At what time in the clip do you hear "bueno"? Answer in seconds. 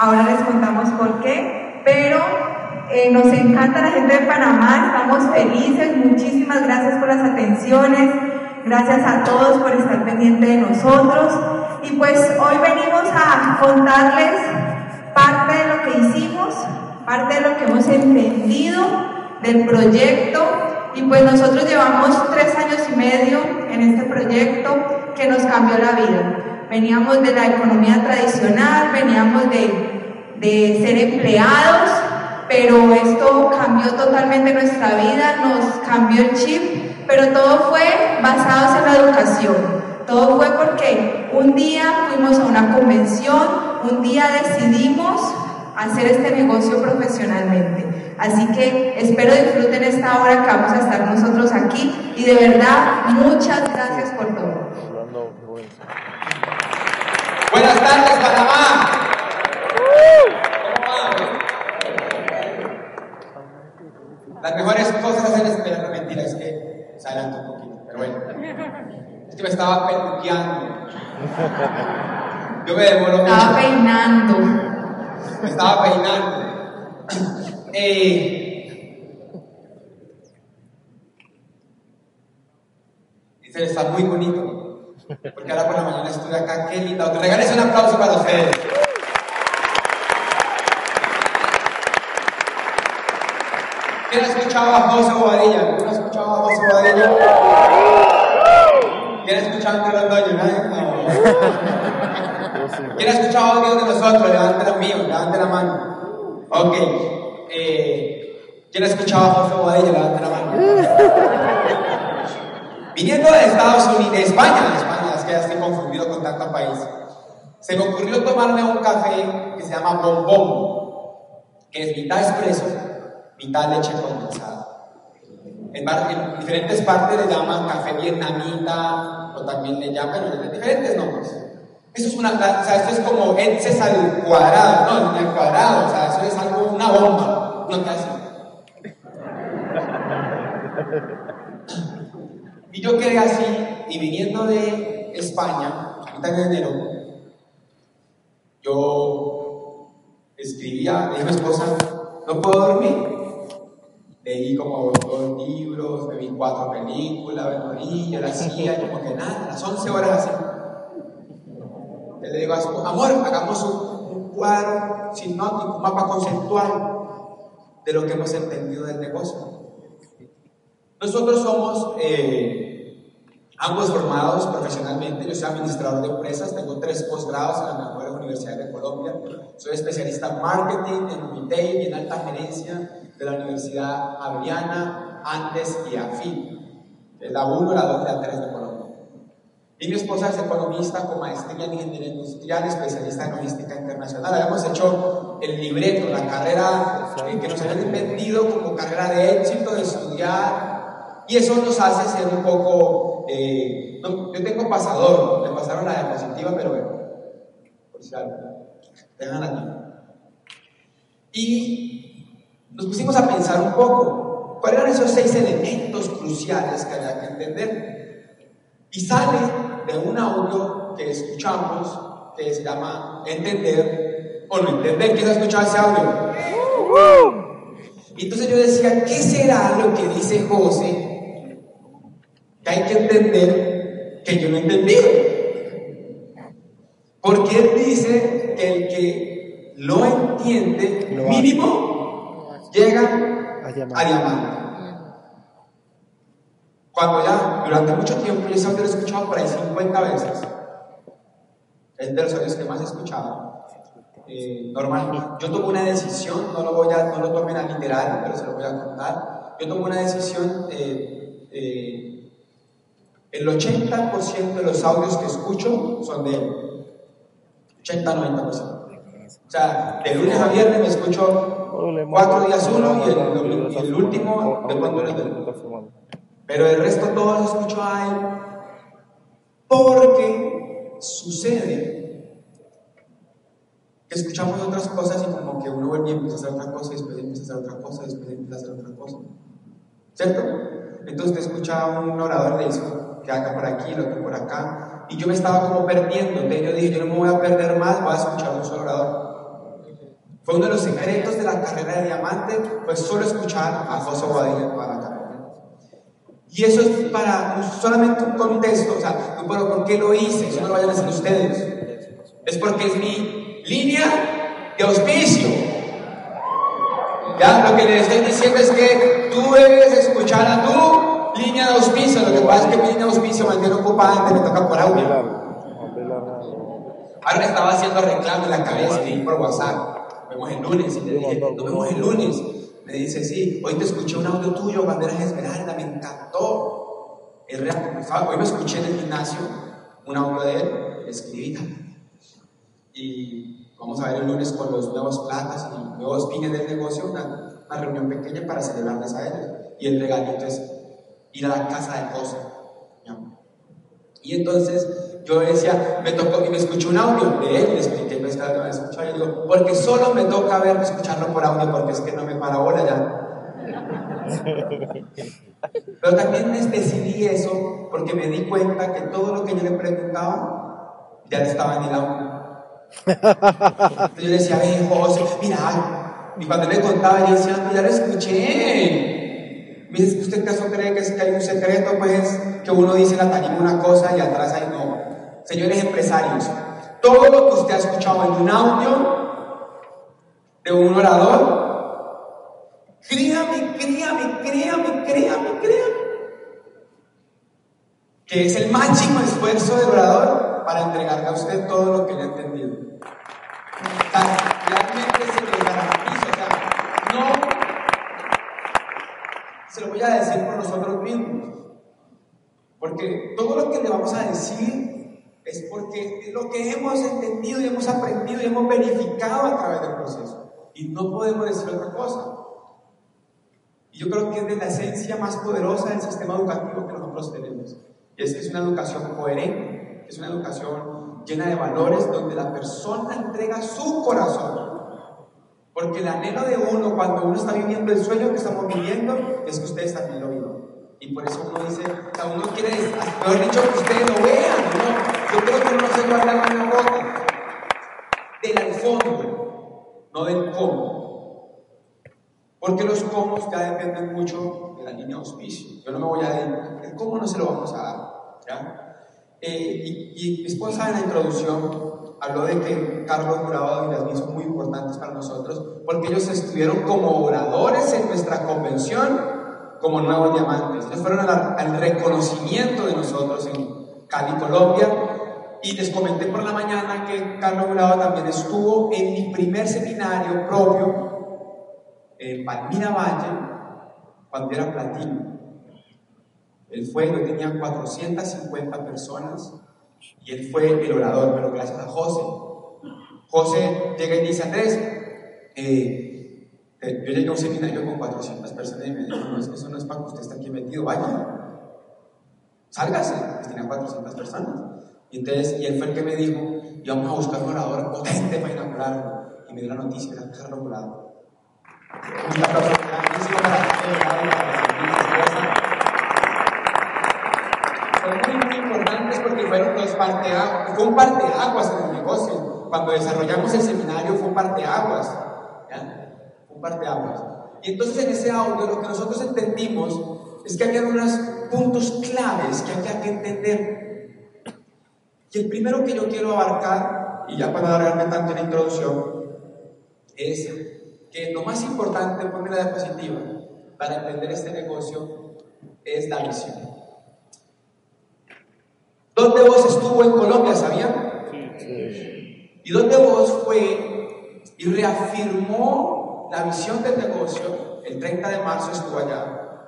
67.98-68.18, 206.70-206.88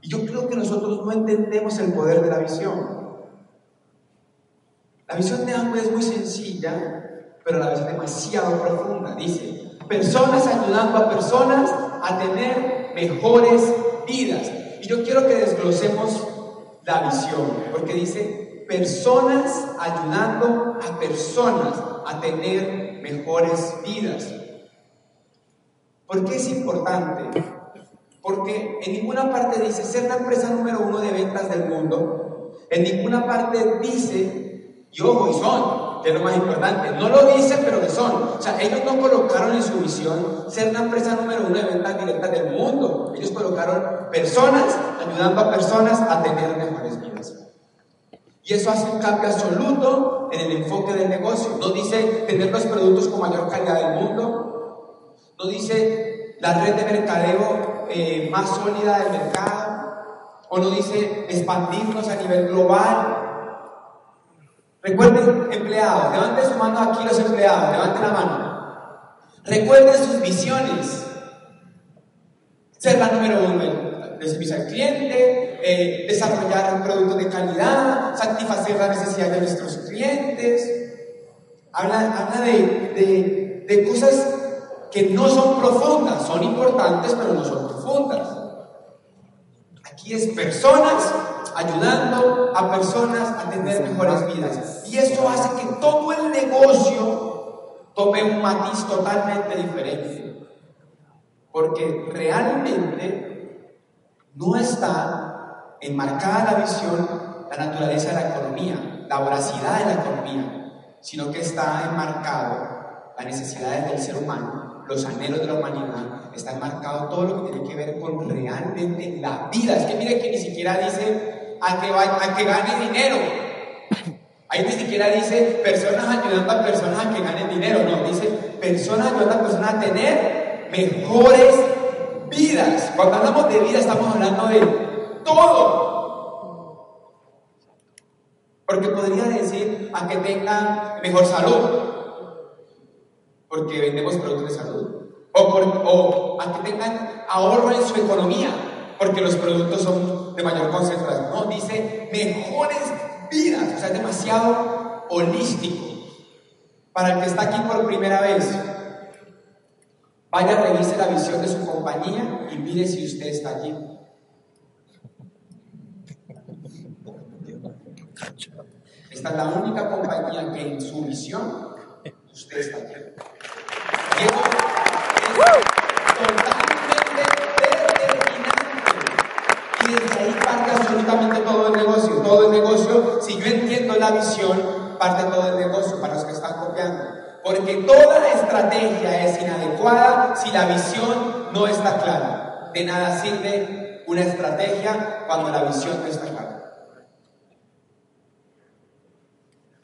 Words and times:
Y 0.00 0.08
yo 0.08 0.24
creo 0.24 0.48
que 0.48 0.56
nosotros 0.56 1.04
no 1.04 1.12
entendemos 1.12 1.78
el 1.78 1.92
poder 1.92 2.22
de 2.22 2.30
la 2.30 2.38
visión. 2.38 3.04
La 5.06 5.16
visión 5.16 5.44
de 5.44 5.52
Amway 5.52 5.80
es 5.80 5.92
muy 5.92 6.02
sencilla 6.02 7.04
pero 7.44 7.58
a 7.58 7.60
la 7.60 7.70
vez 7.70 7.80
es 7.80 7.86
demasiado 7.86 8.60
profunda. 8.60 9.14
Dice, 9.16 9.76
personas 9.86 10.46
ayudando 10.46 10.96
a 10.96 11.10
personas 11.10 11.70
a 12.02 12.18
tener 12.18 12.92
mejores 12.94 13.62
vidas. 14.06 14.50
Y 14.80 14.88
yo 14.88 15.04
quiero 15.04 15.26
que 15.26 15.34
desglosemos 15.34 16.26
la 16.84 17.02
visión, 17.02 17.64
porque 17.70 17.92
dice, 17.92 18.43
personas 18.66 19.66
ayudando 19.78 20.78
a 20.82 20.98
personas 20.98 21.74
a 22.06 22.20
tener 22.20 23.00
mejores 23.02 23.74
vidas. 23.84 24.32
¿Por 26.06 26.24
qué 26.24 26.36
es 26.36 26.48
importante? 26.48 27.42
Porque 28.22 28.78
en 28.82 28.92
ninguna 28.92 29.30
parte 29.30 29.60
dice 29.60 29.84
ser 29.84 30.08
la 30.08 30.16
empresa 30.16 30.50
número 30.50 30.80
uno 30.80 30.98
de 30.98 31.12
ventas 31.12 31.48
del 31.50 31.68
mundo. 31.68 32.52
En 32.70 32.82
ninguna 32.82 33.26
parte 33.26 33.78
dice, 33.82 34.86
y 34.90 35.02
ojo, 35.02 35.28
y 35.28 35.34
son, 35.34 36.02
que 36.02 36.10
es 36.10 36.14
lo 36.14 36.22
más 36.22 36.36
importante. 36.36 36.90
No 36.92 37.08
lo 37.08 37.34
dicen, 37.34 37.60
pero 37.64 37.80
que 37.80 37.88
son. 37.88 38.12
O 38.38 38.40
sea, 38.40 38.60
ellos 38.60 38.80
no 38.84 39.00
colocaron 39.00 39.56
en 39.56 39.62
su 39.62 39.74
visión 39.74 40.46
ser 40.48 40.72
la 40.72 40.80
empresa 40.80 41.16
número 41.16 41.46
uno 41.46 41.56
de 41.56 41.64
ventas 41.64 41.98
directas 41.98 42.30
del 42.30 42.50
mundo. 42.52 43.12
Ellos 43.16 43.30
colocaron 43.30 44.10
personas 44.10 44.76
ayudando 45.00 45.40
a 45.40 45.50
personas 45.50 46.00
a 46.00 46.22
tener 46.22 46.56
mejores 46.56 47.00
vidas. 47.00 47.43
Y 48.44 48.52
eso 48.52 48.70
hace 48.70 48.90
un 48.90 48.98
cambio 48.98 49.30
absoluto 49.30 50.28
en 50.30 50.40
el 50.40 50.52
enfoque 50.58 50.92
del 50.92 51.08
negocio. 51.08 51.56
No 51.58 51.70
dice 51.70 52.26
tener 52.28 52.50
los 52.50 52.64
productos 52.66 53.08
con 53.08 53.20
mayor 53.20 53.48
calidad 53.48 53.92
del 53.92 54.04
mundo. 54.04 55.16
No 55.38 55.46
dice 55.46 56.36
la 56.40 56.62
red 56.62 56.74
de 56.74 56.84
mercadeo 56.84 57.86
eh, 57.88 58.28
más 58.30 58.50
sólida 58.50 58.98
del 58.98 59.12
mercado. 59.12 59.64
O 60.50 60.58
no 60.58 60.70
dice 60.70 61.26
expandirnos 61.30 62.06
a 62.06 62.16
nivel 62.16 62.48
global. 62.48 63.24
Recuerden, 64.82 65.48
empleados, 65.50 66.12
levanten 66.12 66.44
su 66.44 66.58
mano 66.58 66.78
aquí 66.80 67.02
los 67.02 67.18
empleados, 67.18 67.72
levanten 67.72 68.02
la 68.02 68.10
mano. 68.10 68.54
Recuerden 69.44 69.94
sus 69.94 70.20
visiones. 70.20 71.06
Ser 72.76 72.98
la 72.98 73.08
número 73.08 73.38
uno 73.42 74.18
de 74.18 74.28
servicio 74.28 74.56
al 74.56 74.66
cliente, 74.66 75.53
eh, 75.66 76.04
desarrollar 76.06 76.84
productos 76.84 77.16
de 77.16 77.28
calidad, 77.28 78.14
satisfacer 78.16 78.76
las 78.76 79.00
necesidades 79.00 79.32
de 79.32 79.40
nuestros 79.40 79.76
clientes. 79.88 80.70
Habla, 81.72 82.00
habla 82.00 82.40
de, 82.44 82.52
de, 82.94 83.64
de 83.66 83.88
cosas 83.88 84.28
que 84.92 85.04
no 85.04 85.26
son 85.26 85.58
profundas, 85.60 86.26
son 86.26 86.44
importantes, 86.44 87.14
pero 87.14 87.32
no 87.32 87.44
son 87.44 87.66
profundas. 87.66 88.28
Aquí 89.90 90.12
es 90.12 90.26
personas 90.34 91.12
ayudando 91.56 92.52
a 92.54 92.70
personas 92.70 93.28
a 93.38 93.48
tener 93.48 93.88
mejores 93.88 94.34
vidas. 94.34 94.84
Y 94.86 94.98
eso 94.98 95.26
hace 95.28 95.48
que 95.62 95.74
todo 95.80 96.12
el 96.12 96.30
negocio 96.30 97.90
tome 97.94 98.22
un 98.22 98.42
matiz 98.42 98.86
totalmente 98.86 99.56
diferente. 99.56 100.46
Porque 101.50 102.10
realmente 102.12 103.78
no 104.34 104.56
está 104.56 105.23
enmarcada 105.86 106.52
la 106.52 106.58
visión, 106.60 107.08
la 107.50 107.66
naturaleza 107.66 108.08
de 108.08 108.14
la 108.14 108.28
economía, 108.30 109.06
la 109.08 109.18
voracidad 109.18 109.78
de 109.78 109.86
la 109.86 110.00
economía, 110.00 110.72
sino 111.00 111.30
que 111.30 111.40
está 111.40 111.88
enmarcado 111.90 113.12
las 113.16 113.26
necesidades 113.26 113.90
del 113.90 113.98
ser 113.98 114.16
humano, 114.16 114.84
los 114.88 115.04
anhelos 115.04 115.40
de 115.40 115.46
la 115.46 115.54
humanidad, 115.54 116.30
está 116.34 116.52
enmarcado 116.52 117.08
todo 117.08 117.22
lo 117.22 117.44
que 117.44 117.52
tiene 117.52 117.68
que 117.68 117.74
ver 117.76 118.00
con 118.00 118.28
realmente 118.28 119.18
la 119.20 119.48
vida. 119.52 119.76
Es 119.76 119.86
que 119.86 119.94
mire 119.94 120.18
que 120.20 120.30
ni 120.30 120.38
siquiera 120.38 120.78
dice 120.78 121.56
a 121.60 121.80
que, 121.80 121.86
a 121.92 122.36
que 122.36 122.44
gane 122.44 122.86
dinero, 122.86 123.16
Ahí 124.54 124.64
ni 124.64 124.72
siquiera 124.72 125.08
dice 125.08 125.60
personas 125.64 126.18
ayudando 126.18 126.52
a 126.52 126.64
personas 126.64 127.06
a 127.06 127.10
que 127.12 127.20
ganen 127.20 127.48
dinero, 127.48 127.80
no, 127.82 128.08
dice 128.08 128.28
personas 128.60 129.08
ayudando 129.08 129.34
a 129.34 129.42
personas 129.42 129.74
a 129.74 129.80
tener 129.80 130.68
mejores 130.70 131.56
vidas. 132.30 132.92
Cuando 132.94 133.16
hablamos 133.16 133.48
de 133.52 133.58
vida 133.58 133.80
estamos 133.80 134.14
hablando 134.14 134.46
de 134.46 134.83
todo. 135.24 135.94
Porque 138.66 138.88
podría 138.88 139.24
decir 139.24 139.90
a 139.92 140.08
que 140.08 140.16
tengan 140.18 141.00
mejor 141.02 141.26
salud, 141.26 141.70
porque 143.48 143.80
vendemos 143.80 144.16
productos 144.16 144.48
de 144.48 144.62
salud. 144.62 144.90
O, 145.32 145.40
o 145.40 146.40
a 146.40 146.52
que 146.52 146.70
tengan 146.70 147.24
ahorro 147.28 147.72
en 147.72 147.82
su 147.82 147.96
economía, 147.96 148.50
porque 148.98 149.20
los 149.20 149.36
productos 149.36 149.82
son 149.82 150.34
de 150.36 150.42
mayor 150.42 150.70
concentración. 150.70 151.30
No, 151.30 151.44
dice 151.46 152.08
mejores 152.12 152.92
vidas, 153.30 153.64
o 153.76 153.78
sea, 153.78 153.88
es 153.88 153.92
demasiado 153.94 155.04
holístico. 155.10 155.84
Para 156.92 157.14
el 157.14 157.20
que 157.20 157.26
está 157.26 157.42
aquí 157.42 157.60
por 157.68 157.84
primera 157.86 158.20
vez, 158.20 158.48
vaya, 160.30 160.60
revise 160.60 160.96
la 160.96 161.08
visión 161.08 161.42
de 161.42 161.48
su 161.48 161.66
compañía 161.66 162.48
y 162.52 162.58
mire 162.58 162.86
si 162.86 163.04
usted 163.04 163.26
está 163.26 163.56
allí. 163.56 163.74
Esta 169.14 169.28
es 169.28 169.36
la 169.36 169.44
única 169.44 169.88
compañía 169.88 170.52
que 170.52 170.72
en 170.72 170.80
su 170.80 171.04
visión 171.04 171.76
usted 172.32 172.58
está 172.58 172.78
aquí. 172.78 172.94
Eso 174.18 174.40
es 175.46 175.64
totalmente 176.18 177.22
determinante. 177.62 178.82
Y 179.82 179.92
desde 179.92 180.18
ahí 180.18 180.36
parte 180.44 180.70
absolutamente 180.72 181.40
todo 181.42 181.68
el 181.68 181.72
negocio. 181.74 182.14
Todo 182.22 182.46
el 182.46 182.50
negocio, 182.60 183.20
si 183.22 183.38
yo 183.38 183.46
entiendo 183.46 183.94
la 184.00 184.10
visión, 184.10 184.96
parte 184.98 185.22
todo 185.30 185.46
el 185.46 185.58
negocio 185.58 186.00
para 186.00 186.14
los 186.14 186.24
que 186.24 186.32
están 186.32 186.54
copiando. 186.54 187.04
Porque 187.44 187.84
toda 187.86 188.28
estrategia 188.32 189.26
es 189.26 189.40
inadecuada 189.40 190.34
si 190.34 190.50
la 190.50 190.66
visión 190.66 191.52
no 191.52 191.68
está 191.68 191.98
clara. 191.98 192.70
De 192.74 192.84
nada 192.84 193.16
sirve 193.22 194.02
una 194.08 194.22
estrategia 194.22 195.24
cuando 195.28 195.50
la 195.50 195.62
visión 195.62 196.00
no 196.02 196.08
está 196.08 196.26
clara. 196.26 196.33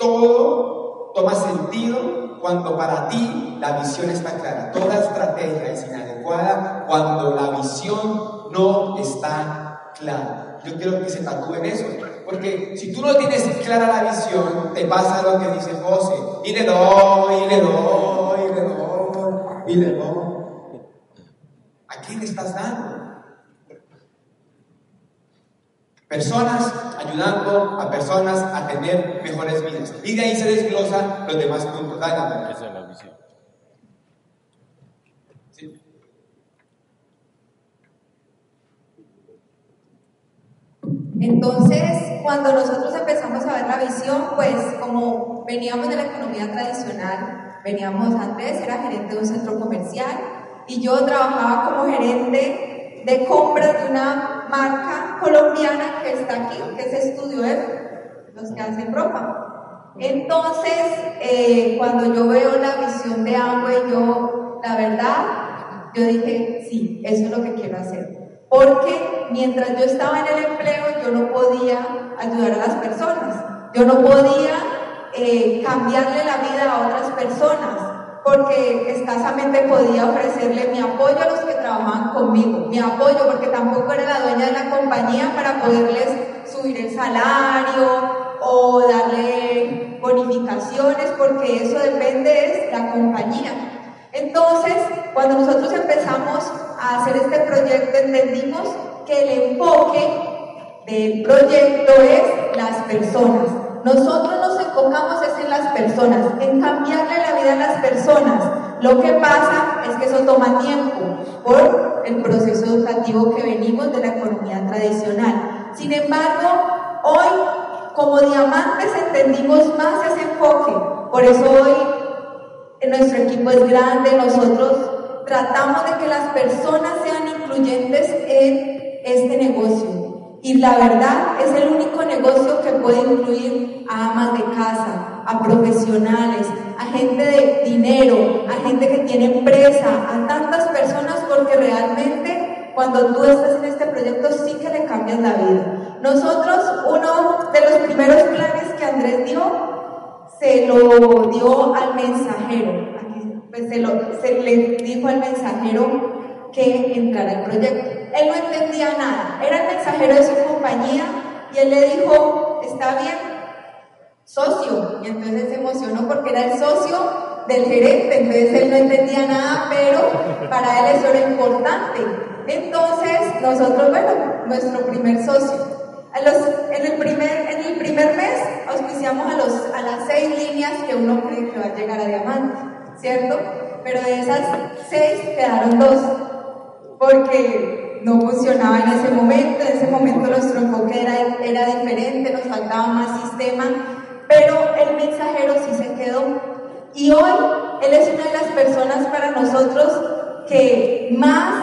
Todo 0.01 1.13
toma 1.15 1.35
sentido 1.35 2.39
cuando 2.41 2.75
para 2.75 3.11
ti 3.11 3.59
la 3.61 3.79
visión 3.79 4.09
está 4.09 4.31
clara. 4.31 4.73
Toda 4.73 4.99
estrategia 4.99 5.71
es 5.71 5.87
inadecuada 5.87 6.87
cuando 6.89 7.37
la 7.37 7.59
visión 7.59 8.49
no 8.51 8.97
está 8.99 9.93
clara. 9.99 10.59
Yo 10.65 10.75
quiero 10.77 11.01
que 11.01 11.11
se 11.11 11.23
tatúen 11.23 11.67
eso. 11.67 11.85
Porque 12.25 12.77
si 12.79 12.93
tú 12.95 13.03
no 13.03 13.15
tienes 13.17 13.43
clara 13.65 14.03
la 14.03 14.11
visión, 14.11 14.73
te 14.75 14.87
pasa 14.87 15.23
lo 15.23 15.39
que 15.39 15.49
dice 15.53 15.73
José. 15.83 16.15
Y 16.45 16.53
le 16.55 16.65
doy, 16.65 17.35
y 17.35 17.49
le 17.49 17.61
doy, 17.61 18.41
y 18.41 18.55
le 18.55 18.61
doy, 18.63 19.63
y 19.67 19.75
le 19.75 19.93
doy. 19.93 20.81
¿A 21.89 22.01
quién 22.01 22.21
le 22.21 22.25
estás 22.25 22.55
dando? 22.55 23.10
Personas 26.11 26.75
ayudando 26.99 27.81
a 27.81 27.89
personas 27.89 28.43
a 28.43 28.67
tener 28.67 29.21
mejores 29.23 29.65
vidas. 29.65 29.95
Y 30.03 30.17
de 30.17 30.23
ahí 30.23 30.35
se 30.35 30.45
desglosa 30.45 31.25
los 31.29 31.39
demás 31.39 31.65
puntos. 31.67 32.01
Dale, 32.01 32.51
Esa 32.51 32.67
es 32.67 32.75
la 32.75 32.83
visión. 32.83 33.13
¿Sí? 35.53 35.81
Entonces, 41.21 42.23
cuando 42.25 42.55
nosotros 42.55 42.93
empezamos 42.93 43.45
a 43.45 43.53
ver 43.53 43.67
la 43.69 43.77
visión, 43.77 44.31
pues 44.35 44.57
como 44.81 45.45
veníamos 45.45 45.91
de 45.91 45.95
la 45.95 46.07
economía 46.07 46.51
tradicional, 46.51 47.61
veníamos 47.63 48.17
Andrés, 48.17 48.61
era 48.61 48.83
gerente 48.83 49.15
de 49.15 49.21
un 49.21 49.27
centro 49.27 49.61
comercial 49.61 50.19
y 50.67 50.81
yo 50.81 51.05
trabajaba 51.05 51.71
como 51.71 51.93
gerente 51.93 53.05
de 53.07 53.25
compras 53.27 53.85
de 53.85 53.91
una 53.91 54.40
marca 54.51 55.19
colombiana 55.21 56.03
que 56.03 56.13
está 56.13 56.47
aquí, 56.47 56.59
que 56.77 56.83
es 56.83 57.05
Estudio 57.05 57.45
F, 57.45 58.33
los 58.35 58.53
que 58.53 58.61
hacen 58.61 58.93
ropa. 58.93 59.93
Entonces, 59.99 60.83
eh, 61.21 61.77
cuando 61.79 62.15
yo 62.15 62.27
veo 62.29 62.59
la 62.59 62.87
visión 62.87 63.25
de 63.25 63.37
Amway, 63.37 63.91
yo, 63.91 64.61
la 64.63 64.77
verdad, 64.77 65.15
yo 65.95 66.05
dije, 66.05 66.67
sí, 66.69 67.01
eso 67.05 67.25
es 67.25 67.31
lo 67.31 67.43
que 67.43 67.55
quiero 67.55 67.79
hacer. 67.79 68.21
Porque 68.49 69.29
mientras 69.31 69.79
yo 69.79 69.85
estaba 69.85 70.21
en 70.21 70.27
el 70.27 70.45
empleo, 70.45 70.85
yo 71.05 71.11
no 71.13 71.33
podía 71.33 71.79
ayudar 72.19 72.53
a 72.53 72.67
las 72.67 72.75
personas. 72.77 73.45
Yo 73.75 73.85
no 73.85 74.01
podía 74.01 74.57
eh, 75.15 75.63
cambiarle 75.65 76.25
la 76.25 76.37
vida 76.39 76.73
a 76.73 76.87
otras 76.87 77.11
personas. 77.13 77.90
Porque 78.23 78.93
escasamente 78.97 79.61
podía 79.63 80.07
ofrecerle 80.07 80.69
mi 80.73 80.81
apoyo 80.81 81.17
a 81.21 81.31
los 81.31 81.41
que 81.41 81.55
trabajaban 81.55 82.13
conmigo. 82.13 82.67
Mi 82.69 82.79
apoyo, 82.79 83.27
porque 83.27 83.49
tampoco 83.49 83.93
era 83.93 84.05
la 84.05 84.21
dueña 84.21 84.47
de 84.47 84.53
la 84.53 84.71
compañía 84.71 85.33
para 85.35 85.61
poderles 85.61 86.09
subir 86.45 86.77
el 86.77 86.95
salario 86.95 88.31
o 88.43 88.83
darle 88.89 89.99
bonificaciones, 90.01 91.07
porque 91.17 91.65
eso 91.65 91.79
depende 91.79 92.31
de 92.31 92.69
la 92.73 92.93
compañía. 92.93 93.53
Entonces, 94.13 94.75
cuando 95.15 95.39
nosotros 95.39 95.73
empezamos 95.73 96.51
a 96.81 97.01
hacer 97.01 97.17
este 97.17 97.39
proyecto, 97.41 97.97
entendimos 97.99 98.69
que 99.07 99.23
el 99.23 99.53
enfoque 99.53 100.31
del 100.87 101.23
proyecto 101.23 101.93
es 102.03 102.57
las 102.57 102.77
personas. 102.85 103.70
Nosotros 103.85 104.35
nos 104.41 104.61
enfocamos 104.61 105.23
es 105.23 105.45
en 105.45 105.51
las 105.51 105.73
personas, 105.73 106.27
en 106.41 106.61
cambiarle 106.61 107.19
la 107.19 107.41
vida 107.41 107.53
a 107.53 107.57
las 107.57 107.81
personas. 107.81 108.43
Lo 108.81 109.01
que 109.01 109.13
pasa 109.15 109.83
es 109.89 109.97
que 109.97 110.07
eso 110.07 110.25
toma 110.25 110.59
tiempo 110.61 111.01
por 111.45 112.03
el 112.05 112.23
proceso 112.23 112.65
educativo 112.67 113.35
que 113.35 113.43
venimos 113.43 113.93
de 113.93 113.99
la 113.99 114.09
economía 114.09 114.67
tradicional. 114.67 115.71
Sin 115.75 115.93
embargo, 115.93 116.49
hoy 117.05 117.61
como 117.95 118.21
diamantes 118.21 118.91
entendimos 119.07 119.77
más 119.77 120.07
ese 120.11 120.23
enfoque. 120.23 120.73
Por 121.11 121.25
eso 121.25 121.45
hoy 121.51 122.89
nuestro 122.89 123.23
equipo 123.23 123.51
es 123.51 123.69
grande, 123.69 124.13
nosotros 124.17 125.25
tratamos 125.27 125.85
de 125.85 125.99
que 125.99 126.09
las 126.09 126.29
personas 126.31 126.93
sean 127.05 127.29
incluyentes 127.29 128.09
en 128.27 129.01
este 129.05 129.37
negocio. 129.37 130.00
Y 130.43 130.55
la 130.55 130.77
verdad 130.77 131.37
es 131.45 131.63
el 131.63 131.69
único 131.69 132.03
negocio 132.03 132.63
que 132.63 132.71
puede 132.73 133.01
incluir 133.01 133.87
a 133.91 134.11
amas 134.11 134.33
de 134.33 134.45
casa, 134.45 135.23
a 135.27 135.39
profesionales, 135.43 136.47
a 136.79 136.87
gente 136.87 137.23
de 137.23 137.63
dinero, 137.65 138.47
a 138.49 138.67
gente 138.67 138.89
que 138.89 138.99
tiene 139.01 139.27
empresa, 139.27 139.87
a 140.09 140.27
tantas 140.27 140.69
personas 140.69 141.17
porque 141.29 141.57
realmente 141.57 142.73
cuando 142.75 143.07
tú 143.15 143.25
estás 143.25 143.57
en 143.57 143.65
este 143.67 143.85
proyecto 143.87 144.29
sí 144.47 144.55
que 144.55 144.71
le 144.71 144.85
cambias 144.87 145.19
la 145.21 145.35
vida. 145.35 145.99
Nosotros, 146.01 146.59
uno 146.89 147.51
de 147.53 147.61
los 147.61 147.73
primeros 147.87 148.23
planes 148.23 148.73
que 148.79 148.85
Andrés 148.85 149.27
dio, 149.27 149.43
se 150.41 150.67
lo 150.67 151.27
dio 151.27 151.75
al 151.75 151.95
mensajero. 151.95 152.89
Pues 153.51 153.69
se, 153.69 153.79
lo, 153.79 153.91
se 154.23 154.41
le 154.41 154.77
dijo 154.77 155.09
al 155.09 155.19
mensajero 155.19 156.20
que 156.53 156.93
entrara 156.95 157.31
al 157.31 157.45
proyecto. 157.45 157.91
Él 158.15 158.29
no 158.29 158.35
entendía 158.35 158.93
nada, 158.99 159.41
era 159.45 159.63
el 159.63 159.77
mensajero 159.77 160.15
de 160.15 160.25
su 160.25 160.45
compañía 160.45 161.05
y 161.53 161.59
él 161.59 161.71
le 161.71 161.97
dijo, 161.97 162.61
está 162.65 163.01
bien, 163.01 163.15
socio. 164.25 165.01
Y 165.03 165.09
entonces 165.09 165.49
se 165.49 165.55
emocionó 165.55 166.07
porque 166.07 166.31
era 166.31 166.45
el 166.45 166.59
socio 166.59 167.45
del 167.49 167.65
gerente, 167.65 168.21
entonces 168.21 168.63
él 168.63 168.71
no 168.71 168.77
entendía 168.77 169.27
nada, 169.27 169.67
pero 169.71 170.49
para 170.49 170.81
él 170.81 170.97
eso 170.97 171.09
era 171.09 171.31
importante. 171.31 172.01
Entonces 172.47 173.41
nosotros, 173.41 173.91
bueno, 173.91 174.11
nuestro 174.47 174.87
primer 174.87 175.25
socio. 175.25 175.81
A 176.13 176.21
los, 176.23 176.35
en, 176.73 176.87
el 176.87 176.99
primer, 176.99 177.47
en 177.51 178.17
mes 178.17 178.41
auspiciamos 178.69 179.33
a, 179.33 179.79
a 179.79 179.83
las 179.83 180.07
seis 180.09 180.37
líneas 180.37 180.73
que 180.89 180.97
uno 180.97 181.23
cree 181.29 181.51
que 181.51 181.59
va 181.59 181.67
a 181.67 181.75
llegar 181.75 182.01
a 182.01 182.05
diamante, 182.05 182.59
¿cierto? 183.01 183.39
Pero 183.85 184.03
de 184.03 184.21
esas 184.21 184.41
seis 184.89 185.21
quedaron 185.37 185.79
dos 185.79 186.01
porque 187.01 188.03
no 188.05 188.21
funcionaba 188.21 188.81
en 188.81 188.93
ese 188.93 189.11
momento, 189.11 189.63
en 189.63 189.79
ese 189.79 189.87
momento 189.87 190.29
nuestro 190.29 190.61
enfoque 190.61 191.01
era, 191.01 191.39
era 191.43 191.65
diferente, 191.65 192.31
nos 192.31 192.43
faltaba 192.43 192.89
más 192.89 193.23
sistema, 193.23 193.65
pero 194.29 194.59
el 194.77 194.97
mensajero 194.97 195.55
sí 195.65 195.83
se 195.83 195.95
quedó. 195.95 196.23
Y 196.93 197.11
hoy 197.11 197.33
él 197.83 197.95
es 197.95 198.07
una 198.07 198.25
de 198.25 198.33
las 198.35 198.53
personas 198.53 199.07
para 199.07 199.31
nosotros 199.31 199.99
que 200.47 201.09
más 201.17 201.55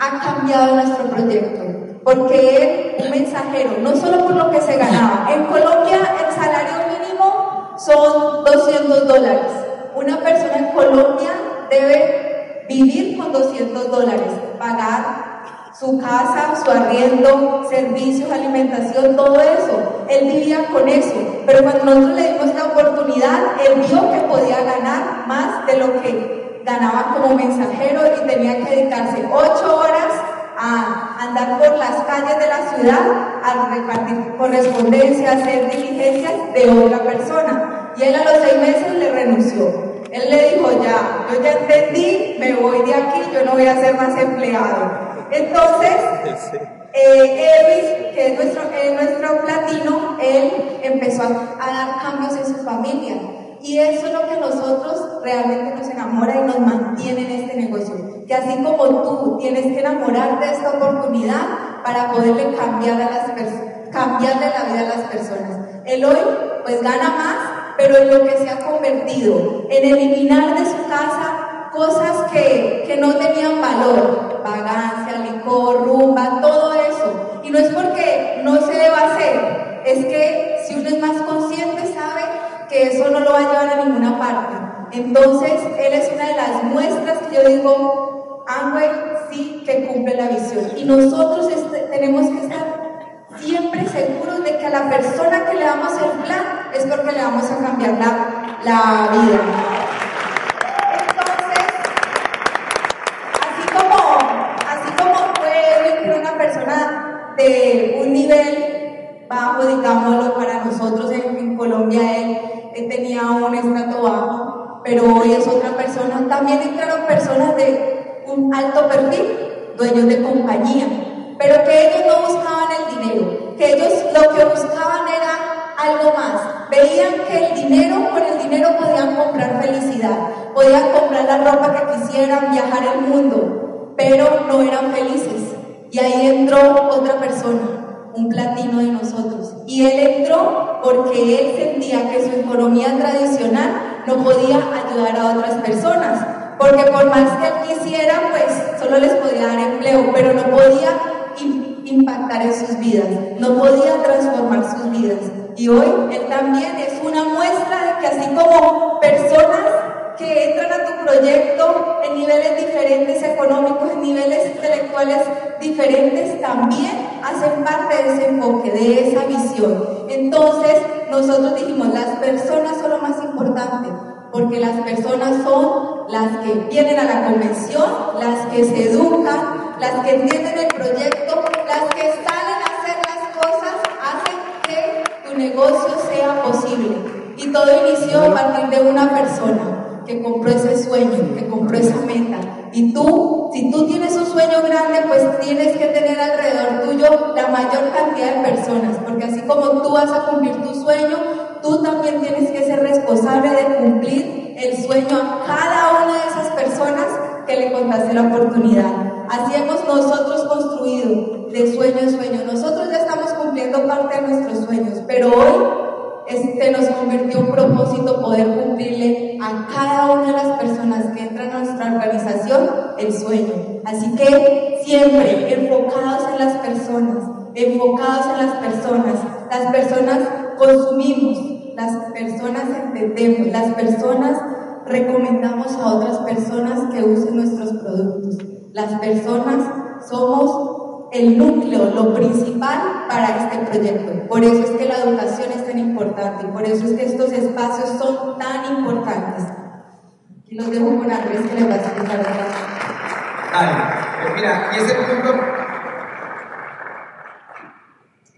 ha 0.00 0.20
cambiado 0.20 0.76
nuestro 0.76 1.04
proyecto, 1.04 2.00
porque 2.02 2.94
él, 2.96 3.04
un 3.04 3.10
mensajero, 3.10 3.72
no 3.82 3.94
solo 3.94 4.24
por 4.24 4.36
lo 4.36 4.50
que 4.50 4.62
se 4.62 4.78
ganaba, 4.78 5.28
en 5.34 5.44
Colombia 5.44 5.98
el 6.18 6.34
salario 6.34 6.98
mínimo 6.98 7.74
son 7.76 8.42
200 8.42 9.06
dólares. 9.06 9.52
Una 9.94 10.18
persona 10.20 10.56
en 10.56 10.68
Colombia 10.68 11.30
debe 11.68 12.28
vivir 12.68 13.16
con 13.16 13.32
200 13.32 13.90
dólares, 13.90 14.32
pagar 14.58 15.28
su 15.78 15.98
casa, 15.98 16.54
su 16.62 16.70
arriendo, 16.70 17.66
servicios, 17.70 18.30
alimentación, 18.30 19.16
todo 19.16 19.40
eso. 19.40 20.04
Él 20.08 20.32
vivía 20.32 20.66
con 20.72 20.88
eso. 20.88 21.14
Pero 21.46 21.62
cuando 21.62 21.84
nosotros 21.84 22.16
le 22.16 22.32
dimos 22.32 22.54
la 22.54 22.64
oportunidad, 22.64 23.40
él 23.64 23.82
vio 23.88 24.10
que 24.10 24.20
podía 24.22 24.62
ganar 24.64 25.26
más 25.26 25.66
de 25.66 25.76
lo 25.78 26.02
que 26.02 26.62
ganaba 26.64 27.14
como 27.14 27.34
mensajero 27.36 28.02
y 28.06 28.26
tenía 28.26 28.56
que 28.56 28.76
dedicarse 28.76 29.24
ocho 29.32 29.78
horas 29.78 30.12
a 30.58 31.16
andar 31.20 31.58
por 31.58 31.78
las 31.78 32.02
calles 32.02 32.36
de 32.38 32.48
la 32.48 32.74
ciudad, 32.74 33.40
a 33.44 33.74
repartir 33.74 34.34
correspondencia, 34.36 35.30
a 35.30 35.34
hacer 35.34 35.70
diligencias 35.70 36.32
de 36.52 36.70
otra 36.70 37.04
persona. 37.04 37.92
Y 37.96 38.02
él 38.02 38.14
a 38.16 38.24
los 38.24 38.42
seis 38.42 38.60
meses 38.60 38.92
le 38.94 39.12
renunció. 39.12 39.97
Él 40.10 40.30
le 40.30 40.54
dijo, 40.54 40.70
ya, 40.82 41.26
yo 41.30 41.42
ya 41.42 41.52
entendí, 41.52 42.36
me 42.38 42.54
voy 42.54 42.82
de 42.82 42.94
aquí, 42.94 43.20
yo 43.32 43.44
no 43.44 43.52
voy 43.52 43.66
a 43.66 43.80
ser 43.80 43.94
más 43.94 44.18
empleado. 44.18 45.08
Entonces, 45.30 45.96
eh, 46.94 47.50
Elvis, 47.60 48.14
que 48.14 48.26
es 48.26 48.34
nuestro, 48.36 48.62
nuestro 48.94 49.44
platino, 49.44 50.16
él 50.20 50.80
empezó 50.82 51.22
a, 51.22 51.66
dar 51.66 52.02
cambios 52.02 52.36
en 52.36 52.54
su 52.54 52.64
familia. 52.64 53.16
Y 53.60 53.78
eso 53.78 54.06
es 54.06 54.12
lo 54.12 54.28
que 54.28 54.40
nosotros 54.40 55.22
realmente 55.22 55.74
nos 55.74 55.88
enamora 55.88 56.40
y 56.40 56.46
nos 56.46 56.58
mantiene 56.60 57.22
en 57.22 57.42
este 57.42 57.56
negocio. 57.56 57.94
Que 58.26 58.34
así 58.34 58.62
como 58.62 59.02
tú 59.02 59.38
tienes 59.38 59.64
que 59.64 59.80
enamorarte 59.80 60.46
de 60.46 60.52
esta 60.52 60.70
oportunidad 60.70 61.82
para 61.84 62.12
poderle 62.12 62.54
cambiar 62.54 63.02
a 63.02 63.10
las 63.10 63.28
cambiarle 63.90 64.46
la 64.46 64.64
vida 64.64 64.80
a 64.80 64.96
las 64.98 65.08
personas. 65.10 65.58
Él 65.84 66.04
hoy 66.04 66.16
pues 66.64 66.82
gana 66.82 67.10
más 67.10 67.47
pero 67.78 67.96
en 67.96 68.10
lo 68.10 68.24
que 68.24 68.36
se 68.36 68.50
ha 68.50 68.58
convertido, 68.58 69.62
en 69.70 69.84
eliminar 69.84 70.58
de 70.58 70.66
su 70.66 70.88
casa 70.88 71.68
cosas 71.72 72.28
que, 72.32 72.82
que 72.88 72.96
no 72.96 73.14
tenían 73.14 73.60
valor, 73.62 74.42
vagancia, 74.44 75.20
licor, 75.20 75.86
rumba, 75.86 76.40
todo 76.42 76.74
eso. 76.74 77.40
Y 77.44 77.50
no 77.50 77.58
es 77.60 77.72
porque 77.72 78.40
no 78.42 78.60
se 78.66 78.72
deba 78.72 79.12
hacer, 79.12 79.82
es 79.86 80.04
que 80.06 80.56
si 80.66 80.74
uno 80.74 80.88
es 80.88 81.00
más 81.00 81.22
consciente 81.22 81.86
sabe 81.94 82.22
que 82.68 82.88
eso 82.88 83.10
no 83.10 83.20
lo 83.20 83.30
va 83.30 83.38
a 83.38 83.42
llevar 83.42 83.68
a 83.68 83.84
ninguna 83.84 84.18
parte. 84.18 84.98
Entonces, 84.98 85.52
él 85.78 85.92
es 85.92 86.10
una 86.12 86.26
de 86.26 86.34
las 86.34 86.64
muestras 86.64 87.18
que 87.18 87.36
yo 87.36 87.48
digo, 87.48 88.44
Amway 88.48 88.90
sí 89.30 89.62
que 89.64 89.86
cumple 89.86 90.16
la 90.16 90.28
visión. 90.28 90.66
Y 90.76 90.84
nosotros 90.84 91.48
este, 91.48 91.78
tenemos 91.90 92.28
que 92.28 92.44
estar 92.44 92.87
siempre 93.40 93.86
seguros 93.88 94.44
de 94.44 94.58
que 94.58 94.66
a 94.66 94.70
la 94.70 94.88
persona 94.88 95.44
que 95.46 95.54
le 95.54 95.64
damos 95.64 95.92
el 95.92 96.10
plan 96.22 96.70
es 96.74 96.84
porque 96.84 97.12
le 97.12 97.22
vamos 97.22 97.50
a 97.50 97.58
cambiar 97.58 97.92
la, 97.92 98.58
la 98.64 99.08
vida. 99.12 99.40
Entonces, 101.00 101.66
así 103.46 103.68
como, 103.76 104.18
así 104.68 104.92
como 104.98 105.34
fue 105.36 106.20
una 106.20 106.36
persona 106.36 107.34
de 107.36 108.02
un 108.04 108.12
nivel 108.12 109.26
bajo, 109.28 109.66
digámoslo, 109.66 110.34
para 110.34 110.64
nosotros 110.64 111.12
en, 111.12 111.56
Colombia 111.56 112.18
él, 112.18 112.88
tenía 112.88 113.22
un 113.22 113.52
estrato 113.52 114.02
bajo, 114.02 114.80
pero 114.84 115.12
hoy 115.12 115.32
es 115.32 115.46
otra 115.46 115.70
persona. 115.70 116.24
También 116.28 116.62
entraron 116.62 117.04
personas 117.04 117.56
de 117.56 118.22
un 118.26 118.54
alto 118.54 118.88
perfil, 118.88 119.26
dueños 119.76 120.06
de 120.06 120.22
compañía, 120.22 120.86
pero 121.38 121.64
que 121.64 121.86
ellos 121.86 122.02
no 122.06 122.26
buscaban 122.26 122.68
el 122.78 122.98
dinero, 122.98 123.56
que 123.56 123.72
ellos 123.72 123.92
lo 124.12 124.34
que 124.34 124.44
buscaban 124.44 125.06
era 125.08 125.74
algo 125.78 126.12
más. 126.12 126.68
Veían 126.70 127.14
que 127.28 127.46
el 127.46 127.54
dinero, 127.54 128.10
con 128.10 128.22
el 128.22 128.38
dinero 128.42 128.76
podían 128.76 129.14
comprar 129.14 129.62
felicidad, 129.62 130.18
podían 130.54 130.90
comprar 130.90 131.24
la 131.24 131.38
ropa 131.38 131.74
que 131.74 132.00
quisieran, 132.00 132.50
viajar 132.50 132.82
el 132.94 133.00
mundo, 133.02 133.94
pero 133.96 134.46
no 134.48 134.62
eran 134.62 134.92
felices. 134.92 135.54
Y 135.90 135.98
ahí 136.00 136.26
entró 136.26 136.90
otra 136.90 137.14
persona, 137.20 138.10
un 138.14 138.28
platino 138.28 138.78
de 138.78 138.88
nosotros. 138.88 139.54
Y 139.66 139.86
él 139.86 140.00
entró 140.00 140.80
porque 140.82 141.40
él 141.40 141.56
sentía 141.56 142.10
que 142.10 142.24
su 142.24 142.40
economía 142.40 142.96
tradicional 142.98 144.02
no 144.06 144.16
podía 144.16 144.56
ayudar 144.56 145.16
a 145.16 145.38
otras 145.38 145.54
personas. 145.62 146.26
Porque 146.58 146.82
por 146.90 147.06
más 147.06 147.30
que 147.38 147.46
él 147.46 147.78
quisiera, 147.78 148.20
pues 148.30 148.80
solo 148.80 148.98
les 148.98 149.12
podía 149.12 149.46
dar 149.46 149.58
empleo, 149.60 150.10
pero 150.12 150.34
no 150.34 150.42
podía 150.50 150.90
impactar 151.88 152.42
en 152.42 152.54
sus 152.54 152.78
vidas, 152.78 153.06
no 153.38 153.58
podía 153.58 154.02
transformar 154.02 154.64
sus 154.70 154.90
vidas. 154.90 155.18
Y 155.56 155.68
hoy 155.68 156.14
él 156.14 156.26
también 156.28 156.76
es 156.76 157.00
una 157.02 157.24
muestra 157.24 157.84
de 157.84 158.00
que 158.00 158.06
así 158.06 158.30
como 158.34 159.00
personas 159.00 159.88
que 160.16 160.50
entran 160.50 160.72
a 160.72 160.84
tu 160.84 161.04
proyecto 161.04 162.00
en 162.04 162.14
niveles 162.18 162.66
diferentes 162.66 163.22
económicos, 163.22 163.92
en 163.92 164.02
niveles 164.02 164.54
intelectuales 164.54 165.18
diferentes, 165.60 166.40
también 166.40 167.08
hacen 167.22 167.64
parte 167.64 168.02
de 168.02 168.14
ese 168.14 168.28
enfoque, 168.28 168.70
de 168.70 169.08
esa 169.08 169.24
visión. 169.26 170.06
Entonces, 170.08 170.74
nosotros 171.10 171.54
dijimos, 171.54 171.88
las 171.94 172.18
personas 172.18 172.76
son 172.80 172.90
lo 172.90 172.98
más 172.98 173.22
importante, 173.22 173.88
porque 174.32 174.60
las 174.60 174.80
personas 174.82 175.42
son 175.44 176.06
las 176.08 176.38
que 176.38 176.54
vienen 176.70 176.98
a 176.98 177.04
la 177.04 177.24
convención, 177.26 177.84
las 178.18 178.46
que 178.46 178.64
se 178.64 178.90
educan, 178.90 179.76
las 179.80 180.04
que 180.04 180.14
entienden 180.14 180.58
el 180.58 180.68
proyecto, 180.68 181.44
las 181.68 181.84
que 181.94 182.00
salen 182.00 182.58
a 182.64 182.68
hacer 182.80 182.96
las 183.06 183.36
cosas, 183.36 183.76
hacen 184.00 184.38
que 184.66 185.04
tu 185.28 185.36
negocio 185.36 185.94
sea 186.10 186.42
posible. 186.42 186.96
Y 187.36 187.52
todo 187.52 187.66
inició 187.86 188.22
a 188.22 188.34
partir 188.34 188.70
de 188.70 188.88
una 188.88 189.10
persona 189.10 190.02
que 190.06 190.22
compró 190.22 190.50
ese 190.50 190.82
sueño, 190.82 191.34
que 191.36 191.46
compró 191.46 191.76
esa 191.76 191.96
meta. 191.96 192.38
Y 192.72 192.92
tú, 192.92 193.50
si 193.52 193.70
tú 193.70 193.86
tienes 193.86 194.16
un 194.16 194.26
sueño 194.26 194.62
grande, 194.62 195.04
pues 195.06 195.40
tienes 195.40 195.76
que 195.76 195.86
tener 195.86 196.18
alrededor 196.18 196.84
tuyo 196.84 197.34
la 197.36 197.48
mayor 197.48 197.92
cantidad 197.94 198.36
de 198.36 198.50
personas, 198.50 198.96
porque 199.04 199.24
así 199.24 199.42
como 199.42 199.82
tú 199.82 199.92
vas 199.92 200.10
a 200.10 200.30
cumplir 200.30 200.56
tu 200.62 200.74
sueño, 200.74 201.16
tú 201.62 201.82
también 201.82 202.20
tienes 202.22 202.50
que 202.50 202.64
ser 202.64 202.80
responsable 202.80 203.50
de 203.50 203.76
cumplir 203.76 204.54
el 204.58 204.76
sueño 204.82 205.16
a 205.16 205.46
cada 205.46 206.04
una 206.04 206.14
de 206.14 206.28
esas 206.30 206.48
personas 206.52 207.06
que 207.46 207.56
le 207.56 207.72
contaste 207.72 208.14
la 208.14 208.22
oportunidad. 208.22 209.17
Así 209.30 209.54
hemos 209.54 209.84
nosotros 209.86 210.42
construido 210.44 211.48
de 211.50 211.74
sueño 211.74 211.98
en 212.00 212.10
sueño. 212.10 212.44
Nosotros 212.50 212.88
ya 212.90 212.98
estamos 212.98 213.30
cumpliendo 213.32 213.86
parte 213.86 214.20
de 214.20 214.28
nuestros 214.28 214.64
sueños, 214.64 215.00
pero 215.06 215.28
hoy 215.28 215.88
este 216.28 216.70
nos 216.72 216.86
convirtió 216.88 217.40
en 217.40 217.50
propósito 217.52 218.20
poder 218.20 218.46
cumplirle 218.58 219.38
a 219.42 219.66
cada 219.74 220.12
una 220.12 220.26
de 220.26 220.32
las 220.32 220.58
personas 220.58 221.06
que 221.14 221.22
entran 221.22 221.50
a 221.50 221.58
nuestra 221.58 221.94
organización 221.94 222.70
el 222.98 223.12
sueño. 223.12 223.52
Así 223.84 224.14
que 224.14 224.80
siempre 224.84 225.52
enfocados 225.52 226.24
en 226.32 226.38
las 226.46 226.56
personas, 226.58 227.24
enfocados 227.54 228.26
en 228.26 228.46
las 228.46 228.56
personas. 228.56 229.14
Las 229.50 229.72
personas 229.72 230.18
consumimos, 230.58 231.38
las 231.74 232.12
personas 232.12 232.64
entendemos, 232.84 233.48
las 233.48 233.74
personas 233.74 234.38
recomendamos 234.86 235.72
a 235.72 235.94
otras 235.94 236.18
personas 236.18 236.92
que 236.92 237.02
usen 237.02 237.36
nuestros 237.36 237.72
productos. 237.82 238.57
Las 238.78 238.92
personas 239.00 240.06
somos 240.08 241.08
el 241.10 241.36
núcleo, 241.36 241.86
lo 241.96 242.14
principal 242.14 243.06
para 243.08 243.36
este 243.36 243.58
proyecto. 243.66 244.28
Por 244.28 244.44
eso 244.44 244.62
es 244.62 244.70
que 244.70 244.84
la 244.84 244.98
educación 244.98 245.50
es 245.50 245.66
tan 245.66 245.80
importante 245.80 246.46
por 246.46 246.62
eso 246.62 246.86
es 246.86 246.92
que 246.92 247.06
estos 247.06 247.32
espacios 247.32 247.98
son 247.98 248.38
tan 248.38 248.76
importantes. 248.76 249.46
Y 250.46 250.54
los 250.54 250.70
dejo 250.70 250.96
con 250.96 251.10
Andrés 251.10 251.40
que 251.50 251.54
les 251.56 251.68
va 251.68 251.74
a 251.74 251.76
explicar 251.76 252.22
Dale, 253.52 253.72
pues 254.22 254.34
mira, 254.36 254.70
y 254.72 254.76
ese 254.76 254.94
punto, 254.94 255.40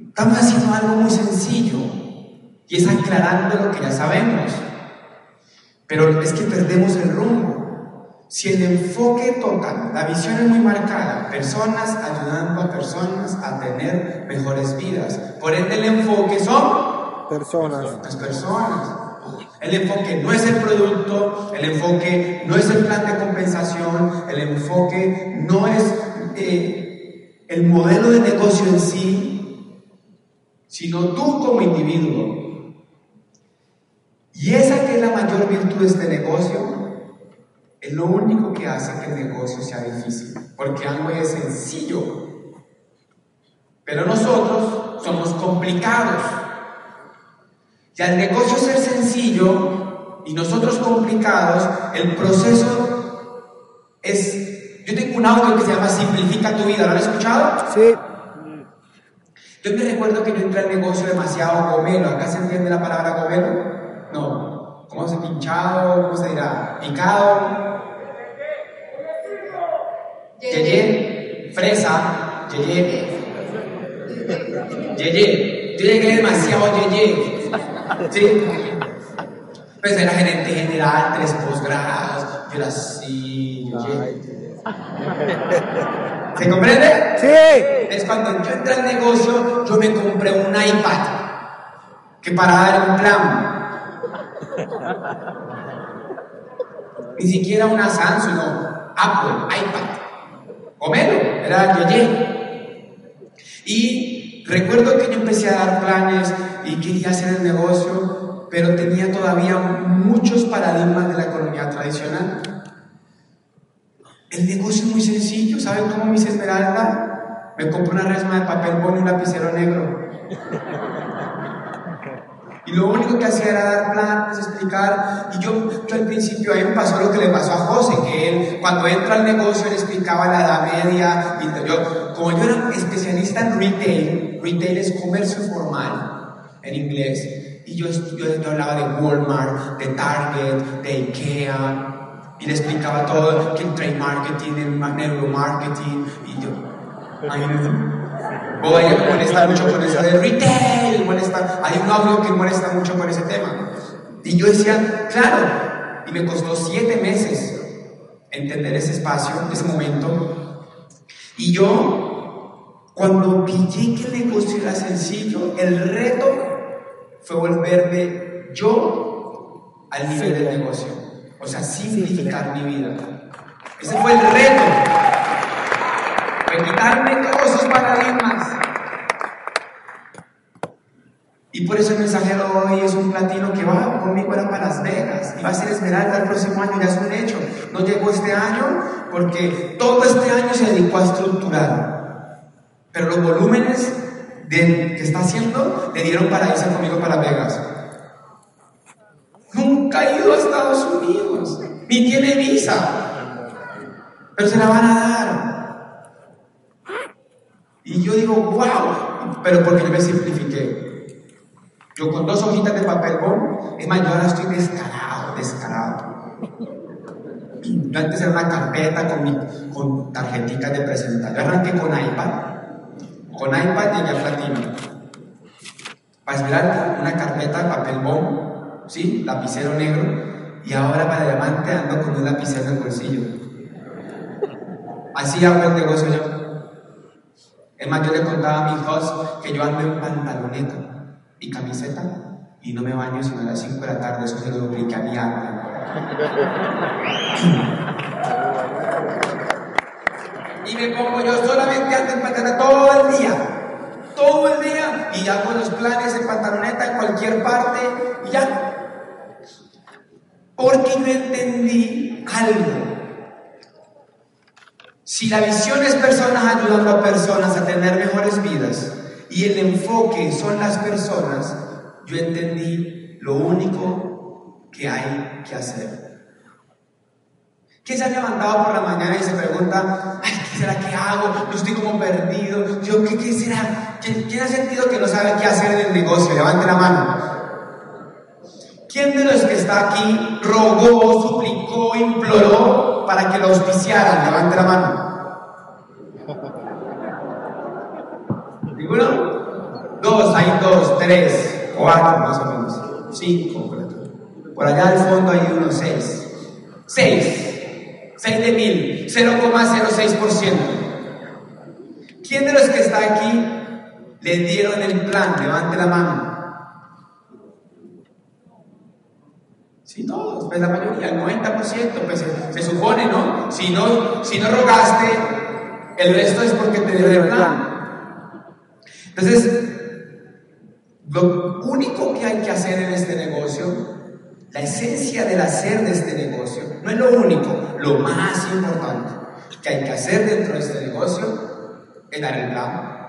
estamos 0.08 0.38
haciendo 0.38 0.74
algo 0.74 1.02
muy 1.02 1.10
sencillo 1.10 1.80
y 2.66 2.76
es 2.76 2.88
aclarando 2.88 3.66
lo 3.66 3.72
que 3.72 3.82
ya 3.82 3.92
sabemos. 3.92 4.52
Pero 5.86 6.22
es 6.22 6.32
que 6.32 6.44
perdemos 6.44 6.96
el 6.96 7.14
rumbo. 7.14 7.59
Si 8.30 8.48
el 8.52 8.62
enfoque 8.62 9.38
total, 9.40 9.90
la 9.92 10.04
visión 10.04 10.36
es 10.36 10.48
muy 10.48 10.60
marcada, 10.60 11.28
personas 11.28 11.96
ayudando 11.96 12.62
a 12.62 12.70
personas 12.70 13.34
a 13.42 13.58
tener 13.58 14.26
mejores 14.28 14.76
vidas. 14.76 15.18
Por 15.40 15.52
ende 15.52 15.74
el 15.74 15.84
enfoque 15.96 16.38
son 16.38 17.28
personas. 17.28 17.84
Las 18.04 18.14
personas. 18.14 18.88
El 19.60 19.74
enfoque 19.82 20.22
no 20.22 20.32
es 20.32 20.46
el 20.46 20.54
producto, 20.58 21.52
el 21.56 21.72
enfoque 21.72 22.44
no 22.46 22.54
es 22.54 22.70
el 22.70 22.86
plan 22.86 23.04
de 23.04 23.18
compensación, 23.18 24.24
el 24.30 24.38
enfoque 24.38 25.44
no 25.48 25.66
es 25.66 25.92
eh, 26.36 27.44
el 27.48 27.66
modelo 27.66 28.12
de 28.12 28.20
negocio 28.20 28.64
en 28.68 28.78
sí, 28.78 29.84
sino 30.68 31.00
tú 31.16 31.44
como 31.44 31.62
individuo. 31.62 32.76
Y 34.34 34.54
esa 34.54 34.86
que 34.86 34.94
es 34.94 35.00
la 35.00 35.10
mayor 35.10 35.48
virtud 35.48 35.80
de 35.80 35.86
este 35.88 36.08
negocio, 36.08 36.79
es 37.80 37.92
lo 37.92 38.04
único 38.04 38.52
que 38.52 38.68
hace 38.68 38.92
que 39.00 39.12
el 39.12 39.28
negocio 39.28 39.62
sea 39.62 39.80
difícil, 39.80 40.34
porque 40.56 40.86
algo 40.86 41.08
es 41.10 41.28
sencillo. 41.28 42.28
Pero 43.84 44.06
nosotros 44.06 45.02
somos 45.02 45.30
complicados. 45.34 46.22
Y 47.96 48.02
al 48.02 48.16
negocio 48.16 48.56
ser 48.56 48.78
sencillo 48.78 50.22
y 50.24 50.34
nosotros 50.34 50.78
complicados, 50.78 51.68
el 51.94 52.14
proceso 52.16 53.96
es... 54.02 54.84
Yo 54.86 54.94
tengo 54.94 55.18
un 55.18 55.26
audio 55.26 55.56
que 55.56 55.62
se 55.62 55.74
llama 55.74 55.88
Simplifica 55.88 56.56
tu 56.56 56.64
vida, 56.64 56.86
¿lo 56.86 56.92
han 56.92 56.98
escuchado? 56.98 57.64
Sí. 57.74 57.94
Yo 59.62 59.76
me 59.76 59.84
recuerdo 59.84 60.24
que 60.24 60.32
yo 60.32 60.38
entré 60.38 60.60
al 60.60 60.68
negocio 60.68 61.06
demasiado 61.06 61.76
gomelo. 61.76 62.08
¿Acá 62.08 62.26
se 62.26 62.38
entiende 62.38 62.70
la 62.70 62.80
palabra 62.80 63.22
gomelo? 63.22 63.48
No. 64.12 64.86
¿Cómo 64.88 65.06
se 65.06 65.16
pinchado? 65.18 66.04
¿Cómo 66.04 66.16
se 66.16 66.30
dirá? 66.30 66.78
Picado. 66.80 67.69
Yeye, 70.40 71.52
fresa, 71.54 72.48
yeye. 72.50 73.06
Yeye. 74.96 75.76
Yo 75.78 75.84
llegué 75.84 76.16
demasiado 76.16 76.66
yeye. 76.90 77.50
¿Sí? 78.10 78.42
Pues 79.80 79.98
era 79.98 80.12
gerente 80.12 80.50
general, 80.50 81.14
tres 81.16 81.32
posgrados. 81.32 82.26
Yo 82.50 82.56
era 82.58 82.68
así, 82.68 83.64
yeye. 83.64 84.30
¿Se 86.36 86.48
comprende? 86.48 87.16
Sí. 87.18 87.26
Es 87.90 88.04
cuando 88.04 88.42
yo 88.42 88.50
entré 88.50 88.74
al 88.74 88.84
negocio, 88.84 89.64
yo 89.66 89.76
me 89.76 89.92
compré 89.92 90.32
un 90.32 90.54
iPad. 90.54 91.06
Que 92.22 92.32
para 92.32 92.52
dar 92.52 92.90
un 92.90 92.96
plan. 92.96 93.50
Ni 97.18 97.26
siquiera 97.26 97.66
una 97.66 97.90
Samsung, 97.90 98.34
no. 98.34 98.92
Apple, 98.96 99.56
iPad. 99.56 99.99
Homero, 100.82 101.44
era 101.44 101.88
Yeye. 101.88 102.94
Y 103.66 104.44
recuerdo 104.46 104.96
que 104.96 105.12
yo 105.12 105.20
empecé 105.20 105.50
a 105.50 105.64
dar 105.66 105.80
planes 105.80 106.32
y 106.64 106.76
quería 106.80 107.10
hacer 107.10 107.36
el 107.36 107.44
negocio, 107.44 108.48
pero 108.50 108.74
tenía 108.74 109.12
todavía 109.12 109.58
muchos 109.58 110.44
paradigmas 110.44 111.08
de 111.08 111.14
la 111.14 111.24
economía 111.24 111.68
tradicional. 111.68 112.40
El 114.30 114.46
negocio 114.46 114.86
es 114.86 114.90
muy 114.90 115.02
sencillo, 115.02 115.60
¿saben 115.60 115.84
cómo 115.90 116.06
me 116.06 116.16
hice 116.16 116.30
esmeralda? 116.30 117.54
Me 117.58 117.68
compré 117.68 117.92
una 117.92 118.04
resma 118.04 118.40
de 118.40 118.46
papel 118.46 118.76
y 118.82 118.98
un 118.98 119.04
lapicero 119.04 119.52
negro. 119.52 120.08
Y 122.70 122.76
lo 122.76 122.88
único 122.88 123.18
que 123.18 123.24
hacía 123.24 123.50
era 123.50 123.64
dar 123.64 123.92
planes, 123.92 124.38
explicar. 124.38 125.30
Y 125.34 125.42
yo, 125.42 125.70
al 125.92 126.06
principio, 126.06 126.52
a 126.52 126.56
mí 126.56 126.64
me 126.64 126.70
pasó 126.70 127.00
lo 127.00 127.10
que 127.10 127.18
le 127.18 127.28
pasó 127.28 127.52
a 127.52 127.56
José, 127.56 127.94
que 128.04 128.28
él, 128.28 128.58
cuando 128.60 128.86
entra 128.86 129.14
al 129.14 129.24
negocio, 129.24 129.66
él 129.66 129.72
explicaba 129.72 130.28
la 130.28 130.40
edad 130.40 130.84
media. 130.84 131.38
Y 131.40 131.68
yo, 131.68 132.14
como 132.14 132.30
yo 132.30 132.44
era 132.44 132.70
especialista 132.70 133.40
en 133.40 133.58
retail, 133.58 134.40
retail 134.42 134.78
es 134.78 134.92
comercio 135.00 135.42
formal 135.52 136.20
en 136.62 136.74
inglés. 136.74 137.28
Y 137.66 137.74
yo, 137.76 137.88
yo, 137.88 138.50
hablaba 138.50 138.74
de 138.74 139.02
Walmart, 139.02 139.78
de 139.78 139.86
Target, 139.88 140.82
de 140.82 140.92
IKEA. 140.92 141.86
Y 142.38 142.46
le 142.46 142.52
explicaba 142.52 143.04
todo, 143.04 143.54
que 143.54 143.64
el 143.64 143.74
trade 143.74 143.96
marketing, 143.96 144.52
el 144.56 144.78
neuromarketing. 144.78 146.06
Y 146.26 146.40
yo, 146.40 146.50
imagínense. 147.22 147.68
Voy 148.62 148.82
a 148.84 149.10
molestar 149.10 149.48
mucho 149.48 149.70
con 149.70 149.82
eso 149.82 150.02
de 150.02 150.10
retail, 150.10 150.89
molesta. 151.20 151.60
Hay 151.62 151.80
un 151.82 151.90
audio 151.90 152.22
que 152.22 152.32
molesta 152.32 152.72
mucho 152.72 152.96
con 152.96 153.08
ese 153.08 153.22
tema. 153.22 153.70
Y 154.24 154.36
yo 154.36 154.46
decía, 154.46 155.08
claro, 155.10 156.04
y 156.06 156.12
me 156.12 156.24
costó 156.24 156.54
siete 156.54 156.96
meses 156.96 157.60
entender 158.30 158.74
ese 158.74 158.92
espacio, 158.92 159.34
ese 159.52 159.64
momento. 159.64 160.66
Y 161.36 161.52
yo, 161.52 162.90
cuando 162.94 163.44
pillé 163.44 163.94
que 163.94 164.08
el 164.08 164.26
negocio 164.26 164.60
era 164.62 164.74
sencillo, 164.74 165.54
el 165.58 165.88
reto 165.88 166.26
fue 167.22 167.36
volverme 167.36 168.50
yo 168.54 169.86
al 169.90 170.08
nivel 170.08 170.34
del 170.34 170.58
negocio. 170.58 170.88
O 171.40 171.46
sea, 171.46 171.62
simplificar 171.62 172.54
mi 172.54 172.62
vida. 172.62 172.96
Ese 173.80 173.96
fue 173.96 174.12
el 174.12 174.20
reto. 174.20 174.62
Fue 176.46 176.64
quitarme 176.64 177.16
todos 177.16 177.46
esos 177.46 177.64
paradigmas 177.64 178.60
y 181.60 181.66
por 181.66 181.78
eso 181.78 181.92
el 181.92 181.98
mensajero 181.98 182.64
hoy 182.64 182.80
es 182.80 182.94
un 182.94 183.12
platino 183.12 183.52
que 183.52 183.62
va 183.64 184.00
conmigo 184.00 184.32
era 184.32 184.48
para 184.48 184.68
Las 184.68 184.82
Vegas 184.82 185.34
y 185.38 185.42
va 185.42 185.50
a 185.50 185.54
ser 185.54 185.68
esmeralda 185.68 186.16
el 186.16 186.22
próximo 186.22 186.62
año, 186.62 186.80
ya 186.80 186.88
es 186.88 186.96
un 186.96 187.12
hecho. 187.12 187.36
No 187.74 187.80
llegó 187.80 188.08
este 188.08 188.32
año 188.32 188.64
porque 189.10 189.76
todo 189.78 190.02
este 190.02 190.30
año 190.30 190.54
se 190.54 190.72
dedicó 190.72 190.96
a 190.96 191.04
estructurar. 191.04 192.50
Pero 192.92 193.08
los 193.08 193.22
volúmenes 193.22 193.92
que 194.48 195.02
está 195.02 195.18
haciendo 195.18 195.92
le 195.94 196.02
dieron 196.02 196.28
para 196.30 196.48
irse 196.48 196.66
conmigo 196.66 196.98
para 196.98 197.16
Vegas. 197.16 197.60
Nunca 199.52 199.98
ha 199.98 200.18
ido 200.18 200.32
a 200.32 200.36
Estados 200.38 200.88
Unidos, 200.94 201.60
ni 201.90 202.06
tiene 202.06 202.36
visa, 202.36 203.50
pero 204.34 204.48
se 204.48 204.56
la 204.56 204.66
van 204.66 204.84
a 204.86 204.98
dar. 204.98 206.12
Y 207.84 208.02
yo 208.02 208.14
digo, 208.14 208.34
wow, 208.34 209.42
pero 209.42 209.62
porque 209.62 209.82
yo 209.82 209.90
me 209.90 210.00
simplifiqué. 210.00 210.89
Yo 212.00 212.10
con 212.10 212.24
dos 212.24 212.42
hojitas 212.42 212.72
de 212.72 212.80
papel 212.80 213.18
bond, 213.18 213.78
es 213.78 213.86
más, 213.86 214.00
yo 214.00 214.08
ahora 214.08 214.26
estoy 214.26 214.46
descarado, 214.46 215.36
descarado. 215.36 216.38
Yo 217.62 217.98
antes 218.00 218.22
era 218.22 218.30
una 218.30 218.48
carpeta 218.48 219.06
con, 219.06 219.22
mi, 219.22 220.10
tarjetitas 220.10 220.72
de 220.72 220.80
presentación. 220.80 221.34
Yo 221.34 221.40
arranqué 221.42 221.78
con 221.78 221.90
iPad. 221.90 222.30
Con 223.38 223.48
iPad 223.50 223.96
llegué 223.96 224.18
a 224.18 224.22
platino. 224.22 224.72
Para 226.24 226.38
esperar 226.38 226.98
una 227.02 227.12
carpeta 227.12 227.64
de 227.64 227.68
papel 227.68 227.98
bond, 227.98 228.40
¿sí? 228.86 229.22
Lapicero 229.26 229.74
negro. 229.74 230.62
y 230.64 230.72
ahora 230.72 231.06
para 231.06 231.24
diamante 231.24 231.70
ando 231.70 232.00
con 232.00 232.16
un 232.16 232.24
lapicero 232.24 232.64
en 232.64 232.76
el 232.78 232.82
bolsillo. 232.82 233.20
Así 235.14 235.44
hago 235.44 235.64
el 235.64 235.74
negocio 235.74 236.08
yo. 236.08 236.22
Es 237.76 237.88
más, 237.90 238.06
yo 238.06 238.12
le 238.14 238.22
contaba 238.22 238.70
a 238.70 238.72
mi 238.72 238.80
hijos 238.80 239.40
que 239.42 239.52
yo 239.52 239.62
ando 239.62 239.80
en 239.80 240.00
pantaloneta 240.00 240.90
y 241.40 241.50
camiseta 241.50 242.02
y 242.62 242.74
no 242.74 242.82
me 242.82 242.92
baño 242.92 243.22
sino 243.22 243.40
a 243.40 243.44
las 243.44 243.60
5 243.60 243.80
de 243.80 243.86
la 243.86 243.98
tarde, 243.98 244.26
eso 244.26 244.38
se 244.38 244.50
lo 244.50 244.58
dupliqué 244.58 244.94
a 244.94 244.98
mi. 244.98 245.16
Y 250.66 250.74
me 250.76 250.88
pongo 250.90 251.24
yo 251.24 251.44
solamente 251.44 251.94
ando 251.94 252.12
en 252.12 252.20
pantaloneta 252.20 252.58
todo 252.58 253.00
el 253.00 253.18
día. 253.18 253.34
Todo 254.14 254.54
el 254.54 254.62
día. 254.62 255.10
Y 255.14 255.28
hago 255.28 255.52
los 255.52 255.70
planes 255.70 256.14
en 256.14 256.26
pantaloneta 256.26 256.92
en 256.92 256.98
cualquier 256.98 257.42
parte 257.42 257.80
y 258.26 258.30
ya. 258.30 258.76
Porque 260.54 260.98
no 261.00 261.06
entendí 261.06 262.24
algo. 262.30 262.90
Si 265.02 265.28
la 265.28 265.40
visión 265.40 265.82
es 265.82 265.94
personas 265.96 266.56
ayudando 266.56 266.90
a 266.90 267.02
personas 267.02 267.56
a 267.56 267.64
tener 267.64 267.96
mejores 267.96 268.42
vidas 268.42 268.99
y 269.30 269.44
el 269.44 269.58
enfoque 269.58 270.32
son 270.32 270.58
las 270.58 270.78
personas, 270.78 271.56
yo 272.06 272.16
entendí 272.16 273.18
lo 273.20 273.34
único 273.34 274.68
que 274.72 274.88
hay 274.88 275.42
que 275.48 275.54
hacer. 275.54 276.10
¿Quién 277.84 277.98
se 277.98 278.04
ha 278.04 278.08
levantado 278.08 278.64
por 278.64 278.74
la 278.74 278.80
mañana 278.80 279.16
y 279.18 279.22
se 279.22 279.32
pregunta, 279.32 280.20
ay, 280.22 280.32
¿qué 280.50 280.58
será 280.58 280.78
que 280.78 280.94
hago? 280.94 281.46
Yo 281.50 281.56
estoy 281.56 281.74
como 281.74 281.98
perdido. 281.98 282.82
Yo, 282.82 283.04
¿qué, 283.04 283.32
será? 283.32 283.98
¿Quién, 284.00 284.24
¿Quién, 284.28 284.42
ha 284.42 284.48
sentido 284.48 284.88
que 284.88 284.98
no 284.98 285.06
sabe 285.06 285.34
qué 285.40 285.46
hacer 285.46 285.72
en 285.72 285.86
el 285.86 285.92
negocio? 285.94 286.34
Levante 286.34 286.66
la 286.66 286.74
mano. 286.74 287.30
¿Quién 288.88 289.16
de 289.16 289.24
los 289.24 289.42
que 289.42 289.54
está 289.54 289.88
aquí 289.88 290.40
rogó, 290.42 291.22
suplicó, 291.22 291.94
imploró 291.96 293.06
para 293.06 293.30
que 293.30 293.38
lo 293.38 293.48
auspiciaran? 293.48 294.26
Levante 294.26 294.56
la 294.56 294.62
mano. 294.62 295.09
¿Ninguno? 298.90 299.98
Dos, 300.02 300.34
hay 300.34 300.58
dos, 300.60 300.98
tres, 300.98 301.70
cuatro 301.76 302.18
más 302.18 302.38
o 302.40 302.44
menos. 302.46 302.80
Cinco, 303.16 303.70
por 304.54 304.66
allá 304.66 304.88
al 304.88 304.98
fondo 304.98 305.30
hay 305.30 305.40
uno, 305.56 305.70
seis. 305.70 306.26
Seis. 306.86 308.14
Seis 308.16 308.40
de 308.40 308.52
mil, 308.52 309.06
0,06%. 309.06 310.52
¿Quién 312.26 312.44
de 312.44 312.52
los 312.52 312.62
que 312.62 312.80
está 312.80 312.98
aquí 312.98 313.44
le 314.20 314.36
dieron 314.38 314.82
el 314.82 315.00
plan? 315.02 315.36
Levante 315.40 315.76
la 315.76 315.86
mano. 315.86 316.30
Sí, 319.84 320.04
todos, 320.06 320.46
pues 320.48 320.60
la 320.60 320.68
mayoría, 320.68 321.08
el 321.08 321.20
90%, 321.20 321.92
pues 322.04 322.20
se, 322.20 322.52
se, 322.52 322.62
supone, 322.62 323.06
¿no? 323.06 323.50
Si, 323.50 323.70
¿no? 323.70 324.24
si 324.24 324.38
no 324.38 324.48
rogaste, 324.50 325.06
el 325.98 326.14
resto 326.14 326.42
es 326.42 326.52
porque 326.52 326.80
te 326.80 326.96
dieron 326.96 327.14
el 327.14 327.28
plan. 327.28 327.69
Entonces, 329.10 329.70
lo 331.08 331.60
único 331.62 332.14
que 332.14 332.24
hay 332.24 332.42
que 332.42 332.50
hacer 332.50 332.82
en 332.82 332.92
este 332.94 333.16
negocio, 333.16 333.64
la 334.50 334.60
esencia 334.60 335.24
del 335.24 335.40
hacer 335.40 335.84
de 335.84 335.92
este 335.92 336.14
negocio, 336.14 336.62
no 336.82 336.90
es 336.90 336.98
lo 336.98 337.10
único, 337.10 337.76
lo 337.78 337.98
más 337.98 338.52
importante 338.52 339.12
que 339.62 339.68
hay 339.68 339.84
que 339.84 339.90
hacer 339.90 340.28
dentro 340.28 340.54
de 340.54 340.60
este 340.60 340.86
negocio 340.86 341.86
es 342.10 342.20
dar 342.20 342.38
el 342.38 342.50
plan. 342.50 343.00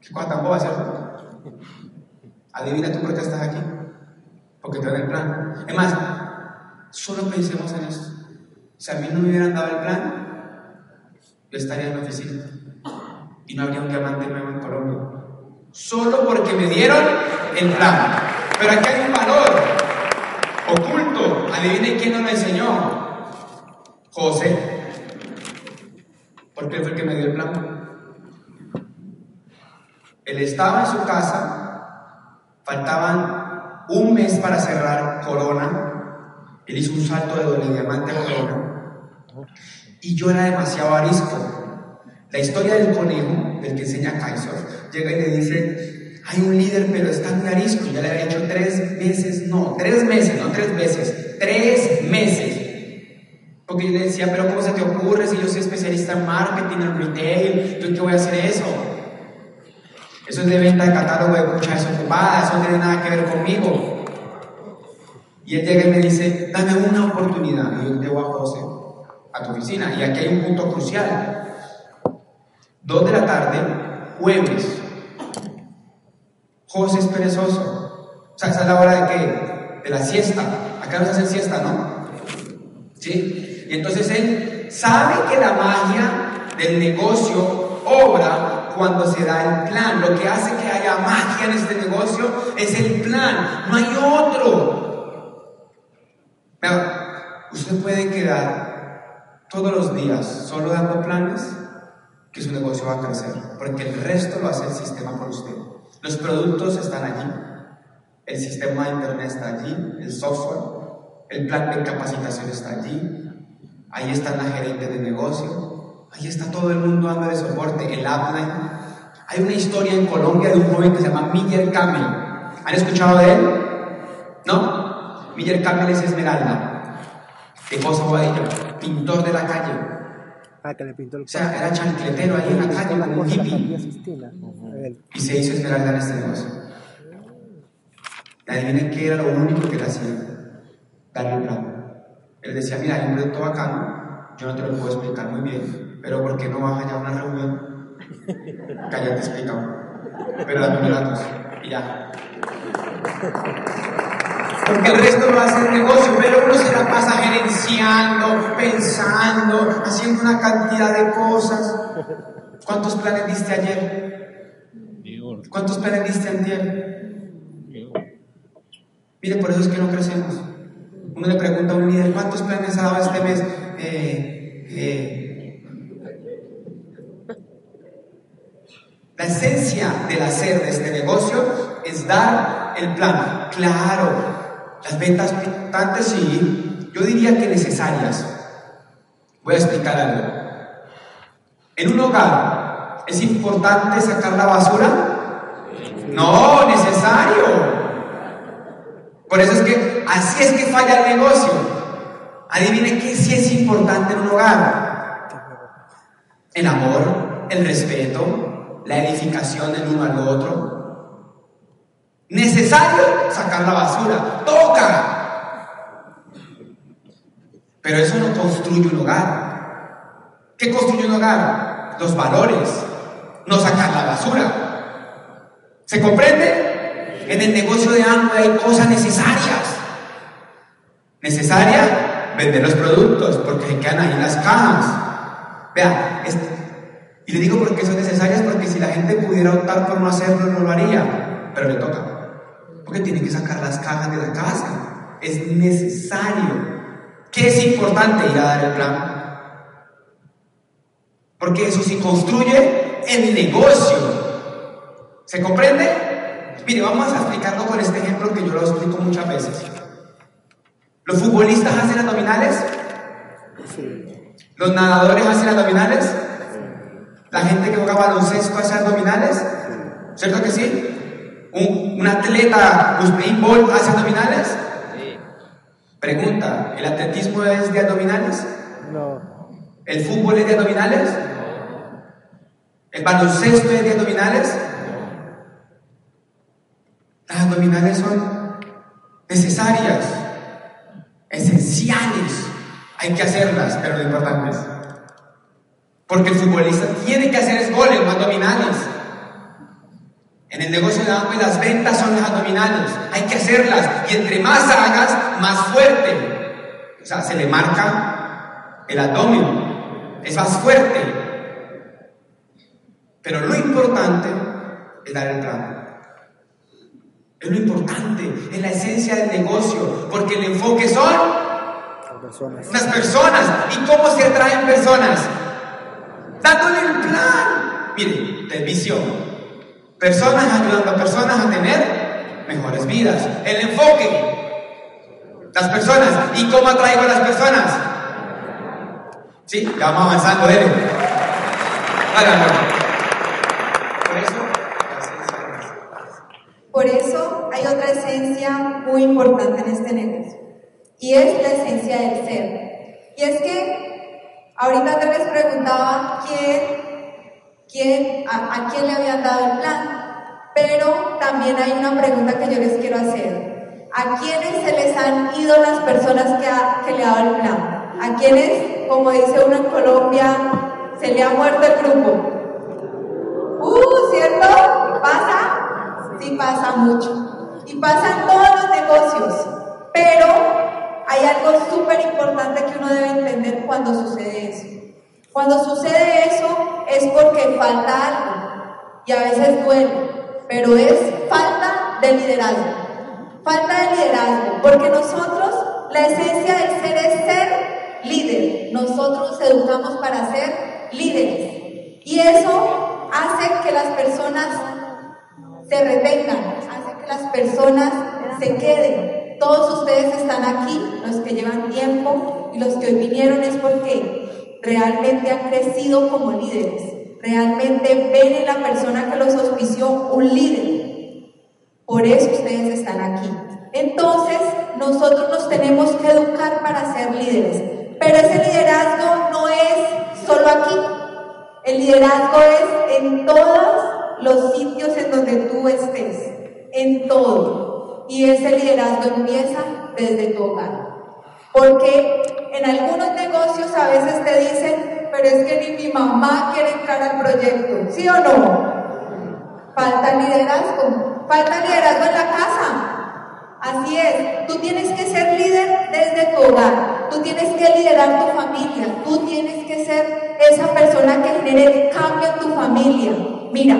¿Qué 0.00 0.12
cosa 0.12 0.28
tan 0.28 0.42
boba, 0.42 0.58
cierto? 0.58 1.60
Adivina 2.52 2.92
tú 2.92 3.00
por 3.00 3.14
qué 3.14 3.20
estás 3.20 3.40
aquí 3.40 3.58
porque 4.64 4.78
te 4.78 4.96
el 4.96 5.06
plan. 5.06 5.64
Es 5.68 5.74
más, 5.74 5.94
solo 6.90 7.28
pensemos 7.28 7.70
en 7.74 7.84
eso. 7.84 8.14
Si 8.78 8.90
a 8.90 8.94
mí 8.94 9.08
no 9.12 9.20
me 9.20 9.28
hubieran 9.28 9.54
dado 9.54 9.76
el 9.76 9.82
plan, 9.82 10.80
yo 11.50 11.58
estaría 11.58 11.88
en 11.88 11.96
la 11.98 12.02
oficina 12.02 12.44
y 13.46 13.54
no 13.54 13.64
habría 13.64 13.80
un 13.80 13.88
diamante 13.88 14.26
nuevo 14.26 14.48
en 14.48 14.60
Colombia. 14.60 14.98
Solo 15.72 16.24
porque 16.26 16.52
me 16.52 16.66
dieron 16.66 17.02
el 17.58 17.70
plan. 17.72 18.16
Pero 18.58 18.72
aquí 18.72 18.88
hay 18.88 19.06
un 19.06 19.12
valor 19.12 19.62
oculto. 20.68 21.46
Adivine 21.52 21.96
quién 21.96 22.12
nos 22.12 22.22
lo 22.22 22.28
enseñó. 22.28 23.04
José. 24.10 24.56
Porque 26.54 26.80
fue 26.80 26.90
el 26.90 26.94
que 26.94 27.02
me 27.02 27.14
dio 27.16 27.26
el 27.26 27.34
plan. 27.34 27.74
Él 30.24 30.38
estaba 30.38 30.80
en 30.80 30.86
su 30.86 31.04
casa, 31.04 32.40
faltaban 32.62 33.84
un 33.88 34.14
mes 34.14 34.38
para 34.38 34.58
cerrar 34.58 35.20
Corona. 35.26 35.90
Él 36.66 36.78
hizo 36.78 36.94
un 36.94 37.00
salto 37.00 37.36
de 37.36 37.72
diamante 37.72 38.12
a 38.12 38.24
Corona. 38.24 39.46
Y 40.00 40.14
yo 40.14 40.30
era 40.30 40.44
demasiado 40.44 40.94
arisco. 40.94 41.53
La 42.34 42.40
historia 42.40 42.74
del 42.74 42.92
conejo, 42.96 43.60
del 43.62 43.76
que 43.76 43.82
enseña 43.82 44.18
Kaiser, 44.18 44.54
llega 44.92 45.12
y 45.12 45.20
le 45.20 45.36
dice, 45.36 46.20
hay 46.26 46.40
un 46.40 46.58
líder, 46.58 46.88
pero 46.90 47.08
está 47.08 47.30
muy 47.30 47.46
arisco. 47.46 47.84
Ya 47.94 48.00
le 48.00 48.10
había 48.10 48.24
hecho 48.24 48.42
tres 48.48 48.98
veces, 48.98 49.46
no, 49.46 49.76
tres 49.78 50.02
meses, 50.02 50.42
no 50.42 50.50
tres 50.50 50.74
veces, 50.74 51.38
tres 51.38 52.02
meses. 52.10 52.58
Porque 53.64 53.84
yo 53.84 53.92
le 53.92 54.06
decía, 54.06 54.32
pero 54.32 54.48
¿cómo 54.48 54.62
se 54.62 54.72
te 54.72 54.82
ocurre 54.82 55.28
si 55.28 55.36
yo 55.36 55.46
soy 55.46 55.60
especialista 55.60 56.14
en 56.14 56.26
marketing, 56.26 56.82
en 56.82 56.98
retail? 56.98 57.78
¿Yo 57.80 57.94
qué 57.94 58.00
voy 58.00 58.12
a 58.14 58.16
hacer 58.16 58.34
eso? 58.46 58.64
Eso 60.26 60.40
es 60.40 60.46
de 60.48 60.58
venta 60.58 60.86
de 60.86 60.92
catálogo 60.92 61.36
de 61.36 61.52
cuchas 61.52 61.86
desocupadas, 61.86 62.48
eso 62.48 62.58
no 62.58 62.64
tiene 62.64 62.78
nada 62.78 63.00
que 63.00 63.10
ver 63.10 63.24
conmigo. 63.26 64.04
Y 65.46 65.54
él 65.54 65.66
llega 65.68 65.86
y 65.86 65.90
me 65.90 65.98
dice, 66.00 66.50
dame 66.52 66.72
una 66.90 67.06
oportunidad. 67.12 67.80
Y 67.80 67.90
yo 67.90 68.02
llevo 68.02 68.18
a 68.18 68.24
José 68.24 68.58
a 69.32 69.44
tu 69.44 69.52
oficina. 69.52 69.94
Y 69.96 70.02
aquí 70.02 70.18
hay 70.18 70.34
un 70.34 70.42
punto 70.42 70.72
crucial. 70.72 71.42
Dos 72.84 73.06
de 73.06 73.12
la 73.12 73.24
tarde, 73.24 73.58
jueves. 74.20 74.82
José 76.66 76.98
es 76.98 77.06
perezoso. 77.06 78.20
O 78.34 78.38
sea, 78.38 78.50
esa 78.50 78.60
es 78.60 78.66
la 78.66 78.78
hora 78.78 79.00
de 79.00 79.06
qué? 79.06 79.80
De 79.84 79.90
la 79.90 80.04
siesta. 80.04 80.42
Acá 80.82 80.98
no 80.98 81.06
se 81.06 81.12
hace 81.12 81.26
siesta, 81.26 81.62
¿no? 81.62 82.08
¿Sí? 82.98 83.66
Y 83.70 83.76
entonces 83.76 84.10
él 84.10 84.68
sabe 84.70 85.14
que 85.30 85.40
la 85.40 85.54
magia 85.54 86.10
del 86.58 86.78
negocio 86.78 87.80
obra 87.86 88.74
cuando 88.76 89.10
se 89.10 89.24
da 89.24 89.62
el 89.64 89.70
plan. 89.70 90.02
Lo 90.02 90.18
que 90.18 90.28
hace 90.28 90.54
que 90.56 90.70
haya 90.70 90.98
magia 90.98 91.46
en 91.46 91.52
este 91.52 91.76
negocio 91.76 92.30
es 92.58 92.78
el 92.78 93.00
plan, 93.00 93.64
no 93.70 93.76
hay 93.76 93.96
otro. 93.96 95.54
usted 97.50 97.82
puede 97.82 98.10
quedar 98.10 99.46
todos 99.48 99.72
los 99.72 99.94
días 99.94 100.26
solo 100.26 100.70
dando 100.70 101.00
planes 101.00 101.63
que 102.34 102.42
su 102.42 102.52
negocio 102.52 102.84
va 102.84 102.94
a 102.94 103.00
crecer, 103.00 103.32
porque 103.58 103.88
el 103.88 104.02
resto 104.02 104.40
lo 104.40 104.48
hace 104.48 104.66
el 104.66 104.72
sistema 104.74 105.16
por 105.16 105.30
usted. 105.30 105.54
Los 106.02 106.18
productos 106.18 106.76
están 106.76 107.04
allí, 107.04 107.30
el 108.26 108.38
sistema 108.38 108.84
de 108.84 108.94
internet 108.94 109.26
está 109.28 109.48
allí, 109.54 109.96
el 110.00 110.12
software, 110.12 110.58
el 111.30 111.46
plan 111.46 111.70
de 111.70 111.82
capacitación 111.82 112.50
está 112.50 112.70
allí, 112.70 113.30
ahí 113.90 114.10
están 114.10 114.36
la 114.36 114.44
gerente 114.44 114.88
de 114.88 114.98
negocio, 114.98 115.74
Ahí 116.16 116.28
está 116.28 116.48
todo 116.48 116.70
el 116.70 116.78
mundo 116.78 117.08
dando 117.08 117.26
de 117.26 117.36
soporte, 117.36 117.92
el 117.92 118.00
upline. 118.00 118.52
Hay 119.26 119.42
una 119.42 119.52
historia 119.52 119.94
en 119.94 120.06
Colombia 120.06 120.50
de 120.50 120.60
un 120.60 120.72
joven 120.72 120.92
que 120.92 121.02
se 121.02 121.08
llama 121.08 121.30
Miguel 121.32 121.72
Camel. 121.72 122.02
¿Han 122.64 122.74
escuchado 122.74 123.18
de 123.18 123.32
él? 123.32 123.40
¿No? 124.46 125.34
Miguel 125.36 125.60
Camel 125.62 125.90
es 125.90 126.02
Esmeralda, 126.02 127.00
de 127.68 127.80
Cosa 127.80 128.04
Bobadilla, 128.04 128.44
pintor 128.78 129.24
de 129.24 129.32
la 129.32 129.44
calle. 129.44 129.72
Ah, 130.66 130.72
que 130.72 130.82
le 130.82 130.94
pintó 130.94 131.18
el 131.18 131.24
O 131.24 131.28
sea, 131.28 131.54
era 131.54 131.70
chancletero 131.74 132.36
ahí 132.36 132.48
en 132.48 132.66
la 132.66 132.74
calle, 132.74 132.98
como 132.98 133.20
un 133.20 133.28
hippie. 133.28 133.76
Y 135.12 135.20
se 135.20 135.38
hizo 135.38 135.52
Esmeralda 135.52 135.90
en 135.90 135.96
este 135.96 136.14
negocio. 136.14 136.48
Y 138.46 138.50
adivinen 138.50 138.90
qué 138.90 139.08
era 139.08 139.16
lo 139.16 139.30
único 139.36 139.68
que 139.68 139.76
le 139.76 139.82
hacía, 139.82 140.08
darle 141.12 141.34
un 141.34 141.42
plan. 141.42 141.84
Él 142.40 142.54
decía, 142.54 142.78
mira, 142.80 142.94
hay 142.94 143.08
un 143.08 143.12
proyecto 143.12 143.40
bacano, 143.40 144.36
yo 144.38 144.46
no 144.46 144.54
te 144.54 144.62
lo 144.62 144.68
puedo 144.70 144.86
explicar 144.86 145.28
muy 145.28 145.42
bien, 145.42 146.00
pero 146.00 146.22
¿por 146.22 146.38
qué 146.38 146.48
no 146.48 146.60
vas 146.60 146.82
allá 146.82 146.94
a 146.94 146.98
una 146.98 147.10
reunión? 147.10 147.96
Cállate, 148.90 149.16
explicado. 149.16 149.84
Pero 150.46 150.60
dame 150.60 150.88
datos 150.88 151.20
y 151.62 151.68
ya. 151.68 152.10
Porque 154.66 154.90
el 154.90 154.98
resto 154.98 155.30
lo 155.30 155.40
hace 155.40 155.66
el 155.66 155.74
negocio, 155.74 156.12
pero 156.18 156.44
uno 156.44 156.54
se 156.54 156.72
la 156.72 156.88
pasa 156.88 157.22
gerenciando, 157.22 158.56
pensando, 158.56 159.82
haciendo 159.84 160.22
una 160.22 160.40
cantidad 160.40 160.96
de 160.96 161.12
cosas. 161.12 161.74
¿Cuántos 162.64 162.96
planes 162.96 163.26
diste 163.26 163.52
ayer? 163.52 164.70
¿Cuántos 165.50 165.78
planes 165.78 166.04
diste 166.04 166.28
ayer? 166.28 167.32
Mire, 169.22 169.36
por 169.36 169.50
eso 169.50 169.60
es 169.60 169.68
que 169.68 169.78
no 169.78 169.90
crecemos. 169.90 170.40
Uno 171.14 171.28
le 171.28 171.34
pregunta 171.36 171.74
a 171.74 171.76
un 171.76 171.90
líder, 171.90 172.12
¿cuántos 172.12 172.42
planes 172.42 172.76
ha 172.76 172.82
dado 172.82 173.04
este 173.04 173.20
mes? 173.22 173.42
Eh, 173.78 174.66
eh, 174.70 175.24
La 179.16 179.26
esencia 179.26 180.06
del 180.08 180.20
hacer 180.22 180.60
de 180.60 180.70
este 180.70 180.90
negocio 180.90 181.80
es 181.84 182.04
dar 182.04 182.74
el 182.76 182.94
plan. 182.94 183.48
Claro, 183.52 184.33
Las 184.84 184.98
ventas 184.98 185.32
importantes 185.32 186.06
sí, 186.06 186.90
yo 186.94 187.00
diría 187.02 187.38
que 187.38 187.46
necesarias. 187.46 188.24
Voy 189.42 189.54
a 189.54 189.58
explicar 189.58 189.98
algo. 189.98 190.44
En 191.76 191.92
un 191.92 192.00
hogar, 192.00 193.04
¿es 193.06 193.22
importante 193.22 194.00
sacar 194.00 194.34
la 194.34 194.46
basura? 194.46 194.88
No, 196.08 196.68
necesario. 196.68 197.44
Por 199.28 199.40
eso 199.40 199.52
es 199.52 199.62
que 199.62 200.04
así 200.06 200.44
es 200.44 200.52
que 200.52 200.72
falla 200.72 201.00
el 201.00 201.16
negocio. 201.16 201.52
Adivine 202.50 202.98
qué 202.98 203.16
sí 203.16 203.34
es 203.34 203.52
importante 203.52 204.12
en 204.12 204.20
un 204.20 204.30
hogar. 204.30 205.28
El 206.52 206.66
amor, 206.66 207.46
el 207.50 207.66
respeto, 207.66 208.82
la 208.86 208.98
edificación 208.98 209.72
del 209.72 209.88
uno 209.88 210.04
al 210.04 210.18
otro. 210.18 210.73
Necesario 212.34 213.30
sacar 213.30 213.60
la 213.60 213.72
basura. 213.74 214.42
Toca. 214.44 215.04
Pero 217.80 217.98
eso 217.98 218.16
no 218.16 218.36
construye 218.36 218.88
un 218.88 219.00
hogar. 219.02 220.50
¿Qué 220.58 220.72
construye 220.72 221.06
un 221.06 221.14
hogar? 221.14 221.96
Los 222.00 222.16
valores, 222.16 222.68
no 223.46 223.56
sacar 223.56 223.90
la 223.92 224.04
basura. 224.06 224.52
¿Se 225.84 226.00
comprende? 226.00 227.24
En 227.28 227.40
el 227.40 227.54
negocio 227.54 227.92
de 227.92 228.02
hambre 228.02 228.38
hay 228.38 228.56
cosas 228.56 228.88
necesarias. 228.88 229.76
Necesaria, 231.22 232.34
vender 232.36 232.62
los 232.62 232.74
productos, 232.74 233.36
porque 233.46 233.78
quedan 233.78 234.00
ahí 234.00 234.18
las 234.20 234.34
cajas. 234.38 234.86
Vean, 235.72 235.94
y 237.26 237.32
le 237.32 237.38
digo 237.38 237.60
porque 237.60 237.86
son 237.86 237.94
necesarias, 237.94 238.42
porque 238.42 238.66
si 238.66 238.80
la 238.80 238.88
gente 238.88 239.14
pudiera 239.14 239.52
optar 239.52 239.86
por 239.86 240.00
no 240.00 240.08
hacerlo, 240.08 240.46
no 240.46 240.58
lo 240.58 240.72
haría, 240.72 241.52
pero 241.54 241.68
le 241.68 241.74
toca. 241.76 242.13
Porque 242.84 243.00
tiene 243.00 243.22
que 243.22 243.30
sacar 243.30 243.60
las 243.60 243.78
cajas 243.78 244.10
de 244.10 244.16
la 244.18 244.32
casa. 244.32 245.18
Es 245.20 245.46
necesario. 245.48 246.74
¿Qué 247.30 247.48
es 247.48 247.64
importante 247.64 248.30
ir 248.30 248.38
a 248.38 248.44
dar 248.44 248.64
el 248.64 248.72
plan? 248.72 249.14
Porque 251.38 251.68
eso 251.68 251.82
sí 251.82 251.96
construye 251.96 253.02
el 253.08 253.34
negocio. 253.34 253.96
¿Se 255.26 255.42
comprende? 255.42 255.90
Mire, 256.66 256.82
vamos 256.82 257.12
a 257.12 257.16
explicarlo 257.16 257.66
con 257.66 257.80
este 257.80 257.98
ejemplo 257.98 258.32
que 258.32 258.46
yo 258.46 258.52
lo 258.52 258.60
explico 258.60 258.98
muchas 258.98 259.28
veces. 259.28 259.62
¿Los 261.04 261.18
futbolistas 261.18 261.76
hacen 261.76 261.98
abdominales? 261.98 262.56
¿Los 264.56 264.74
nadadores 264.74 265.26
hacen 265.26 265.48
abdominales? 265.48 266.10
¿La 267.30 267.40
gente 267.40 267.70
que 267.70 267.76
juega 267.76 267.94
baloncesto 267.94 268.56
hace 268.56 268.74
abdominales? 268.74 269.44
¿Cierto 270.14 270.42
que 270.42 270.50
sí? 270.50 270.93
¿Un, 271.54 272.04
atleta, 272.04 272.98
Usain 273.00 273.40
Bolt, 273.40 273.70
hace 273.70 273.90
abdominales? 273.90 274.56
Pregunta, 276.00 276.74
¿el 276.76 276.84
atletismo 276.84 277.44
es 277.44 277.72
de 277.72 277.80
abdominales? 277.80 278.44
No. 278.92 279.22
¿El 279.86 280.04
fútbol 280.04 280.38
es 280.38 280.48
de 280.48 280.54
abdominales? 280.54 281.10
¿El 282.90 283.04
baloncesto 283.04 283.70
es 283.70 283.84
de 283.84 283.92
abdominales? 283.92 284.58
Las 287.28 287.40
abdominales 287.40 287.98
son 287.98 288.58
necesarias, 289.28 290.06
esenciales. 291.30 292.46
Hay 292.98 293.14
que 293.14 293.22
hacerlas, 293.22 293.78
pero 293.80 293.98
lo 293.98 294.02
importante 294.02 294.50
es. 294.50 294.56
Porque 296.08 296.30
el 296.30 296.36
futbolista 296.36 296.86
tiene 297.06 297.30
que 297.30 297.36
hacer 297.36 297.62
es 297.62 297.74
goles, 297.74 298.00
abdominales. 298.00 298.93
En 300.54 300.62
el 300.62 300.70
negocio 300.70 301.04
de 301.04 301.10
agua 301.10 301.34
las 301.34 301.58
ventas 301.58 301.98
son 301.98 302.14
las 302.14 302.30
abdominales. 302.30 302.88
Hay 303.12 303.22
que 303.22 303.34
hacerlas. 303.34 303.90
Y 304.08 304.14
entre 304.14 304.38
más 304.38 304.62
hagas, 304.70 305.40
más 305.40 305.66
fuerte. 305.72 306.96
O 307.02 307.04
sea, 307.04 307.20
se 307.22 307.34
le 307.34 307.48
marca 307.48 308.84
el 308.86 308.96
abdomen. 309.00 310.20
Es 310.22 310.36
más 310.36 310.56
fuerte. 310.58 311.00
Pero 313.20 313.40
lo 313.40 313.52
importante 313.56 314.28
es 315.04 315.12
dar 315.12 315.26
el 315.26 315.40
plan. 315.40 315.88
Es 317.40 317.50
lo 317.50 317.56
importante, 317.56 318.32
es 318.52 318.62
la 318.62 318.68
esencia 318.68 319.16
del 319.16 319.42
negocio, 319.42 320.08
porque 320.08 320.36
el 320.36 320.44
enfoque 320.44 320.88
son 320.88 321.12
las 322.72 322.82
personas. 322.84 323.44
¿Y 323.72 323.84
cómo 323.84 324.08
se 324.16 324.24
atraen 324.24 324.66
personas? 324.66 325.20
Dándole 326.40 326.78
el 326.78 327.00
plan. 327.00 327.92
Mire, 327.96 328.46
televisión. 328.48 329.33
Personas 329.98 330.44
ayudando 330.60 330.90
a 330.90 330.94
personas 330.96 331.38
a 331.38 331.50
tener 331.50 332.44
mejores 332.48 332.86
vidas. 332.86 333.26
El 333.44 333.70
enfoque. 333.70 334.34
Las 335.52 335.68
personas. 335.68 336.10
¿Y 336.34 336.50
cómo 336.50 336.68
atraigo 336.68 337.02
a 337.02 337.06
las 337.06 337.20
personas? 337.20 337.72
Sí, 339.46 339.72
ya 339.78 339.90
vamos 339.90 340.14
avanzando. 340.14 340.42
Por 340.42 340.50
eso, 340.50 340.74
Por 346.72 346.86
eso 346.86 347.50
hay 347.52 347.66
otra 347.66 347.90
esencia 347.90 348.50
muy 348.86 349.04
importante 349.04 349.60
en 349.60 349.68
este 349.68 349.92
negocio 349.92 350.44
y 350.98 351.14
es 351.14 351.42
la 351.42 351.48
esencia 351.48 351.98
del 351.98 352.26
ser. 352.26 353.14
Y 353.16 353.22
es 353.22 353.42
que 353.42 354.52
ahorita 354.56 354.98
te 354.98 355.06
les 355.06 355.28
preguntaba 355.28 356.24
quién, 356.26 356.83
a, 357.80 358.68
quién 358.70 358.86
le 358.86 358.92
habían 358.92 359.22
dado 359.22 359.46
el 359.46 359.58
plan, 359.58 360.50
pero 360.54 361.18
también 361.20 361.56
hay 361.56 361.72
una 361.72 362.00
pregunta 362.00 362.38
que 362.38 362.54
yo 362.54 362.60
les 362.60 362.76
quiero 362.78 362.96
hacer. 362.98 363.88
¿A 363.92 364.16
quiénes 364.18 364.62
se 364.64 364.72
les 364.72 364.96
han 364.96 365.34
ido 365.40 365.56
las 365.60 365.80
personas 365.80 366.40
que, 366.40 366.46
que 366.86 366.96
le 366.96 367.04
ha 367.04 367.14
dado 367.14 367.34
el 367.34 367.40
plan? 367.40 367.94
¿A 368.00 368.16
quiénes, 368.16 368.88
como 368.88 369.10
dice 369.10 369.44
uno 369.44 369.56
en 369.56 369.64
Colombia, 369.64 370.36
se 371.00 371.14
le 371.14 371.22
ha 371.22 371.30
muerto 371.30 371.66
el 371.66 371.82
grupo? 371.82 372.10
¡Uh! 373.60 374.10
¿Cierto? 374.12 375.00
¿Pasa? 375.02 376.18
Sí 376.20 376.36
pasa 376.38 376.76
mucho 376.76 377.62
y 377.66 377.74
pasa 377.76 378.20
en 378.20 378.26
todos 378.26 378.48
los 378.50 378.70
negocios, 378.70 379.46
pero 379.92 380.26
hay 381.06 381.24
algo 381.24 381.60
súper 381.70 382.00
importante 382.00 382.64
que 382.64 382.78
uno 382.78 382.88
debe 382.88 383.08
entender 383.08 383.66
cuando 383.66 383.92
sucede 383.94 384.50
eso. 384.50 384.73
Cuando 385.34 385.64
sucede 385.64 386.28
eso 386.28 386.46
es 386.88 387.10
porque 387.10 387.56
falta 387.58 388.06
algo 388.06 389.02
y 389.04 389.10
a 389.10 389.18
veces 389.24 389.64
duele, 389.64 389.90
pero 390.48 390.76
es 390.76 390.94
falta 391.28 391.98
de 392.00 392.12
liderazgo. 392.12 392.64
Falta 393.42 393.74
de 393.80 393.96
liderazgo, 393.96 394.62
porque 394.62 394.90
nosotros, 394.90 395.90
la 395.90 396.06
esencia 396.06 396.54
del 396.54 396.80
ser 396.80 396.96
es 396.98 397.24
ser 397.24 398.00
líder. 398.04 398.72
Nosotros 398.72 399.40
educamos 399.40 399.96
para 399.96 400.30
ser 400.30 400.90
líderes. 400.92 402.00
Y 402.04 402.20
eso 402.20 403.08
hace 403.12 403.50
que 403.66 403.74
las 403.74 403.86
personas 403.96 404.46
se 405.68 405.84
retengan, 405.84 406.54
las 407.08 407.22
personas 407.32 407.92
se 408.38 408.54
queden. 408.54 409.36
Todos 409.40 409.80
ustedes 409.80 410.14
están 410.14 410.44
aquí, 410.44 410.80
los 411.04 411.16
que 411.16 411.34
llevan 411.34 411.70
tiempo 411.70 412.52
y 412.54 412.60
los 412.60 412.74
que 412.74 412.86
hoy 412.86 412.94
vinieron 412.94 413.42
es 413.42 413.56
porque 413.56 414.23
realmente 414.64 415.30
han 415.30 415.50
crecido 415.50 416.08
como 416.08 416.32
líderes. 416.32 416.82
Realmente 417.20 418.10
ven 418.12 418.34
en 418.34 418.46
la 418.46 418.56
persona 418.56 419.10
que 419.10 419.18
los 419.18 419.34
auspició 419.34 419.88
un 420.12 420.34
líder. 420.34 421.32
Por 421.86 422.06
eso 422.06 422.30
ustedes 422.32 422.78
están 422.78 423.00
aquí. 423.00 423.30
Entonces, 423.72 424.38
nosotros 424.78 425.28
nos 425.30 425.48
tenemos 425.48 425.90
que 425.92 426.08
educar 426.08 426.62
para 426.62 426.94
ser 426.94 427.14
líderes. 427.14 427.62
Pero 428.00 428.16
ese 428.16 428.50
liderazgo 428.50 429.30
no 429.32 429.48
es 429.48 430.26
solo 430.26 430.48
aquí. 430.48 430.74
El 431.64 431.78
liderazgo 431.78 432.38
es 432.40 433.02
en 433.02 433.26
todos 433.26 433.94
los 434.20 434.56
sitios 434.56 434.96
en 434.96 435.10
donde 435.10 435.36
tú 435.36 435.68
estés 435.68 436.34
en 436.72 437.08
todo. 437.08 438.06
Y 438.08 438.28
ese 438.28 438.58
liderazgo 438.58 439.16
empieza 439.16 439.60
desde 439.96 440.34
tu 440.34 440.42
hogar. 440.42 440.93
Porque 441.54 442.50
en 442.52 442.68
algunos 442.68 443.12
negocios 443.12 443.72
a 443.76 443.88
veces 443.88 444.24
te 444.24 444.40
dicen, 444.40 445.08
pero 445.12 445.24
es 445.24 445.46
que 445.46 445.60
ni 445.60 445.84
mi 445.84 445.92
mamá 445.92 446.50
quiere 446.52 446.72
entrar 446.72 447.00
al 447.00 447.20
proyecto, 447.20 447.92
¿sí 447.92 448.08
o 448.08 448.14
no? 448.14 448.74
Falta 449.76 450.14
liderazgo, 450.16 451.24
falta 451.28 451.60
liderazgo 451.60 452.06
en 452.06 452.12
la 452.12 452.26
casa. 452.32 452.94
Así 453.60 453.96
es, 453.96 454.48
tú 454.48 454.56
tienes 454.56 454.90
que 454.98 455.06
ser 455.06 455.38
líder 455.38 455.90
desde 455.92 456.34
tu 456.34 456.42
hogar, 456.42 457.08
tú 457.08 457.22
tienes 457.22 457.48
que 457.52 457.78
liderar 457.78 458.18
tu 458.18 458.36
familia, 458.36 458.86
tú 459.04 459.24
tienes 459.24 459.64
que 459.64 459.84
ser 459.84 460.36
esa 460.50 460.74
persona 460.74 461.22
que 461.22 461.48
genere 461.48 461.90
cambio 461.90 462.30
en 462.30 462.40
tu 462.40 462.52
familia. 462.52 463.12
Mira, 463.52 463.76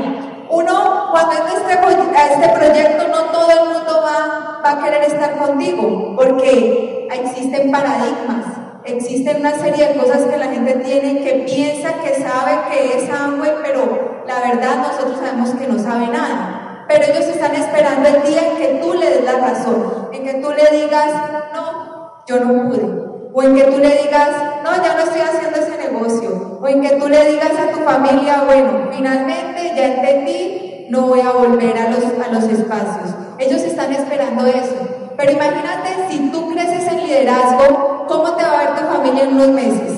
uno, 0.54 1.08
cuando 1.10 1.32
es 1.32 1.54
este, 1.54 1.74
este 1.74 2.48
proyecto, 2.48 3.08
no 3.08 3.24
todo 3.32 3.50
el 3.50 3.68
mundo 3.68 4.02
va, 4.02 4.60
va 4.64 4.70
a 4.72 4.82
querer 4.82 5.02
estar 5.04 5.36
contigo, 5.36 6.14
porque 6.16 7.08
existen 7.12 7.70
paradigmas, 7.70 8.46
existen 8.84 9.40
una 9.40 9.54
serie 9.58 9.88
de 9.88 9.94
cosas 9.96 10.22
que 10.24 10.36
la 10.36 10.46
gente 10.46 10.74
tiene, 10.76 11.22
que 11.22 11.44
piensa 11.46 11.94
que 11.94 12.14
sabe 12.14 12.52
que 12.70 12.98
es 12.98 13.10
Amway, 13.10 13.52
pero 13.62 14.22
la 14.26 14.40
verdad 14.40 14.76
nosotros 14.78 15.18
sabemos 15.18 15.50
que 15.50 15.66
no 15.66 15.78
sabe 15.78 16.08
nada. 16.08 16.84
pero 16.86 17.04
ellos 17.04 17.26
están 17.26 17.54
esperando 17.54 18.08
el 18.08 18.22
día 18.22 18.42
en 18.46 18.56
que 18.56 18.80
tú 18.82 18.92
le 18.92 19.08
des 19.08 19.24
la 19.24 19.38
razón, 19.38 20.08
en 20.12 20.22
que 20.22 20.34
tú 20.34 20.50
le 20.50 20.82
digas, 20.82 21.10
no, 21.54 22.22
yo 22.26 22.40
no 22.40 22.68
pude. 22.68 23.04
O 23.32 23.42
en 23.42 23.54
que 23.56 23.64
tú 23.64 23.78
le 23.78 24.02
digas, 24.02 24.28
no, 24.62 24.70
ya 24.82 24.94
no 24.94 25.00
estoy 25.00 25.22
haciendo 25.22 25.58
ese 25.58 25.76
negocio. 25.78 26.53
O 26.64 26.68
en 26.68 26.80
que 26.80 26.96
tú 26.96 27.08
le 27.08 27.30
digas 27.30 27.52
a 27.58 27.72
tu 27.72 27.80
familia, 27.80 28.44
bueno, 28.46 28.88
finalmente 28.90 29.74
ya 29.76 29.84
entendí, 29.84 30.86
no 30.88 31.08
voy 31.08 31.20
a 31.20 31.32
volver 31.32 31.76
a 31.76 31.90
los, 31.90 32.02
a 32.02 32.32
los 32.32 32.44
espacios. 32.44 33.14
Ellos 33.38 33.60
están 33.60 33.92
esperando 33.92 34.46
eso. 34.46 34.74
Pero 35.14 35.32
imagínate 35.32 35.90
si 36.08 36.30
tú 36.30 36.50
creces 36.54 36.90
en 36.90 37.06
liderazgo, 37.06 38.06
¿cómo 38.08 38.34
te 38.34 38.44
va 38.44 38.52
a 38.52 38.64
ver 38.64 38.76
tu 38.76 38.94
familia 38.94 39.24
en 39.24 39.34
unos 39.34 39.48
meses? 39.48 39.92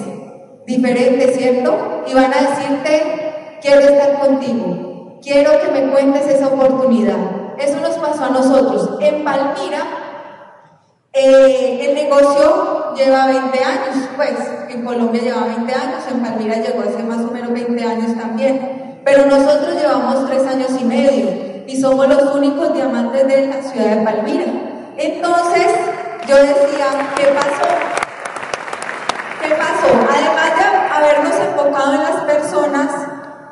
Diferente, 0.66 1.28
¿cierto? 1.34 2.02
Y 2.04 2.14
van 2.14 2.34
a 2.34 2.50
decirte, 2.50 3.58
quiero 3.62 3.82
estar 3.82 4.18
contigo, 4.18 5.20
quiero 5.22 5.52
que 5.60 5.70
me 5.70 5.92
cuentes 5.92 6.26
esa 6.26 6.48
oportunidad. 6.48 7.54
Eso 7.58 7.78
nos 7.80 7.94
pasó 7.94 8.24
a 8.24 8.30
nosotros. 8.30 8.98
En 9.00 9.22
Palmira, 9.22 9.84
eh, 11.12 11.86
el 11.88 11.94
negocio 11.94 12.85
lleva 12.96 13.26
20 13.26 13.64
años, 13.64 14.08
pues 14.16 14.32
en 14.68 14.84
Colombia 14.84 15.22
lleva 15.22 15.44
20 15.44 15.74
años, 15.74 16.02
en 16.10 16.22
Palmira 16.22 16.56
llegó 16.56 16.80
hace 16.80 17.02
más 17.02 17.20
o 17.20 17.30
menos 17.30 17.52
20 17.52 17.84
años 17.84 18.16
también, 18.18 19.00
pero 19.04 19.26
nosotros 19.26 19.76
llevamos 19.80 20.26
3 20.28 20.46
años 20.46 20.70
y 20.80 20.84
medio 20.84 21.64
y 21.66 21.80
somos 21.80 22.08
los 22.08 22.34
únicos 22.34 22.72
diamantes 22.72 23.26
de 23.26 23.46
la 23.48 23.62
ciudad 23.62 23.96
de 23.96 24.04
Palmira. 24.04 24.44
Entonces, 24.96 25.66
yo 26.26 26.36
decía, 26.36 26.86
¿qué 27.16 27.26
pasó? 27.26 27.68
¿Qué 29.42 29.54
pasó? 29.54 29.88
Además 30.10 30.50
de 30.56 30.64
habernos 30.96 31.34
enfocado 31.38 31.94
en 31.94 32.02
las 32.02 32.22
personas, 32.22 32.86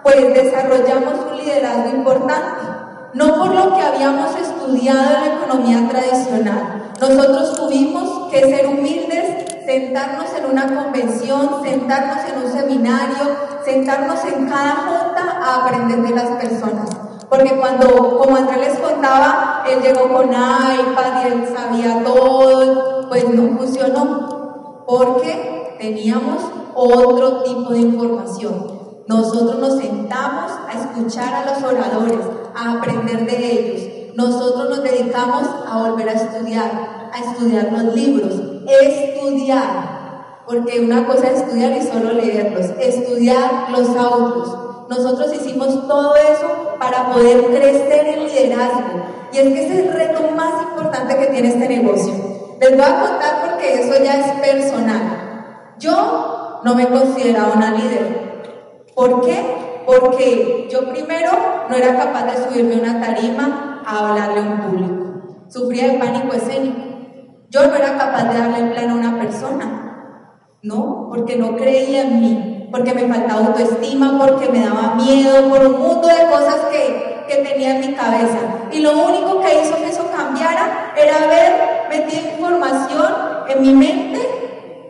pues 0.02 0.34
desarrollamos 0.34 1.14
un 1.30 1.38
liderazgo 1.38 1.88
importante, 1.90 2.64
no 3.12 3.36
por 3.36 3.54
lo 3.54 3.74
que 3.76 3.82
habíamos 3.82 4.34
estudiado 4.36 5.16
en 5.16 5.20
la 5.20 5.34
economía 5.36 5.88
tradicional, 5.88 6.83
nosotros 7.00 7.54
tuvimos 7.56 8.30
que 8.30 8.40
ser 8.40 8.66
humildes, 8.66 9.64
sentarnos 9.66 10.26
en 10.38 10.46
una 10.46 10.82
convención, 10.82 11.62
sentarnos 11.62 12.18
en 12.28 12.44
un 12.44 12.52
seminario, 12.52 13.36
sentarnos 13.64 14.24
en 14.24 14.46
cada 14.46 14.76
junta 14.76 15.38
a 15.42 15.64
aprender 15.64 16.02
de 16.02 16.14
las 16.14 16.28
personas. 16.40 16.88
Porque 17.28 17.56
cuando, 17.56 18.18
como 18.18 18.36
Andrés 18.36 18.68
les 18.68 18.78
contaba, 18.78 19.64
él 19.68 19.82
llegó 19.82 20.12
con 20.12 20.28
iPad 20.28 21.24
y 21.24 21.26
él 21.26 21.48
sabía 21.54 22.04
todo, 22.04 23.08
pues 23.08 23.28
no 23.28 23.58
funcionó. 23.58 24.84
Porque 24.86 25.76
teníamos 25.80 26.42
otro 26.74 27.42
tipo 27.42 27.70
de 27.70 27.80
información. 27.80 28.74
Nosotros 29.08 29.58
nos 29.58 29.78
sentamos 29.78 30.52
a 30.68 30.72
escuchar 30.78 31.34
a 31.34 31.50
los 31.50 31.62
oradores, 31.62 32.20
a 32.54 32.74
aprender 32.74 33.26
de 33.26 33.52
ellos 33.52 33.93
nosotros 34.16 34.70
nos 34.70 34.82
dedicamos 34.82 35.42
a 35.68 35.78
volver 35.78 36.08
a 36.08 36.12
estudiar, 36.12 37.10
a 37.12 37.18
estudiar 37.18 37.72
los 37.72 37.94
libros, 37.94 38.32
estudiar, 38.68 40.42
porque 40.46 40.80
una 40.80 41.06
cosa 41.06 41.28
es 41.28 41.40
estudiar 41.40 41.72
y 41.72 41.82
solo 41.82 42.12
leerlos, 42.12 42.70
estudiar 42.78 43.70
los 43.70 43.88
autos. 43.96 44.58
Nosotros 44.88 45.34
hicimos 45.34 45.88
todo 45.88 46.14
eso 46.14 46.76
para 46.78 47.12
poder 47.12 47.46
crecer 47.46 48.06
en 48.06 48.24
liderazgo. 48.24 49.02
Y 49.32 49.38
es 49.38 49.48
que 49.48 49.64
ese 49.64 49.74
es 49.74 49.86
el 49.86 49.92
reto 49.92 50.30
más 50.36 50.62
importante 50.62 51.16
que 51.16 51.26
tiene 51.26 51.48
este 51.48 51.68
negocio. 51.68 52.14
Les 52.60 52.70
voy 52.70 52.84
a 52.84 53.00
contar 53.00 53.50
porque 53.50 53.80
eso 53.80 54.04
ya 54.04 54.20
es 54.20 54.40
personal. 54.40 55.74
Yo 55.78 56.60
no 56.62 56.74
me 56.74 56.86
consideraba 56.86 57.54
una 57.54 57.72
líder. 57.72 58.42
¿Por 58.94 59.22
qué? 59.22 59.82
Porque 59.86 60.68
yo 60.70 60.88
primero 60.90 61.32
no 61.68 61.74
era 61.74 61.96
capaz 61.96 62.26
de 62.26 62.44
subirme 62.44 62.76
a 62.76 62.78
una 62.78 63.00
tarima 63.00 63.73
a 63.86 63.98
hablarle 63.98 64.40
a 64.40 64.42
un 64.42 64.58
público. 64.60 65.04
Sufría 65.48 65.92
de 65.92 65.98
pánico 65.98 66.34
escénico. 66.34 66.80
Yo 67.50 67.66
no 67.66 67.74
era 67.74 67.96
capaz 67.96 68.24
de 68.24 68.38
darle 68.38 68.58
el 68.58 68.72
plan 68.72 68.90
a 68.90 68.94
una 68.94 69.18
persona, 69.18 70.26
¿no? 70.62 71.08
Porque 71.08 71.36
no 71.36 71.56
creía 71.56 72.02
en 72.02 72.20
mí, 72.20 72.68
porque 72.72 72.94
me 72.94 73.06
faltaba 73.06 73.46
autoestima, 73.46 74.18
porque 74.18 74.48
me 74.48 74.64
daba 74.64 74.94
miedo, 74.94 75.48
por 75.48 75.64
un 75.64 75.80
mundo 75.80 76.08
de 76.08 76.26
cosas 76.30 76.56
que, 76.72 77.24
que 77.28 77.42
tenía 77.42 77.76
en 77.76 77.80
mi 77.80 77.94
cabeza. 77.94 78.38
Y 78.72 78.80
lo 78.80 78.92
único 79.06 79.40
que 79.40 79.60
hizo 79.60 79.76
que 79.76 79.90
eso 79.90 80.10
cambiara 80.10 80.92
era 80.96 81.24
haber 81.24 81.88
metido 81.90 82.32
información 82.32 83.14
en 83.48 83.62
mi 83.62 83.72
mente 83.72 84.20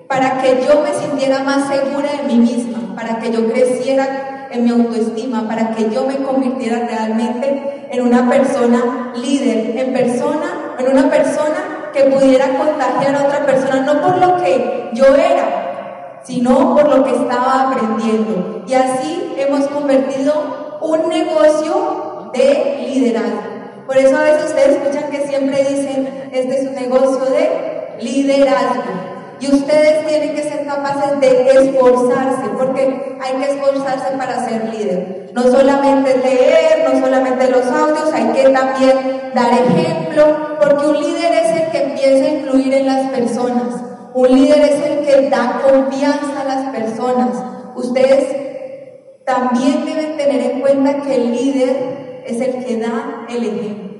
para 0.08 0.40
que 0.40 0.64
yo 0.66 0.80
me 0.82 0.94
sintiera 0.94 1.40
más 1.40 1.68
segura 1.68 2.10
de 2.12 2.22
mí 2.28 2.38
misma, 2.38 2.94
para 2.94 3.18
que 3.18 3.32
yo 3.32 3.46
creciera 3.50 4.33
en 4.54 4.64
mi 4.64 4.70
autoestima, 4.70 5.46
para 5.48 5.70
que 5.74 5.90
yo 5.90 6.06
me 6.06 6.16
convirtiera 6.16 6.86
realmente 6.86 7.88
en 7.90 8.00
una 8.00 8.28
persona 8.28 9.12
líder, 9.16 9.76
en 9.76 9.92
persona, 9.92 10.74
en 10.78 10.88
una 10.90 11.10
persona 11.10 11.90
que 11.92 12.04
pudiera 12.04 12.48
contagiar 12.56 13.14
a 13.14 13.26
otra 13.26 13.46
persona, 13.46 13.80
no 13.80 14.00
por 14.00 14.18
lo 14.18 14.42
que 14.42 14.90
yo 14.94 15.06
era, 15.14 16.20
sino 16.22 16.74
por 16.74 16.88
lo 16.88 17.04
que 17.04 17.10
estaba 17.12 17.70
aprendiendo. 17.70 18.64
Y 18.66 18.74
así 18.74 19.34
hemos 19.36 19.66
convertido 19.68 20.78
un 20.80 21.08
negocio 21.08 22.30
de 22.32 22.88
liderazgo. 22.88 23.42
Por 23.86 23.98
eso 23.98 24.16
a 24.16 24.22
veces 24.22 24.46
ustedes 24.46 24.76
escuchan 24.76 25.10
que 25.10 25.26
siempre 25.26 25.58
dicen, 25.58 26.28
este 26.32 26.60
es 26.60 26.68
un 26.68 26.74
negocio 26.74 27.24
de 27.26 27.96
liderazgo. 28.00 29.13
Y 29.40 29.52
ustedes 29.52 30.06
tienen 30.06 30.34
que 30.34 30.42
ser 30.42 30.66
capaces 30.66 31.20
de 31.20 31.50
esforzarse, 31.50 32.48
porque 32.56 33.18
hay 33.20 33.32
que 33.34 33.50
esforzarse 33.52 34.16
para 34.16 34.44
ser 34.46 34.72
líder. 34.72 35.30
No 35.34 35.42
solamente 35.42 36.16
leer, 36.18 36.88
no 36.88 37.00
solamente 37.00 37.50
los 37.50 37.66
audios, 37.66 38.12
hay 38.12 38.26
que 38.32 38.48
también 38.50 39.32
dar 39.34 39.52
ejemplo, 39.52 40.56
porque 40.60 40.86
un 40.86 41.00
líder 41.00 41.32
es 41.32 41.62
el 41.62 41.70
que 41.70 41.82
empieza 41.82 42.24
a 42.24 42.28
influir 42.28 42.74
en 42.74 42.86
las 42.86 43.10
personas. 43.10 43.74
Un 44.14 44.28
líder 44.28 44.60
es 44.60 44.86
el 44.86 45.04
que 45.04 45.28
da 45.28 45.60
confianza 45.62 46.40
a 46.40 46.44
las 46.44 46.70
personas. 46.70 47.30
Ustedes 47.74 48.44
también 49.24 49.84
deben 49.84 50.16
tener 50.16 50.52
en 50.52 50.60
cuenta 50.60 51.02
que 51.02 51.16
el 51.16 51.32
líder 51.32 52.22
es 52.24 52.40
el 52.40 52.64
que 52.64 52.76
da 52.76 53.26
el 53.28 53.44
ejemplo. 53.44 53.93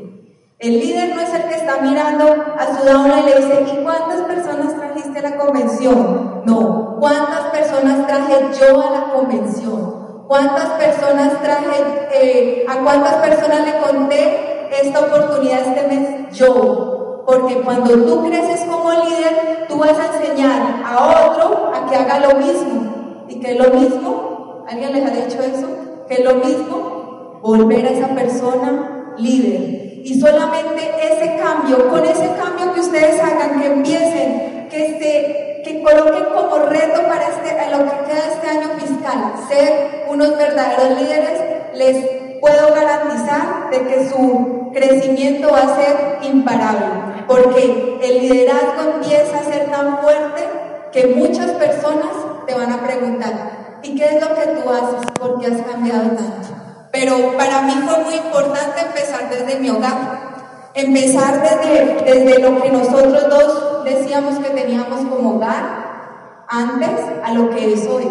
El 0.65 0.81
líder 0.81 1.15
no 1.15 1.21
es 1.21 1.35
el 1.35 1.43
que 1.43 1.57
está 1.57 1.77
mirando 1.83 2.25
a 2.59 2.67
su 2.75 2.87
down 2.87 3.13
y 3.19 3.23
le 3.29 3.37
dice, 3.37 3.67
¿y 3.71 3.83
cuántas 3.85 4.23
personas 4.23 4.75
trajiste 4.75 5.19
a 5.19 5.23
la 5.29 5.37
convención? 5.37 6.41
No, 6.47 6.97
¿cuántas 7.01 7.51
personas 7.53 8.07
traje 8.07 8.47
yo 8.59 8.81
a 8.81 8.91
la 8.91 9.13
convención? 9.13 10.25
¿Cuántas 10.27 10.71
personas 10.71 11.43
traje, 11.43 12.09
eh, 12.15 12.65
a 12.67 12.83
cuántas 12.83 13.17
personas 13.17 13.61
le 13.67 13.77
conté 13.77 14.71
esta 14.81 15.01
oportunidad 15.01 15.67
este 15.67 15.87
mes? 15.87 16.35
Yo. 16.35 17.25
Porque 17.27 17.57
cuando 17.61 18.03
tú 18.03 18.27
creces 18.27 18.65
como 18.65 18.91
líder, 18.91 19.67
tú 19.69 19.77
vas 19.77 19.99
a 19.99 20.17
enseñar 20.17 20.83
a 20.83 21.29
otro 21.29 21.73
a 21.75 21.91
que 21.91 21.97
haga 21.97 22.21
lo 22.21 22.37
mismo. 22.37 23.25
¿Y 23.29 23.39
que 23.39 23.53
es 23.53 23.59
lo 23.59 23.69
mismo? 23.79 24.65
¿Alguien 24.67 24.95
les 24.95 25.05
ha 25.05 25.11
dicho 25.11 25.43
eso? 25.43 25.69
¿Que 26.09 26.15
es 26.15 26.25
lo 26.25 26.37
mismo? 26.37 27.41
Volver 27.43 27.85
a 27.85 27.91
esa 27.91 28.09
persona 28.15 29.13
líder 29.19 29.84
y 30.05 30.21
solamente 30.21 30.83
ese 31.01 31.35
cambio, 31.43 31.89
con 31.89 32.05
ese 32.05 32.29
cambio 32.39 32.75
que 32.75 32.81
ustedes 32.81 33.19
hagan, 33.23 33.59
que 33.59 33.67
empiecen, 33.69 34.69
que, 34.69 35.63
que 35.65 35.83
coloquen 35.83 36.25
como 36.27 36.57
reto 36.59 37.01
para 37.09 37.27
este, 37.29 37.71
lo 37.71 37.79
que 37.85 38.13
queda 38.13 38.29
este 38.31 38.49
año 38.49 38.69
fiscal, 38.79 39.33
ser 39.49 40.05
unos 40.11 40.37
verdaderos 40.37 41.01
líderes, 41.01 41.41
les 41.75 42.07
puedo 42.39 42.75
garantizar 42.75 43.71
de 43.71 43.81
que 43.87 44.11
su 44.11 44.71
crecimiento 44.75 45.49
va 45.51 45.61
a 45.61 45.77
ser 45.77 46.19
imparable, 46.21 47.25
porque 47.27 47.99
el 48.03 48.29
liderazgo 48.29 48.97
empieza 48.97 49.39
a 49.39 49.45
ser 49.51 49.71
tan 49.71 50.03
fuerte 50.03 50.43
que 50.93 51.07
muchas 51.07 51.51
personas 51.53 52.13
te 52.47 52.55
van 52.55 52.71
a 52.71 52.87
preguntar, 52.87 53.79
¿y 53.83 53.97
qué 53.97 54.05
es 54.05 54.21
lo 54.21 54.35
que 54.35 54.49
tú 54.49 54.69
haces? 54.69 55.11
¿Por 55.19 55.41
qué 55.41 55.47
has 55.47 55.63
cambiado 55.63 56.11
tanto? 56.11 56.64
Pero 56.95 57.37
para 57.37 57.63
mí 57.63 57.73
fue 57.85 58.05
muy 58.05 58.15
importante 58.15 58.81
empezar 58.81 59.29
desde 59.29 59.59
mi 59.59 59.69
hogar, 59.69 60.71
empezar 60.75 61.43
desde, 61.43 62.05
desde 62.05 62.39
lo 62.39 62.63
que 62.63 62.71
nosotros 62.71 63.29
dos 63.29 63.85
decíamos 63.85 64.39
que 64.39 64.51
teníamos 64.51 65.01
como 65.11 65.35
hogar 65.35 66.45
antes 66.47 66.91
a 67.25 67.33
lo 67.33 67.51
que 67.51 67.73
es 67.73 67.85
hoy. 67.89 68.07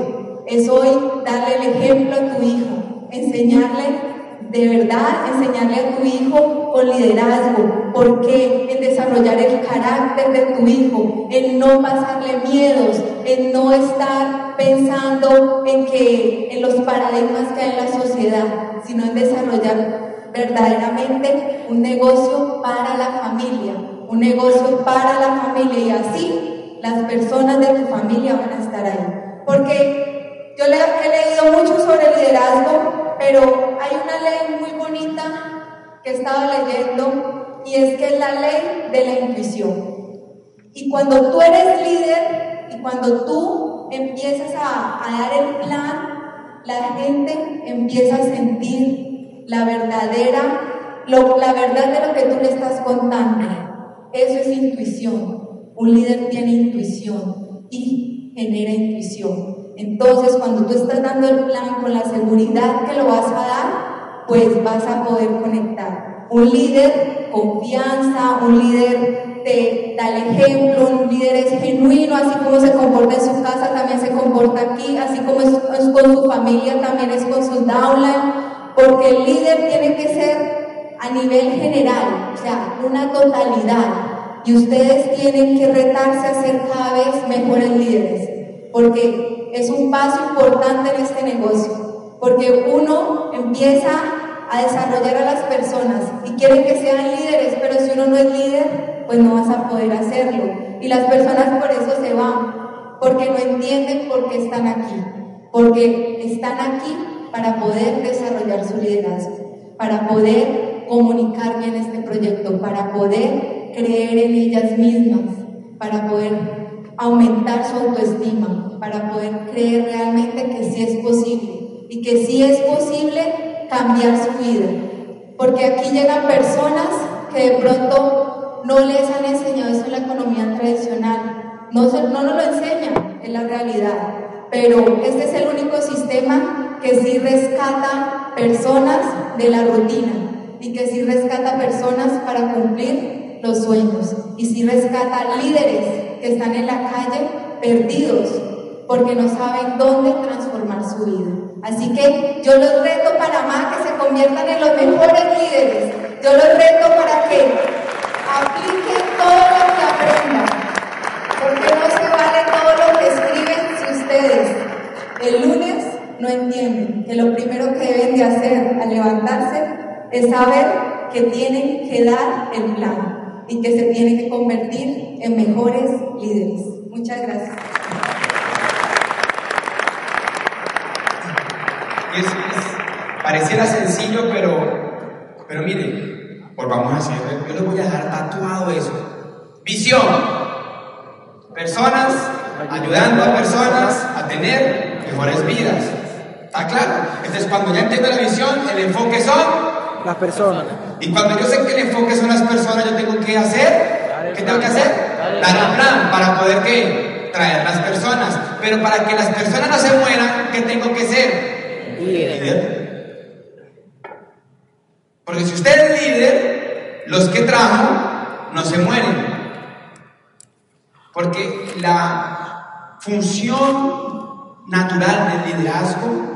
Es 0.48 0.68
hoy 0.68 0.90
darle 1.24 1.56
el 1.56 1.78
ejemplo 1.78 2.14
a 2.14 2.36
tu 2.36 2.44
hijo, 2.44 3.08
enseñarle 3.10 4.13
de 4.54 4.70
verdad 4.70 5.34
enseñarle 5.34 5.76
a 5.78 5.98
tu 5.98 6.06
hijo 6.06 6.72
con 6.72 6.88
liderazgo. 6.88 7.92
¿Por 7.92 8.22
qué? 8.22 8.68
En 8.70 8.82
desarrollar 8.82 9.40
el 9.40 9.66
carácter 9.66 10.32
de 10.32 10.56
tu 10.56 10.68
hijo, 10.68 11.28
en 11.32 11.58
no 11.58 11.82
pasarle 11.82 12.38
miedos, 12.48 13.04
en 13.26 13.52
no 13.52 13.72
estar 13.74 14.56
pensando 14.56 15.64
en 15.66 15.88
que 15.88 16.50
en 16.52 16.62
los 16.62 16.76
paradigmas 16.86 17.48
que 17.56 17.62
hay 17.62 17.72
en 17.72 17.78
la 17.78 17.92
sociedad, 17.92 18.46
sino 18.86 19.06
en 19.06 19.16
desarrollar 19.16 20.30
verdaderamente 20.32 21.66
un 21.70 21.82
negocio 21.82 22.62
para 22.62 22.96
la 22.96 23.24
familia, 23.24 23.74
un 24.08 24.20
negocio 24.20 24.86
para 24.86 25.20
la 25.20 25.42
familia 25.42 25.80
y 25.80 25.90
así 25.90 26.80
las 26.80 27.04
personas 27.06 27.60
de 27.60 27.80
tu 27.80 27.88
familia 27.88 28.34
van 28.34 28.60
a 28.60 28.64
estar 28.64 28.86
ahí. 28.86 29.42
Porque 29.48 30.54
yo 30.60 30.66
he 30.66 30.70
leído 30.70 31.58
mucho 31.58 31.80
sobre 31.80 32.16
liderazgo 32.16 33.03
pero 33.26 33.78
hay 33.80 33.96
una 34.04 34.20
ley 34.22 34.60
muy 34.60 34.78
bonita 34.78 36.02
que 36.04 36.12
he 36.12 36.14
estado 36.16 36.52
leyendo 36.52 37.62
y 37.66 37.76
es 37.76 37.96
que 37.96 38.06
es 38.06 38.20
la 38.20 38.42
ley 38.42 38.90
de 38.92 39.06
la 39.06 39.20
intuición. 39.20 39.94
Y 40.74 40.90
cuando 40.90 41.32
tú 41.32 41.40
eres 41.40 41.88
líder 41.88 42.68
y 42.70 42.82
cuando 42.82 43.24
tú 43.26 43.88
empiezas 43.92 44.54
a, 44.58 45.00
dar 45.10 45.32
el 45.42 45.56
plan, 45.56 46.10
la 46.66 46.96
gente 46.98 47.62
empieza 47.66 48.16
a 48.16 48.24
sentir 48.24 49.46
la 49.48 49.64
verdadera, 49.64 51.06
la 51.08 51.54
verdad 51.54 51.94
de 51.94 52.08
lo 52.08 52.14
que 52.14 52.22
tú 52.24 52.42
le 52.42 52.50
estás 52.50 52.82
contando. 52.82 53.48
Eso 54.12 54.40
es 54.40 54.48
intuición. 54.48 55.72
Un 55.76 55.94
líder 55.94 56.30
tiene 56.30 56.52
intuición 56.52 57.68
y 57.70 58.34
genera 58.36 58.72
intuición. 58.72 59.63
Entonces, 59.76 60.36
cuando 60.38 60.66
tú 60.66 60.74
estás 60.74 61.02
dando 61.02 61.28
el 61.28 61.46
plan 61.46 61.76
con 61.82 61.94
la 61.94 62.04
seguridad 62.04 62.86
que 62.86 62.98
lo 62.98 63.06
vas 63.06 63.28
a 63.28 63.48
dar, 63.48 64.26
pues 64.28 64.64
vas 64.64 64.86
a 64.86 65.04
poder 65.04 65.30
conectar. 65.42 66.28
Un 66.30 66.50
líder, 66.50 67.30
confianza, 67.32 68.40
un 68.42 68.60
líder 68.60 69.42
te 69.44 69.96
da 69.98 70.10
el 70.10 70.36
ejemplo, 70.36 70.90
un 70.90 71.10
líder 71.10 71.36
es 71.36 71.60
genuino, 71.62 72.16
así 72.16 72.38
como 72.44 72.60
se 72.60 72.72
comporta 72.72 73.16
en 73.16 73.22
su 73.22 73.44
casa, 73.44 73.74
también 73.74 74.00
se 74.00 74.12
comporta 74.12 74.62
aquí, 74.62 74.98
así 74.98 75.20
como 75.20 75.42
es, 75.42 75.50
con 75.50 76.16
su 76.16 76.26
familia, 76.30 76.82
también 76.82 77.12
es 77.12 77.26
con 77.26 77.44
sus 77.44 77.68
downline, 77.68 78.34
porque 78.76 79.10
el 79.10 79.26
líder 79.26 79.68
tiene 79.70 79.96
que 79.96 80.08
ser 80.14 80.96
a 81.00 81.10
nivel 81.10 81.52
general, 81.52 82.32
o 82.34 82.38
sea, 82.38 82.76
una 82.86 83.12
totalidad. 83.12 83.86
Y 84.46 84.56
ustedes 84.56 85.16
tienen 85.16 85.58
que 85.58 85.68
retarse 85.68 86.28
a 86.28 86.42
ser 86.42 86.62
cada 86.68 86.94
vez 86.94 87.28
mejores 87.28 87.70
líderes, 87.72 88.30
porque 88.74 89.52
es 89.54 89.70
un 89.70 89.92
paso 89.92 90.30
importante 90.30 90.96
en 90.96 91.04
este 91.04 91.24
negocio, 91.24 92.18
porque 92.20 92.74
uno 92.74 93.32
empieza 93.32 93.92
a 94.50 94.64
desarrollar 94.64 95.16
a 95.18 95.34
las 95.34 95.44
personas 95.44 96.02
y 96.26 96.32
quieren 96.32 96.64
que 96.64 96.82
sean 96.82 97.12
líderes, 97.16 97.56
pero 97.62 97.80
si 97.80 97.92
uno 97.92 98.08
no 98.08 98.18
es 98.18 98.32
líder, 98.32 99.04
pues 99.06 99.20
no 99.20 99.36
vas 99.36 99.50
a 99.50 99.70
poder 99.70 99.92
hacerlo. 99.92 100.44
Y 100.82 100.88
las 100.88 101.06
personas 101.06 101.62
por 101.62 101.70
eso 101.72 102.02
se 102.02 102.14
van, 102.16 102.98
porque 103.00 103.30
no 103.30 103.38
entienden 103.38 104.10
por 104.10 104.28
qué 104.30 104.44
están 104.44 104.68
aquí, 104.68 105.04
porque 105.52 106.20
están 106.26 106.60
aquí 106.60 106.98
para 107.32 107.60
poder 107.60 108.02
desarrollar 108.02 108.66
su 108.66 108.78
liderazgo, 108.78 109.76
para 109.78 110.08
poder 110.08 110.86
comunicar 110.90 111.60
bien 111.60 111.76
este 111.76 112.00
proyecto, 112.00 112.60
para 112.60 112.92
poder 112.92 113.72
creer 113.76 114.18
en 114.18 114.34
ellas 114.34 114.78
mismas, 114.80 115.36
para 115.78 116.08
poder 116.08 116.63
aumentar 116.98 117.66
su 117.66 117.78
autoestima, 117.78 118.78
para 118.80 119.10
poder 119.12 119.32
creer 119.52 119.86
realmente 119.86 120.44
que 120.46 120.64
sí 120.66 120.84
es 120.84 120.98
posible 120.98 121.86
y 121.90 122.02
que 122.02 122.26
sí 122.26 122.44
es 122.44 122.60
posible 122.60 123.68
cambiar 123.70 124.18
su 124.18 124.44
vida. 124.44 124.68
Porque 125.38 125.66
aquí 125.66 125.92
llegan 125.92 126.28
personas 126.28 126.90
que 127.34 127.50
de 127.50 127.58
pronto 127.60 128.62
no 128.66 128.80
les 128.82 129.10
han 129.10 129.26
enseñado 129.26 129.72
eso 129.72 129.86
en 129.86 129.92
la 129.94 129.98
economía 130.00 130.58
tradicional, 130.60 131.70
no, 131.72 131.90
se, 131.90 132.04
no 132.04 132.24
nos 132.24 132.36
lo 132.36 132.42
enseñan, 132.42 133.20
es 133.24 133.30
la 133.30 133.44
realidad. 133.44 134.16
Pero 134.52 135.02
este 135.04 135.24
es 135.24 135.34
el 135.34 135.48
único 135.48 135.82
sistema 135.82 136.80
que 136.82 137.00
sí 137.00 137.20
rescata 137.20 138.34
personas 138.36 139.00
de 139.38 139.50
la 139.50 139.64
rutina 139.64 140.12
y 140.60 140.74
que 140.74 140.88
sí 140.88 141.04
rescata 141.04 141.58
personas 141.58 142.12
para 142.26 142.54
cumplir 142.54 143.40
los 143.42 143.64
sueños 143.64 144.14
y 144.38 144.46
sí 144.46 144.64
rescata 144.66 145.36
líderes 145.42 146.13
que 146.24 146.32
están 146.32 146.56
en 146.56 146.66
la 146.66 146.90
calle 146.90 147.28
perdidos 147.62 148.30
porque 148.88 149.14
no 149.14 149.28
saben 149.28 149.78
dónde 149.78 150.10
transformar 150.26 150.82
su 150.82 151.04
vida. 151.04 151.32
Así 151.62 151.94
que 151.94 152.42
yo 152.42 152.56
los 152.56 152.82
reto 152.82 153.10
Panamá 153.18 153.76
que 153.76 153.90
se 153.90 153.96
conviertan 153.98 154.48
en 154.48 154.62
los 154.62 154.70
mejores 154.70 155.24
líderes. 155.38 155.94
Yo 156.24 156.32
los 156.32 156.48
reto 156.48 156.88
para 156.96 157.28
que 157.28 157.42
apliquen 158.40 159.04
todo 159.20 159.44
lo 159.52 159.66
que 159.76 159.84
aprendan, 159.92 160.46
porque 161.42 161.76
no 161.76 161.88
se 161.92 162.06
vale 162.16 162.40
todo 162.56 162.72
lo 162.80 163.00
que 163.00 163.08
escriben 163.10 163.62
si 163.80 164.02
ustedes 164.02 164.56
el 165.22 165.42
lunes 165.42 165.86
no 166.20 166.30
entienden 166.30 167.04
que 167.06 167.16
lo 167.16 167.36
primero 167.36 167.74
que 167.74 167.80
deben 167.80 168.16
de 168.16 168.24
hacer 168.24 168.80
al 168.82 168.90
levantarse 168.90 169.62
es 170.12 170.30
saber 170.30 170.68
que 171.12 171.24
tienen 171.24 171.90
que 171.90 172.06
dar 172.06 172.50
el 172.54 172.76
plan 172.76 173.13
y 173.48 173.62
que 173.62 173.72
se 173.72 173.84
tienen 173.94 174.18
que 174.18 174.30
convertir 174.30 175.18
en 175.22 175.36
mejores 175.36 175.90
líderes. 176.20 176.62
Muchas 176.90 177.22
gracias. 177.22 177.58
Pareciera 183.24 183.66
sencillo, 183.66 184.30
pero, 184.32 185.46
pero 185.48 185.64
mire, 185.64 186.44
volvamos 186.56 186.94
a 186.94 186.98
hacerlo. 186.98 187.48
Yo 187.48 187.54
les 187.54 187.66
voy 187.66 187.80
a 187.80 187.84
dejar 187.84 188.12
tatuado 188.12 188.72
eso. 188.72 189.62
Visión. 189.64 190.02
Personas 191.56 192.14
ayudando 192.70 193.24
a 193.24 193.36
personas 193.36 194.06
a 194.16 194.28
tener 194.28 195.04
mejores 195.06 195.46
vidas. 195.46 195.84
¿Está 196.46 196.68
claro? 196.68 196.94
Entonces, 197.24 197.48
cuando 197.50 197.74
ya 197.74 197.82
entiendo 197.82 198.10
la 198.10 198.18
visión, 198.18 198.50
el 198.72 198.86
enfoque 198.86 199.22
son 199.22 199.73
Las 200.06 200.16
personas. 200.16 200.66
y 201.00 201.12
cuando 201.12 201.40
yo 201.40 201.46
sé 201.46 201.66
que 201.66 201.74
el 201.74 201.88
enfoque 201.88 202.16
son 202.16 202.30
las 202.30 202.42
personas, 202.42 202.86
yo 202.86 202.96
tengo 202.96 203.20
que 203.20 203.38
hacer, 203.38 204.34
¿qué 204.36 204.42
tengo 204.42 204.60
que 204.60 204.66
hacer? 204.66 204.92
Dar 205.42 205.70
un 205.70 205.76
plan 205.76 206.12
para 206.12 206.40
poder 206.40 206.60
¿qué? 206.64 207.14
traer 207.34 207.64
las 207.64 207.80
personas. 207.80 208.40
Pero 208.62 208.82
para 208.82 209.04
que 209.06 209.16
las 209.16 209.28
personas 209.28 209.70
no 209.70 209.78
se 209.78 209.98
mueran, 209.98 210.50
¿qué 210.54 210.62
tengo 210.62 210.94
que 210.94 211.06
ser? 211.08 211.98
Líder. 212.00 212.84
Porque 215.26 215.46
si 215.46 215.54
usted 215.54 215.92
es 215.92 216.02
líder, 216.02 217.04
los 217.08 217.30
que 217.30 217.42
trajo 217.42 218.50
no 218.54 218.64
se 218.64 218.78
mueren. 218.78 219.34
Porque 221.12 221.74
la 221.80 222.98
función 223.00 224.58
natural 224.68 225.44
del 225.44 225.58
liderazgo 225.58 226.33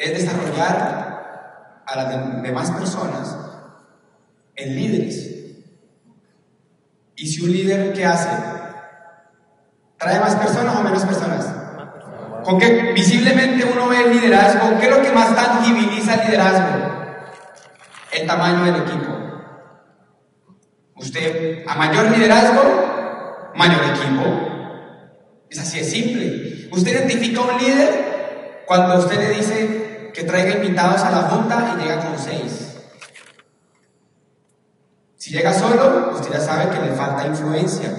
es 0.00 0.12
desarrollar 0.18 1.82
a 1.86 1.96
las 1.96 2.08
de- 2.08 2.42
demás 2.42 2.70
personas 2.70 3.36
en 4.56 4.74
líderes. 4.74 5.28
Y 7.16 7.26
si 7.26 7.44
un 7.44 7.52
líder, 7.52 7.92
¿qué 7.92 8.04
hace? 8.06 8.28
¿Trae 9.98 10.18
más 10.20 10.34
personas 10.36 10.76
o 10.76 10.82
menos 10.82 11.04
personas? 11.04 11.46
Con 12.44 12.58
que 12.58 12.92
visiblemente 12.94 13.64
uno 13.70 13.88
ve 13.88 14.02
el 14.04 14.12
liderazgo, 14.12 14.78
¿qué 14.80 14.86
es 14.88 14.96
lo 14.96 15.02
que 15.02 15.12
más 15.12 15.36
tangibiliza 15.36 16.14
el 16.14 16.26
liderazgo? 16.30 16.90
El 18.12 18.26
tamaño 18.26 18.64
del 18.64 18.76
equipo. 18.76 19.12
Usted, 20.96 21.64
a 21.66 21.74
mayor 21.76 22.10
liderazgo, 22.10 23.50
mayor 23.54 23.80
equipo. 23.84 24.24
Es 25.50 25.58
así 25.58 25.78
de 25.78 25.84
simple. 25.84 26.68
Usted 26.72 26.92
identifica 26.92 27.40
un 27.42 27.58
líder 27.58 28.64
cuando 28.66 28.98
usted 28.98 29.18
le 29.18 29.30
dice 29.36 29.79
traiga 30.24 30.56
invitados 30.56 31.02
a 31.02 31.10
la 31.10 31.22
junta 31.22 31.74
y 31.74 31.82
llega 31.82 32.00
con 32.04 32.18
seis. 32.18 32.76
Si 35.16 35.30
llega 35.30 35.52
solo, 35.52 36.12
usted 36.14 36.32
ya 36.32 36.40
sabe 36.40 36.70
que 36.70 36.86
le 36.86 36.92
falta 36.94 37.26
influencia. 37.26 37.90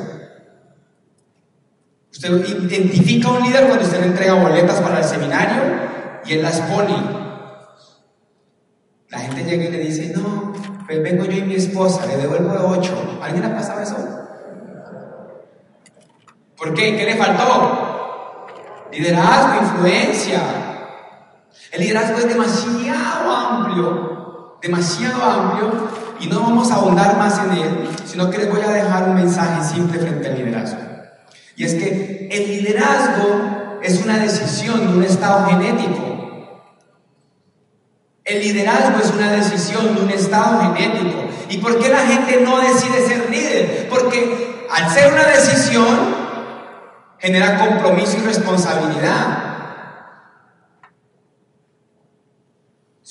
Usted 2.12 2.46
identifica 2.70 3.30
un 3.30 3.44
líder 3.44 3.68
cuando 3.68 3.86
usted 3.86 4.00
le 4.00 4.08
entrega 4.08 4.34
boletas 4.34 4.80
para 4.82 5.00
el 5.00 5.04
seminario 5.04 5.64
y 6.26 6.34
él 6.34 6.42
las 6.42 6.60
pone. 6.62 6.96
La 9.10 9.20
gente 9.20 9.44
llega 9.44 9.66
y 9.66 9.72
le 9.72 9.80
dice, 9.80 10.14
no, 10.16 10.54
pues 10.86 11.02
vengo 11.02 11.26
yo 11.26 11.38
y 11.38 11.44
mi 11.44 11.56
esposa, 11.56 12.06
le 12.06 12.18
devuelvo 12.18 12.54
ocho. 12.68 13.20
¿Alguien 13.22 13.46
ha 13.46 13.56
pasado 13.56 13.82
eso? 13.82 13.98
¿Por 16.58 16.74
qué? 16.74 16.96
¿Qué 16.96 17.06
le 17.06 17.16
faltó? 17.16 18.88
Liderazgo, 18.92 19.62
influencia. 19.62 20.71
El 21.72 21.82
liderazgo 21.82 22.18
es 22.20 22.28
demasiado 22.28 23.32
amplio, 23.34 24.58
demasiado 24.62 25.24
amplio, 25.24 25.72
y 26.20 26.28
no 26.28 26.42
vamos 26.42 26.70
a 26.70 26.76
ahondar 26.76 27.18
más 27.18 27.40
en 27.40 27.52
él, 27.58 27.90
sino 28.06 28.30
que 28.30 28.40
les 28.40 28.50
voy 28.50 28.62
a 28.62 28.72
dejar 28.72 29.10
un 29.10 29.16
mensaje 29.16 29.64
simple 29.74 29.98
frente 29.98 30.28
al 30.28 30.36
liderazgo. 30.36 30.80
Y 31.56 31.64
es 31.64 31.74
que 31.76 32.28
el 32.30 32.48
liderazgo 32.48 33.80
es 33.82 34.04
una 34.04 34.18
decisión 34.18 34.88
de 34.88 34.98
un 34.98 35.04
estado 35.04 35.48
genético. 35.48 36.12
El 38.24 38.40
liderazgo 38.42 39.00
es 39.04 39.12
una 39.12 39.32
decisión 39.32 39.96
de 39.96 40.02
un 40.02 40.10
estado 40.10 40.74
genético. 40.74 41.24
¿Y 41.50 41.58
por 41.58 41.80
qué 41.80 41.90
la 41.90 42.00
gente 42.00 42.42
no 42.42 42.60
decide 42.60 43.08
ser 43.08 43.30
líder? 43.30 43.88
Porque 43.90 44.68
al 44.70 44.90
ser 44.90 45.12
una 45.14 45.24
decisión, 45.24 46.22
genera 47.20 47.58
compromiso 47.58 48.18
y 48.18 48.22
responsabilidad. 48.22 49.51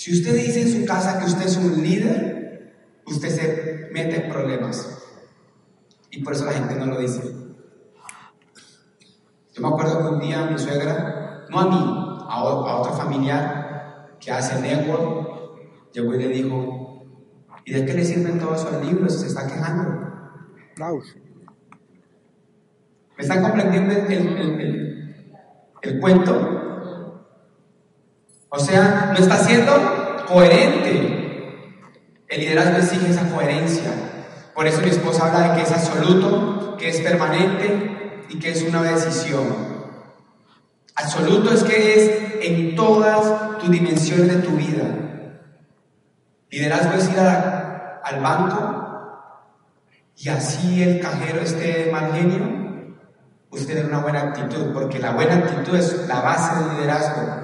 Si 0.01 0.15
usted 0.15 0.35
dice 0.35 0.63
en 0.63 0.73
su 0.81 0.87
casa 0.87 1.19
que 1.19 1.27
usted 1.27 1.45
es 1.45 1.59
un 1.59 1.83
líder, 1.83 2.73
usted 3.07 3.29
se 3.29 3.89
mete 3.93 4.25
en 4.25 4.33
problemas. 4.33 4.99
Y 6.11 6.23
por 6.25 6.33
eso 6.33 6.47
la 6.47 6.53
gente 6.53 6.75
no 6.75 6.87
lo 6.87 6.99
dice. 6.99 7.21
Yo 9.53 9.61
me 9.61 9.69
acuerdo 9.69 9.99
que 9.99 10.15
un 10.15 10.21
día 10.21 10.47
mi 10.47 10.59
suegra, 10.59 11.45
no 11.51 11.61
a 11.61 11.67
mí, 11.67 11.77
a, 12.31 12.33
a 12.33 12.77
otro 12.81 12.95
familiar 12.95 14.17
que 14.19 14.33
hace 14.33 14.59
network, 14.63 15.61
llegó 15.93 16.15
y 16.15 16.19
le 16.19 16.29
dijo, 16.29 17.05
¿y 17.67 17.73
de 17.75 17.85
qué 17.85 17.93
le 17.93 18.03
sirven 18.07 18.39
todos 18.39 18.65
esos 18.65 18.83
libros? 18.83 19.21
Se 19.21 19.27
está 19.27 19.47
quejando. 19.47 20.01
¿Me 23.19 23.23
están 23.23 23.43
comprendiendo 23.43 23.93
el, 23.93 24.11
el- 24.11 24.61
el- 24.63 25.27
el 25.83 26.01
cuento? 26.01 26.70
O 28.51 28.59
sea, 28.59 29.11
no 29.13 29.19
está 29.19 29.37
siendo 29.39 29.73
coherente. 30.27 31.55
El 32.29 32.41
liderazgo 32.41 32.79
exige 32.79 33.11
esa 33.11 33.29
coherencia. 33.31 33.91
Por 34.55 34.67
eso 34.67 34.81
mi 34.83 34.91
esposa 34.91 35.27
habla 35.27 35.49
de 35.49 35.57
que 35.57 35.63
es 35.63 35.73
absoluto, 35.73 36.77
que 36.77 36.89
es 36.89 37.01
permanente 37.01 38.25
y 38.29 38.39
que 38.39 38.51
es 38.51 38.63
una 38.63 38.83
decisión. 38.83 39.47
Absoluto 40.97 41.53
es 41.53 41.63
que 41.65 41.95
es 41.95 42.47
en 42.47 42.75
todas 42.77 43.59
tus 43.59 43.71
dimensiones 43.71 44.29
de 44.29 44.43
tu 44.43 44.51
vida. 44.51 44.85
Liderazgo 46.51 46.93
es 46.95 47.09
ir 47.11 47.19
a- 47.21 48.01
al 48.05 48.21
banco 48.21 48.77
y 50.17 50.29
así 50.29 50.83
el 50.83 51.01
cajero 51.01 51.41
esté 51.41 51.91
mal 51.93 52.13
genio, 52.13 52.97
usted 53.51 53.75
tiene 53.75 53.89
una 53.89 54.01
buena 54.01 54.21
actitud, 54.21 54.73
porque 54.75 54.99
la 54.99 55.13
buena 55.13 55.37
actitud 55.37 55.77
es 55.77 56.07
la 56.09 56.21
base 56.21 56.57
del 56.65 56.75
liderazgo. 56.77 57.40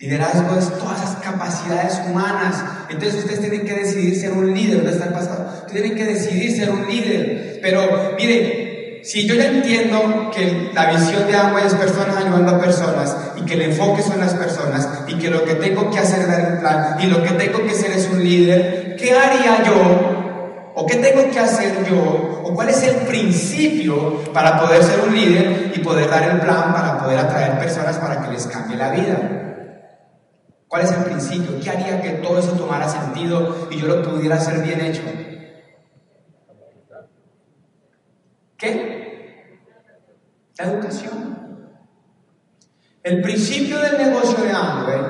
Liderazgo 0.00 0.58
es 0.58 0.66
todas 0.78 1.02
esas 1.02 1.16
capacidades 1.16 2.00
humanas. 2.08 2.64
Entonces 2.88 3.16
ustedes 3.16 3.40
tienen 3.40 3.66
que 3.66 3.74
decidir 3.74 4.18
ser 4.18 4.32
un 4.32 4.54
líder. 4.54 4.78
¿Dónde 4.78 4.92
está 4.92 5.04
el 5.04 5.12
pasado? 5.12 5.46
Ustedes 5.66 5.82
tienen 5.82 5.94
que 5.94 6.04
decidir 6.14 6.56
ser 6.56 6.70
un 6.70 6.88
líder. 6.88 7.58
Pero 7.60 8.14
mire, 8.16 9.02
si 9.04 9.26
yo 9.26 9.34
ya 9.34 9.48
entiendo 9.48 10.30
que 10.34 10.70
la 10.72 10.90
visión 10.92 11.26
de 11.26 11.36
Amway 11.36 11.66
es 11.66 11.74
personas 11.74 12.16
ayudando 12.16 12.56
a 12.56 12.58
personas 12.58 13.14
y 13.36 13.42
que 13.42 13.52
el 13.52 13.60
enfoque 13.60 14.00
son 14.00 14.20
las 14.20 14.32
personas 14.32 14.88
y 15.06 15.18
que 15.18 15.28
lo 15.28 15.44
que 15.44 15.56
tengo 15.56 15.90
que 15.90 15.98
hacer 15.98 16.20
es 16.20 16.28
dar 16.28 16.52
un 16.54 16.60
plan 16.60 16.96
y 16.98 17.06
lo 17.06 17.22
que 17.22 17.32
tengo 17.32 17.62
que 17.66 17.74
ser 17.74 17.90
es 17.90 18.08
un 18.10 18.24
líder, 18.24 18.96
¿qué 18.98 19.12
haría 19.12 19.62
yo? 19.64 20.72
¿O 20.76 20.86
qué 20.86 20.96
tengo 20.96 21.30
que 21.30 21.40
hacer 21.40 21.74
yo? 21.86 22.42
¿O 22.42 22.54
cuál 22.54 22.70
es 22.70 22.82
el 22.84 22.96
principio 23.06 24.24
para 24.32 24.58
poder 24.58 24.82
ser 24.82 25.00
un 25.06 25.14
líder 25.14 25.72
y 25.74 25.78
poder 25.80 26.08
dar 26.08 26.22
el 26.22 26.40
plan 26.40 26.72
para 26.72 26.98
poder 27.00 27.18
atraer 27.18 27.58
personas 27.58 27.98
para 27.98 28.22
que 28.22 28.32
les 28.32 28.46
cambie 28.46 28.78
la 28.78 28.92
vida? 28.92 29.49
¿Cuál 30.70 30.84
es 30.84 30.92
el 30.92 31.02
principio? 31.02 31.58
¿Qué 31.60 31.68
haría 31.68 32.00
que 32.00 32.10
todo 32.10 32.38
eso 32.38 32.52
tomara 32.52 32.88
sentido 32.88 33.66
y 33.72 33.76
yo 33.76 33.88
lo 33.88 34.02
pudiera 34.04 34.36
hacer 34.36 34.62
bien 34.62 34.80
hecho? 34.80 35.02
¿Qué? 38.56 39.58
La 40.56 40.66
educación. 40.66 41.68
El 43.02 43.20
principio 43.20 43.80
del 43.80 43.98
negocio 43.98 44.44
de 44.44 44.52
Amway 44.52 45.00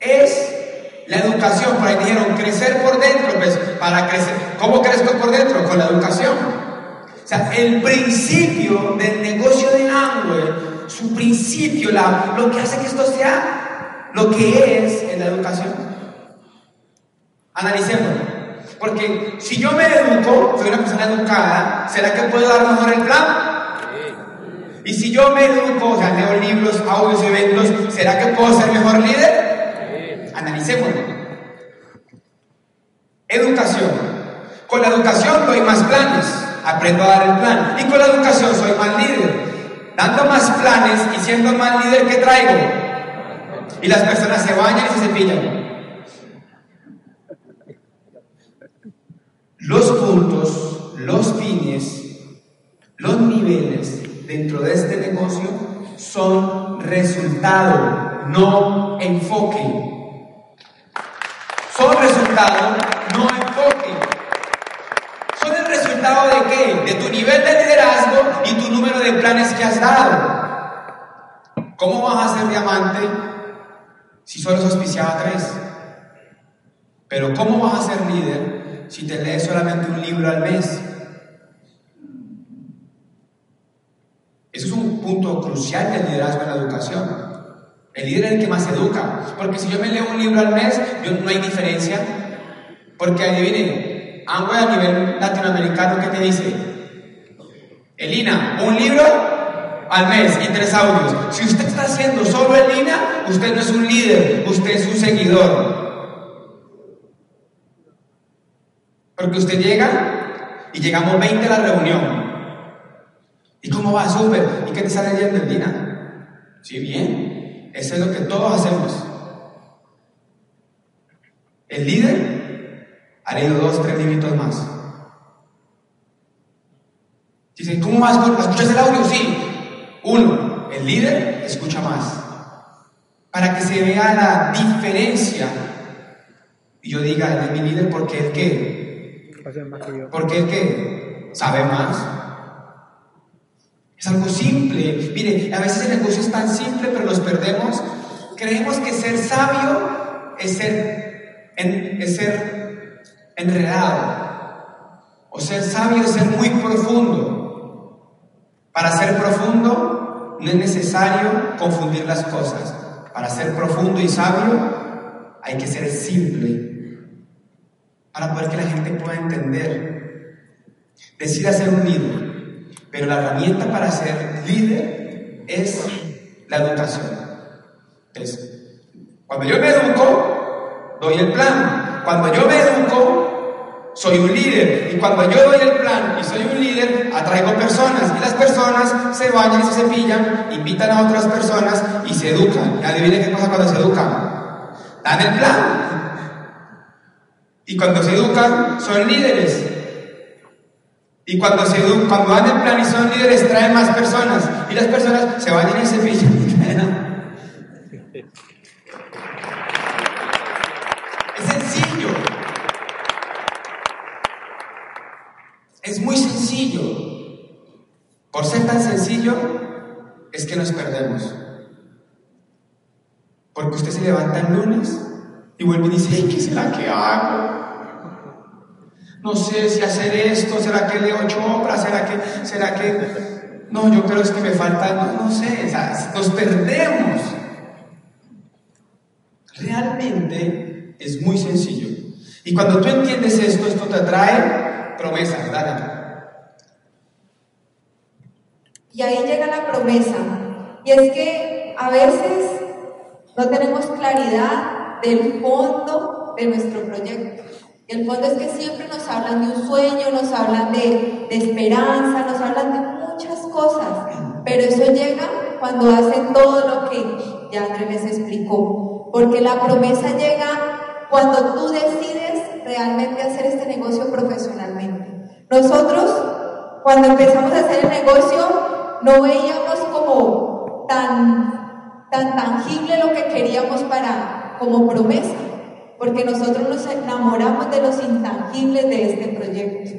es 0.00 0.54
la 1.06 1.16
educación. 1.16 1.76
Por 1.76 1.88
ahí 1.88 1.96
dijeron 2.00 2.36
crecer 2.36 2.82
por 2.82 3.00
dentro. 3.00 3.38
Pues 3.38 3.56
para 3.80 4.06
crecer. 4.06 4.34
¿Cómo 4.60 4.82
crezco 4.82 5.12
por 5.16 5.30
dentro? 5.30 5.66
Con 5.66 5.78
la 5.78 5.86
educación. 5.86 6.36
O 7.24 7.26
sea, 7.26 7.54
el 7.56 7.80
principio 7.80 8.96
del 8.98 9.22
negocio 9.22 9.70
de 9.70 9.88
Amway, 9.88 10.88
su 10.88 11.14
principio, 11.14 11.88
lo 12.36 12.50
que 12.50 12.60
hace 12.60 12.78
que 12.80 12.86
esto 12.86 13.06
sea 13.06 13.64
lo 14.18 14.30
que 14.30 14.84
es 14.84 15.02
en 15.04 15.20
la 15.20 15.26
educación. 15.26 15.74
Analicémoslo. 17.54 18.38
Porque 18.78 19.36
si 19.38 19.60
yo 19.60 19.72
me 19.72 19.84
educo, 19.86 20.56
soy 20.58 20.68
una 20.68 20.78
persona 20.78 21.04
educada, 21.04 21.88
¿será 21.88 22.12
que 22.12 22.22
puedo 22.22 22.48
dar 22.48 22.66
mejor 22.68 22.92
el 22.92 23.02
plan? 23.02 23.24
Y 24.84 24.94
si 24.94 25.12
yo 25.12 25.30
me 25.34 25.44
educo, 25.44 25.90
o 25.90 25.98
sea, 25.98 26.10
leo 26.14 26.40
libros, 26.40 26.82
audios, 26.88 27.22
eventos, 27.22 27.92
¿será 27.92 28.18
que 28.18 28.26
puedo 28.28 28.58
ser 28.58 28.72
mejor 28.72 29.00
líder? 29.00 30.32
Analicémoslo. 30.34 31.02
Educación. 33.28 33.90
Con 34.66 34.82
la 34.82 34.88
educación 34.88 35.46
doy 35.46 35.60
más 35.60 35.82
planes, 35.84 36.26
aprendo 36.64 37.02
a 37.02 37.06
dar 37.06 37.22
el 37.22 37.38
plan. 37.38 37.76
Y 37.78 37.84
con 37.84 37.98
la 37.98 38.06
educación 38.06 38.54
soy 38.54 38.72
más 38.78 38.96
líder. 38.96 39.94
Dando 39.96 40.24
más 40.26 40.50
planes 40.50 41.00
y 41.16 41.20
siendo 41.24 41.52
más 41.52 41.84
líder, 41.84 42.06
¿qué 42.06 42.14
traigo? 42.16 42.87
Y 43.80 43.86
las 43.86 44.02
personas 44.02 44.42
se 44.44 44.54
bañan 44.54 44.86
y 44.86 45.00
se 45.00 45.06
cepillan. 45.06 45.68
Los 49.58 49.92
puntos, 49.92 50.94
los 50.96 51.34
fines, 51.34 52.18
los 52.96 53.20
niveles 53.20 54.26
dentro 54.26 54.60
de 54.60 54.74
este 54.74 54.96
negocio 54.96 55.48
son 55.96 56.80
resultado, 56.80 58.26
no 58.28 58.98
enfoque. 59.00 59.62
Son 61.76 61.96
resultado, 62.00 62.76
no 63.14 63.28
enfoque. 63.28 63.94
Son 65.40 65.54
el 65.54 65.66
resultado 65.66 66.28
de 66.28 66.50
qué? 66.50 66.92
De 66.92 67.00
tu 67.00 67.08
nivel 67.10 67.44
de 67.44 67.62
liderazgo 67.62 68.22
y 68.44 68.54
tu 68.54 68.72
número 68.72 68.98
de 68.98 69.12
planes 69.14 69.52
que 69.54 69.64
has 69.64 69.80
dado. 69.80 70.48
¿Cómo 71.76 72.02
vas 72.02 72.32
a 72.32 72.38
ser 72.38 72.48
diamante 72.48 73.37
si 74.28 74.42
solo 74.42 74.58
es 74.58 74.64
auspiciado 74.64 75.08
a 75.08 75.22
tres? 75.22 75.50
Pero 77.08 77.32
¿cómo 77.32 77.60
vas 77.60 77.80
a 77.80 77.94
ser 77.94 78.10
líder 78.10 78.84
si 78.88 79.06
te 79.06 79.24
lees 79.24 79.44
solamente 79.44 79.90
un 79.90 80.02
libro 80.02 80.28
al 80.28 80.40
mes? 80.40 80.82
Eso 84.52 84.66
es 84.66 84.72
un 84.72 85.00
punto 85.00 85.40
crucial 85.40 85.92
del 85.92 86.08
liderazgo 86.08 86.42
en 86.42 86.48
la 86.50 86.56
educación. 86.56 87.08
El 87.94 88.04
líder 88.04 88.24
es 88.24 88.32
el 88.32 88.40
que 88.40 88.48
más 88.48 88.68
educa. 88.68 89.34
Porque 89.38 89.58
si 89.58 89.70
yo 89.70 89.78
me 89.78 89.88
leo 89.88 90.10
un 90.10 90.18
libro 90.18 90.40
al 90.40 90.52
mes, 90.52 90.78
yo, 91.02 91.12
no 91.12 91.26
hay 91.30 91.38
diferencia. 91.38 91.98
Porque 92.98 93.24
adivinen, 93.24 94.24
Amway 94.26 94.58
a 94.62 94.76
nivel 94.76 95.20
latinoamericano, 95.20 96.02
¿qué 96.02 96.08
te 96.08 96.22
dice? 96.22 96.52
Elina, 97.96 98.60
un 98.62 98.76
libro 98.76 99.37
al 99.90 100.08
mes 100.08 100.38
y 100.42 100.52
tres 100.52 100.74
audios. 100.74 101.34
Si 101.34 101.44
usted 101.44 101.66
está 101.66 101.82
haciendo 101.82 102.24
solo 102.24 102.54
Elina, 102.54 103.24
usted 103.28 103.54
no 103.54 103.60
es 103.60 103.70
un 103.70 103.86
líder, 103.86 104.44
usted 104.46 104.70
es 104.70 104.86
un 104.86 104.94
seguidor. 104.94 105.88
Porque 109.16 109.38
usted 109.38 109.60
llega 109.60 110.70
y 110.72 110.80
llegamos 110.80 111.18
20 111.18 111.46
a 111.46 111.50
la 111.50 111.58
reunión. 111.58 112.28
¿Y 113.62 113.70
cómo 113.70 113.92
va? 113.92 114.08
Súper. 114.08 114.46
¿Y 114.68 114.72
qué 114.72 114.82
te 114.82 114.86
está 114.86 115.12
leyendo, 115.12 115.42
Elina? 115.42 116.58
Sí, 116.62 116.78
bien. 116.78 117.70
Eso 117.74 117.94
es 117.94 118.00
lo 118.00 118.12
que 118.12 118.20
todos 118.20 118.60
hacemos. 118.60 119.04
El 121.68 121.86
líder 121.86 123.20
ha 123.24 123.34
leído 123.34 123.58
dos, 123.58 123.82
tres 123.82 123.98
libritos 123.98 124.34
más. 124.36 124.66
Dice, 127.56 127.80
¿cómo 127.80 127.98
vas? 127.98 128.16
¿Escuchas 128.16 128.70
el 128.70 128.78
audio? 128.78 129.04
Sí. 129.04 129.47
Uno, 130.08 130.68
el 130.72 130.86
líder 130.86 131.42
escucha 131.44 131.82
más. 131.82 132.24
Para 133.30 133.54
que 133.54 133.60
se 133.62 133.82
vea 133.82 134.14
la 134.14 134.52
diferencia. 134.58 135.46
Y 136.80 136.92
yo 136.92 137.00
diga, 137.00 137.32
él 137.34 137.40
es 137.44 137.52
mi 137.62 137.68
líder 137.68 137.90
porque 137.90 138.18
él 138.18 138.32
qué? 138.32 139.30
Porque 140.10 140.38
él 140.38 140.46
que 140.48 141.30
sabe 141.34 141.62
más. 141.64 141.96
Es 143.98 144.06
algo 144.06 144.28
simple. 144.28 145.10
Mire, 145.14 145.54
a 145.54 145.60
veces 145.60 145.90
el 145.90 145.98
negocio 145.98 146.22
es 146.22 146.30
tan 146.30 146.48
simple, 146.48 146.88
pero 146.90 147.04
nos 147.04 147.20
perdemos. 147.20 147.82
Creemos 148.36 148.76
que 148.78 148.92
ser 148.92 149.18
sabio 149.18 150.34
es 150.38 150.56
ser, 150.56 151.52
en- 151.56 152.00
es 152.00 152.16
ser 152.16 153.02
enredado. 153.36 154.26
O 155.28 155.38
ser 155.38 155.62
sabio 155.62 156.02
es 156.02 156.12
ser 156.12 156.24
muy 156.30 156.48
profundo. 156.48 157.34
Para 158.72 158.92
ser 158.96 159.16
profundo 159.18 159.87
no 160.40 160.50
es 160.50 160.54
necesario 160.54 161.56
confundir 161.58 162.04
las 162.04 162.24
cosas. 162.24 162.74
Para 163.12 163.28
ser 163.28 163.54
profundo 163.54 164.00
y 164.00 164.08
sabio 164.08 165.38
hay 165.42 165.56
que 165.56 165.66
ser 165.66 165.90
simple. 165.90 166.98
Para 168.12 168.32
poder 168.32 168.50
que 168.50 168.56
la 168.56 168.62
gente 168.64 168.90
pueda 168.92 169.16
entender. 169.18 170.36
Decida 171.18 171.52
ser 171.52 171.68
un 171.70 171.84
líder. 171.84 172.28
Pero 172.90 173.06
la 173.06 173.18
herramienta 173.18 173.70
para 173.70 173.90
ser 173.90 174.44
líder 174.46 175.44
es 175.46 175.84
la 176.48 176.56
educación. 176.58 177.18
Cuando 179.26 179.46
yo 179.46 179.58
me 179.58 179.68
educo, 179.68 180.98
doy 181.00 181.14
el 181.14 181.32
plan. 181.32 182.02
Cuando 182.04 182.32
yo 182.32 182.46
me 182.46 182.58
educo, 182.60 183.37
soy 183.98 184.18
un 184.18 184.32
líder. 184.32 184.92
Y 184.94 184.98
cuando 184.98 185.28
yo 185.30 185.42
doy 185.50 185.58
el 185.60 185.72
plan 185.78 186.16
y 186.20 186.24
soy 186.24 186.42
un 186.42 186.60
líder, 186.60 187.10
atraigo 187.14 187.54
personas. 187.54 188.12
Y 188.16 188.20
las 188.20 188.34
personas 188.34 189.16
se 189.16 189.30
bañan 189.30 189.60
y 189.62 189.64
se 189.64 189.80
cepillan, 189.82 190.46
invitan 190.52 190.90
a 190.90 191.02
otras 191.02 191.24
personas 191.26 191.82
y 192.06 192.14
se 192.14 192.30
educan. 192.30 192.80
Y 192.80 192.84
adivinen 192.84 193.24
qué 193.24 193.30
pasa 193.30 193.48
cuando 193.48 193.68
se 193.68 193.76
educan. 193.78 194.08
Dan 195.04 195.20
el 195.20 195.38
plan. 195.38 195.56
Y 197.66 197.76
cuando 197.76 198.02
se 198.02 198.14
educan, 198.14 198.80
son 198.80 199.06
líderes. 199.08 199.64
Y 201.26 201.36
cuando, 201.38 201.66
se 201.66 201.76
edu- 201.76 202.08
cuando 202.08 202.34
dan 202.34 202.46
el 202.46 202.62
plan 202.62 202.80
y 202.80 202.84
son 202.84 203.10
líderes, 203.10 203.46
traen 203.48 203.74
más 203.74 203.88
personas. 203.90 204.48
Y 204.70 204.74
las 204.74 204.84
personas 204.84 205.42
se 205.42 205.50
bañan 205.50 205.82
y 205.82 205.86
se 205.86 205.96
cepillan. 205.98 207.24
Por 218.32 218.44
ser 218.44 218.66
tan 218.66 218.82
sencillo, 218.82 219.34
es 220.32 220.44
que 220.46 220.56
nos 220.56 220.72
perdemos. 220.72 221.34
Porque 223.52 223.76
usted 223.76 223.90
se 223.90 224.00
levanta 224.00 224.40
el 224.40 224.54
lunes 224.54 225.00
y 225.56 225.64
vuelve 225.64 225.86
y 225.86 225.90
dice, 225.90 226.28
¿qué 226.28 226.40
será 226.40 226.72
que 226.72 226.88
hago? 226.88 227.58
No 229.22 229.34
sé 229.34 229.68
si 229.68 229.82
hacer 229.82 230.14
esto, 230.14 230.60
¿será 230.60 230.86
que 230.86 231.00
leo 231.00 231.26
Chopra? 231.26 231.76
¿Será 231.76 232.06
que, 232.06 232.46
será 232.46 232.74
que, 232.74 233.66
no, 233.70 233.92
yo 233.92 234.04
creo 234.04 234.22
es 234.22 234.30
que 234.30 234.40
me 234.40 234.50
falta, 234.50 234.94
no, 234.94 235.24
no 235.24 235.30
sé, 235.30 235.72
nos 236.14 236.30
perdemos. 236.30 237.20
Realmente 239.54 240.96
es 240.98 241.22
muy 241.22 241.36
sencillo. 241.38 241.88
Y 242.44 242.54
cuando 242.54 242.80
tú 242.80 242.88
entiendes 242.88 243.38
esto, 243.38 243.66
esto 243.66 243.86
te 243.86 243.96
atrae 243.96 244.96
promesas, 244.96 245.50
dale. 245.50 245.97
Y 248.92 249.02
ahí 249.02 249.24
llega 249.26 249.46
la 249.46 249.66
promesa. 249.66 250.16
Y 250.84 250.90
es 250.90 251.12
que 251.12 251.74
a 251.78 251.90
veces 251.90 252.60
no 253.36 253.48
tenemos 253.48 253.86
claridad 253.86 255.00
del 255.02 255.40
fondo 255.40 256.34
de 256.36 256.46
nuestro 256.46 256.82
proyecto. 256.82 257.42
Y 257.86 257.94
el 257.94 258.06
fondo 258.06 258.26
es 258.26 258.34
que 258.34 258.48
siempre 258.48 258.88
nos 258.88 259.08
hablan 259.08 259.46
de 259.46 259.54
un 259.54 259.66
sueño, 259.66 260.10
nos 260.12 260.32
hablan 260.32 260.72
de, 260.72 261.26
esperanza, 261.30 262.26
nos 262.26 262.40
hablan 262.40 262.72
de 262.72 263.06
muchas 263.06 263.38
cosas. 263.52 263.88
Pero 264.44 264.62
eso 264.62 264.92
llega 264.92 265.28
cuando 265.60 265.90
hacen 265.90 266.32
todo 266.32 266.68
lo 266.68 266.90
que 266.90 267.48
ya 267.52 267.64
Andrés 267.64 268.02
les 268.02 268.18
explicó. 268.18 269.10
Porque 269.12 269.40
la 269.40 269.60
promesa 269.62 270.16
llega 270.16 271.06
cuando 271.10 271.54
tú 271.54 271.68
decides 271.68 272.64
realmente 272.64 273.22
hacer 273.22 273.46
este 273.46 273.66
negocio 273.66 274.10
profesionalmente. 274.10 275.46
Nosotros, 275.50 276.82
cuando 276.82 277.08
empezamos 277.08 277.52
a 277.52 277.60
hacer 277.60 277.84
el 277.84 278.04
negocio, 278.04 278.77
no 279.02 279.22
veíamos 279.22 279.78
como 279.92 280.86
tan, 280.88 282.06
tan 282.10 282.36
tangible 282.36 282.98
lo 282.98 283.12
que 283.12 283.24
queríamos 283.24 283.82
para, 283.84 284.56
como 284.58 284.88
promesa, 284.88 285.34
porque 285.98 286.24
nosotros 286.24 286.68
nos 286.68 286.86
enamoramos 286.86 287.70
de 287.70 287.82
los 287.82 288.02
intangibles 288.02 288.88
de 288.88 289.10
este 289.10 289.28
proyecto, 289.28 289.90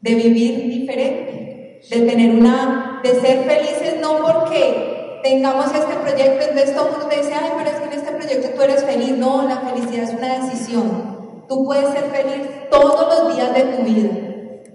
de 0.00 0.14
vivir 0.14 0.68
diferente, 0.68 1.80
de 1.90 2.00
tener 2.00 2.34
una, 2.34 3.00
de 3.02 3.14
ser 3.20 3.44
felices 3.44 3.96
no 4.00 4.18
porque 4.18 5.20
tengamos 5.22 5.66
este 5.66 5.94
proyecto, 5.94 6.44
entonces 6.48 6.74
todo 6.74 6.88
el 6.88 6.92
mundo 6.92 7.08
dice, 7.16 7.34
ay, 7.34 7.50
pero 7.56 7.70
es 7.70 7.76
que 7.76 7.84
en 7.84 7.92
este 7.92 8.12
proyecto 8.12 8.48
tú 8.56 8.62
eres 8.62 8.84
feliz. 8.84 9.16
No, 9.16 9.48
la 9.48 9.56
felicidad 9.58 10.04
es 10.04 10.14
una 10.14 10.38
decisión. 10.38 11.44
Tú 11.48 11.64
puedes 11.64 11.88
ser 11.90 12.04
feliz 12.04 12.48
todos 12.70 13.24
los 13.24 13.34
días 13.34 13.54
de 13.54 13.62
tu 13.62 13.82
vida. 13.82 14.27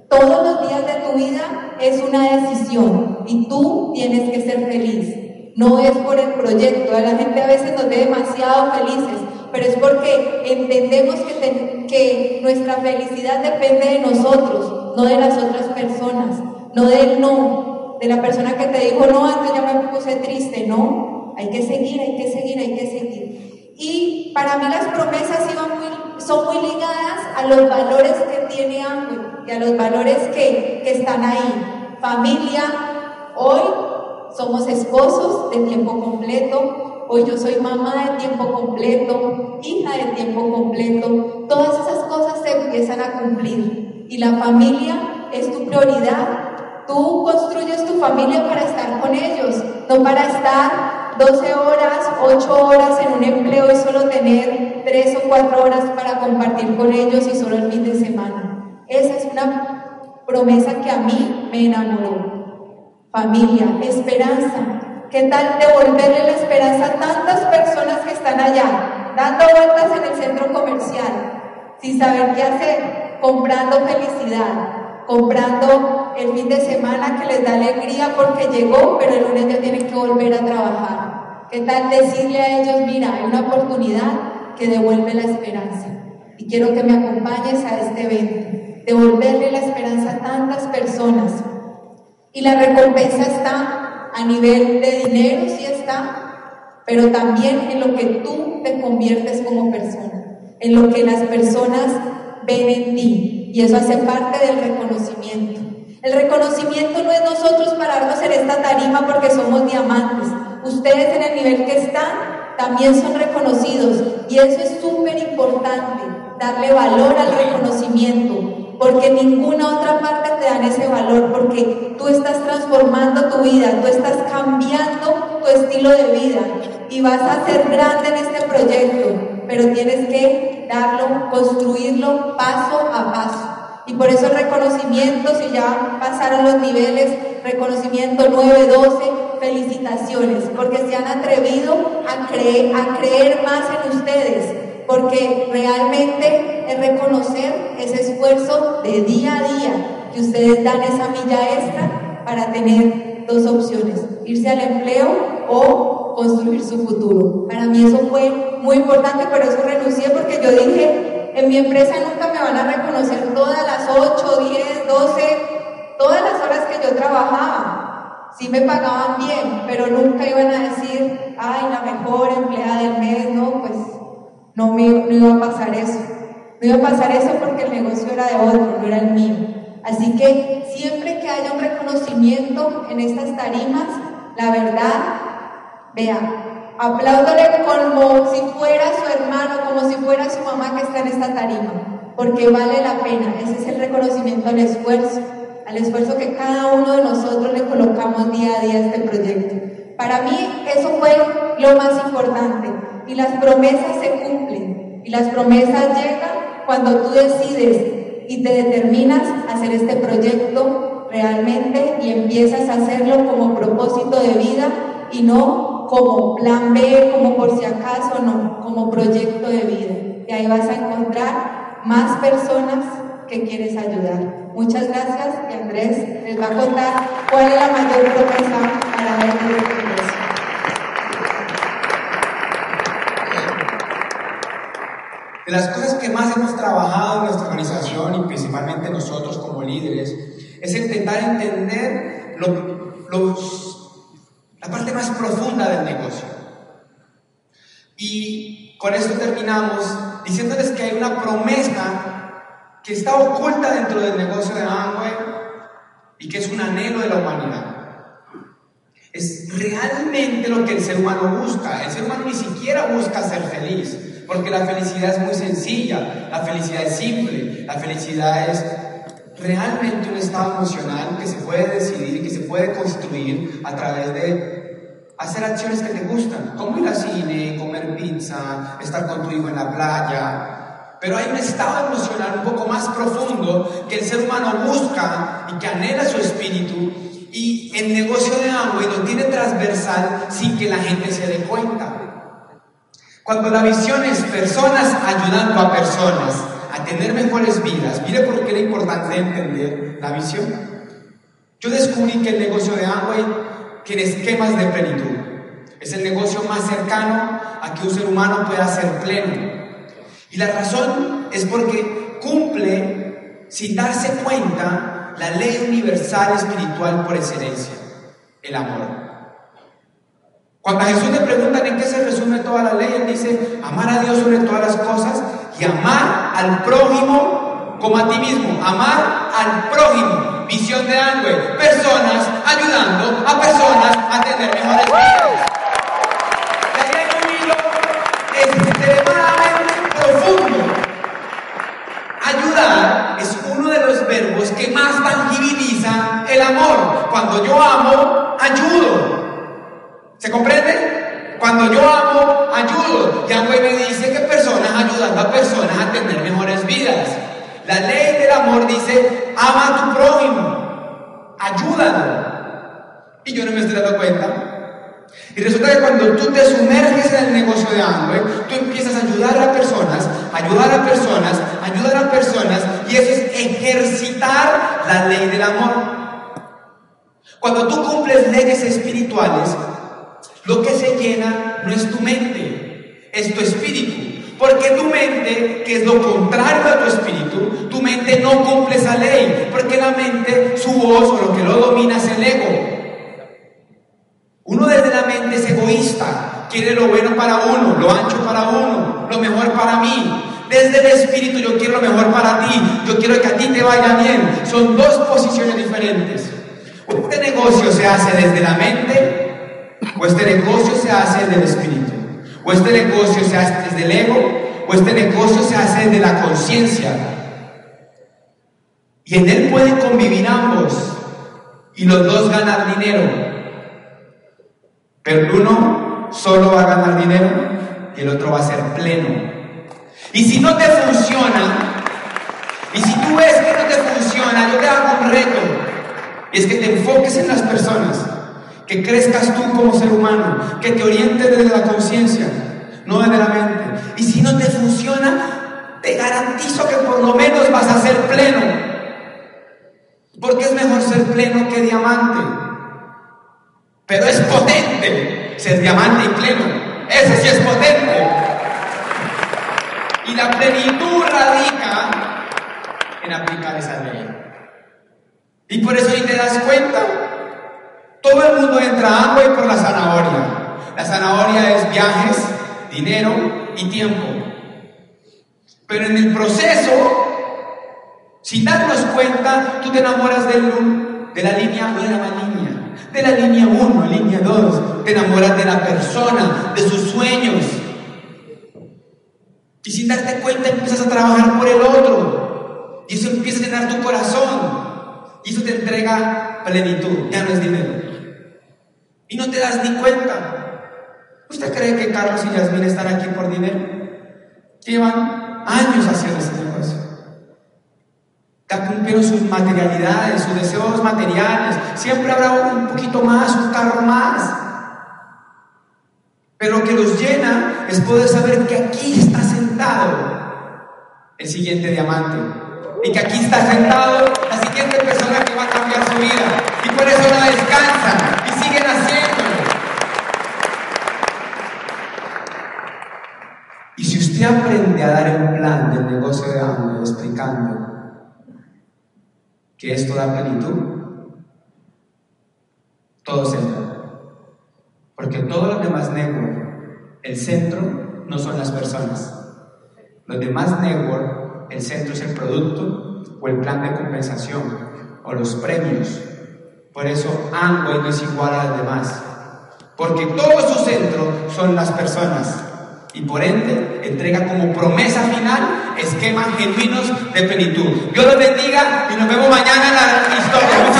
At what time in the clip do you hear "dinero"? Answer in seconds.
95.06-95.44, 422.78-423.02, 427.02-427.30, 472.70-473.12, 497.42-497.83, 503.30-503.60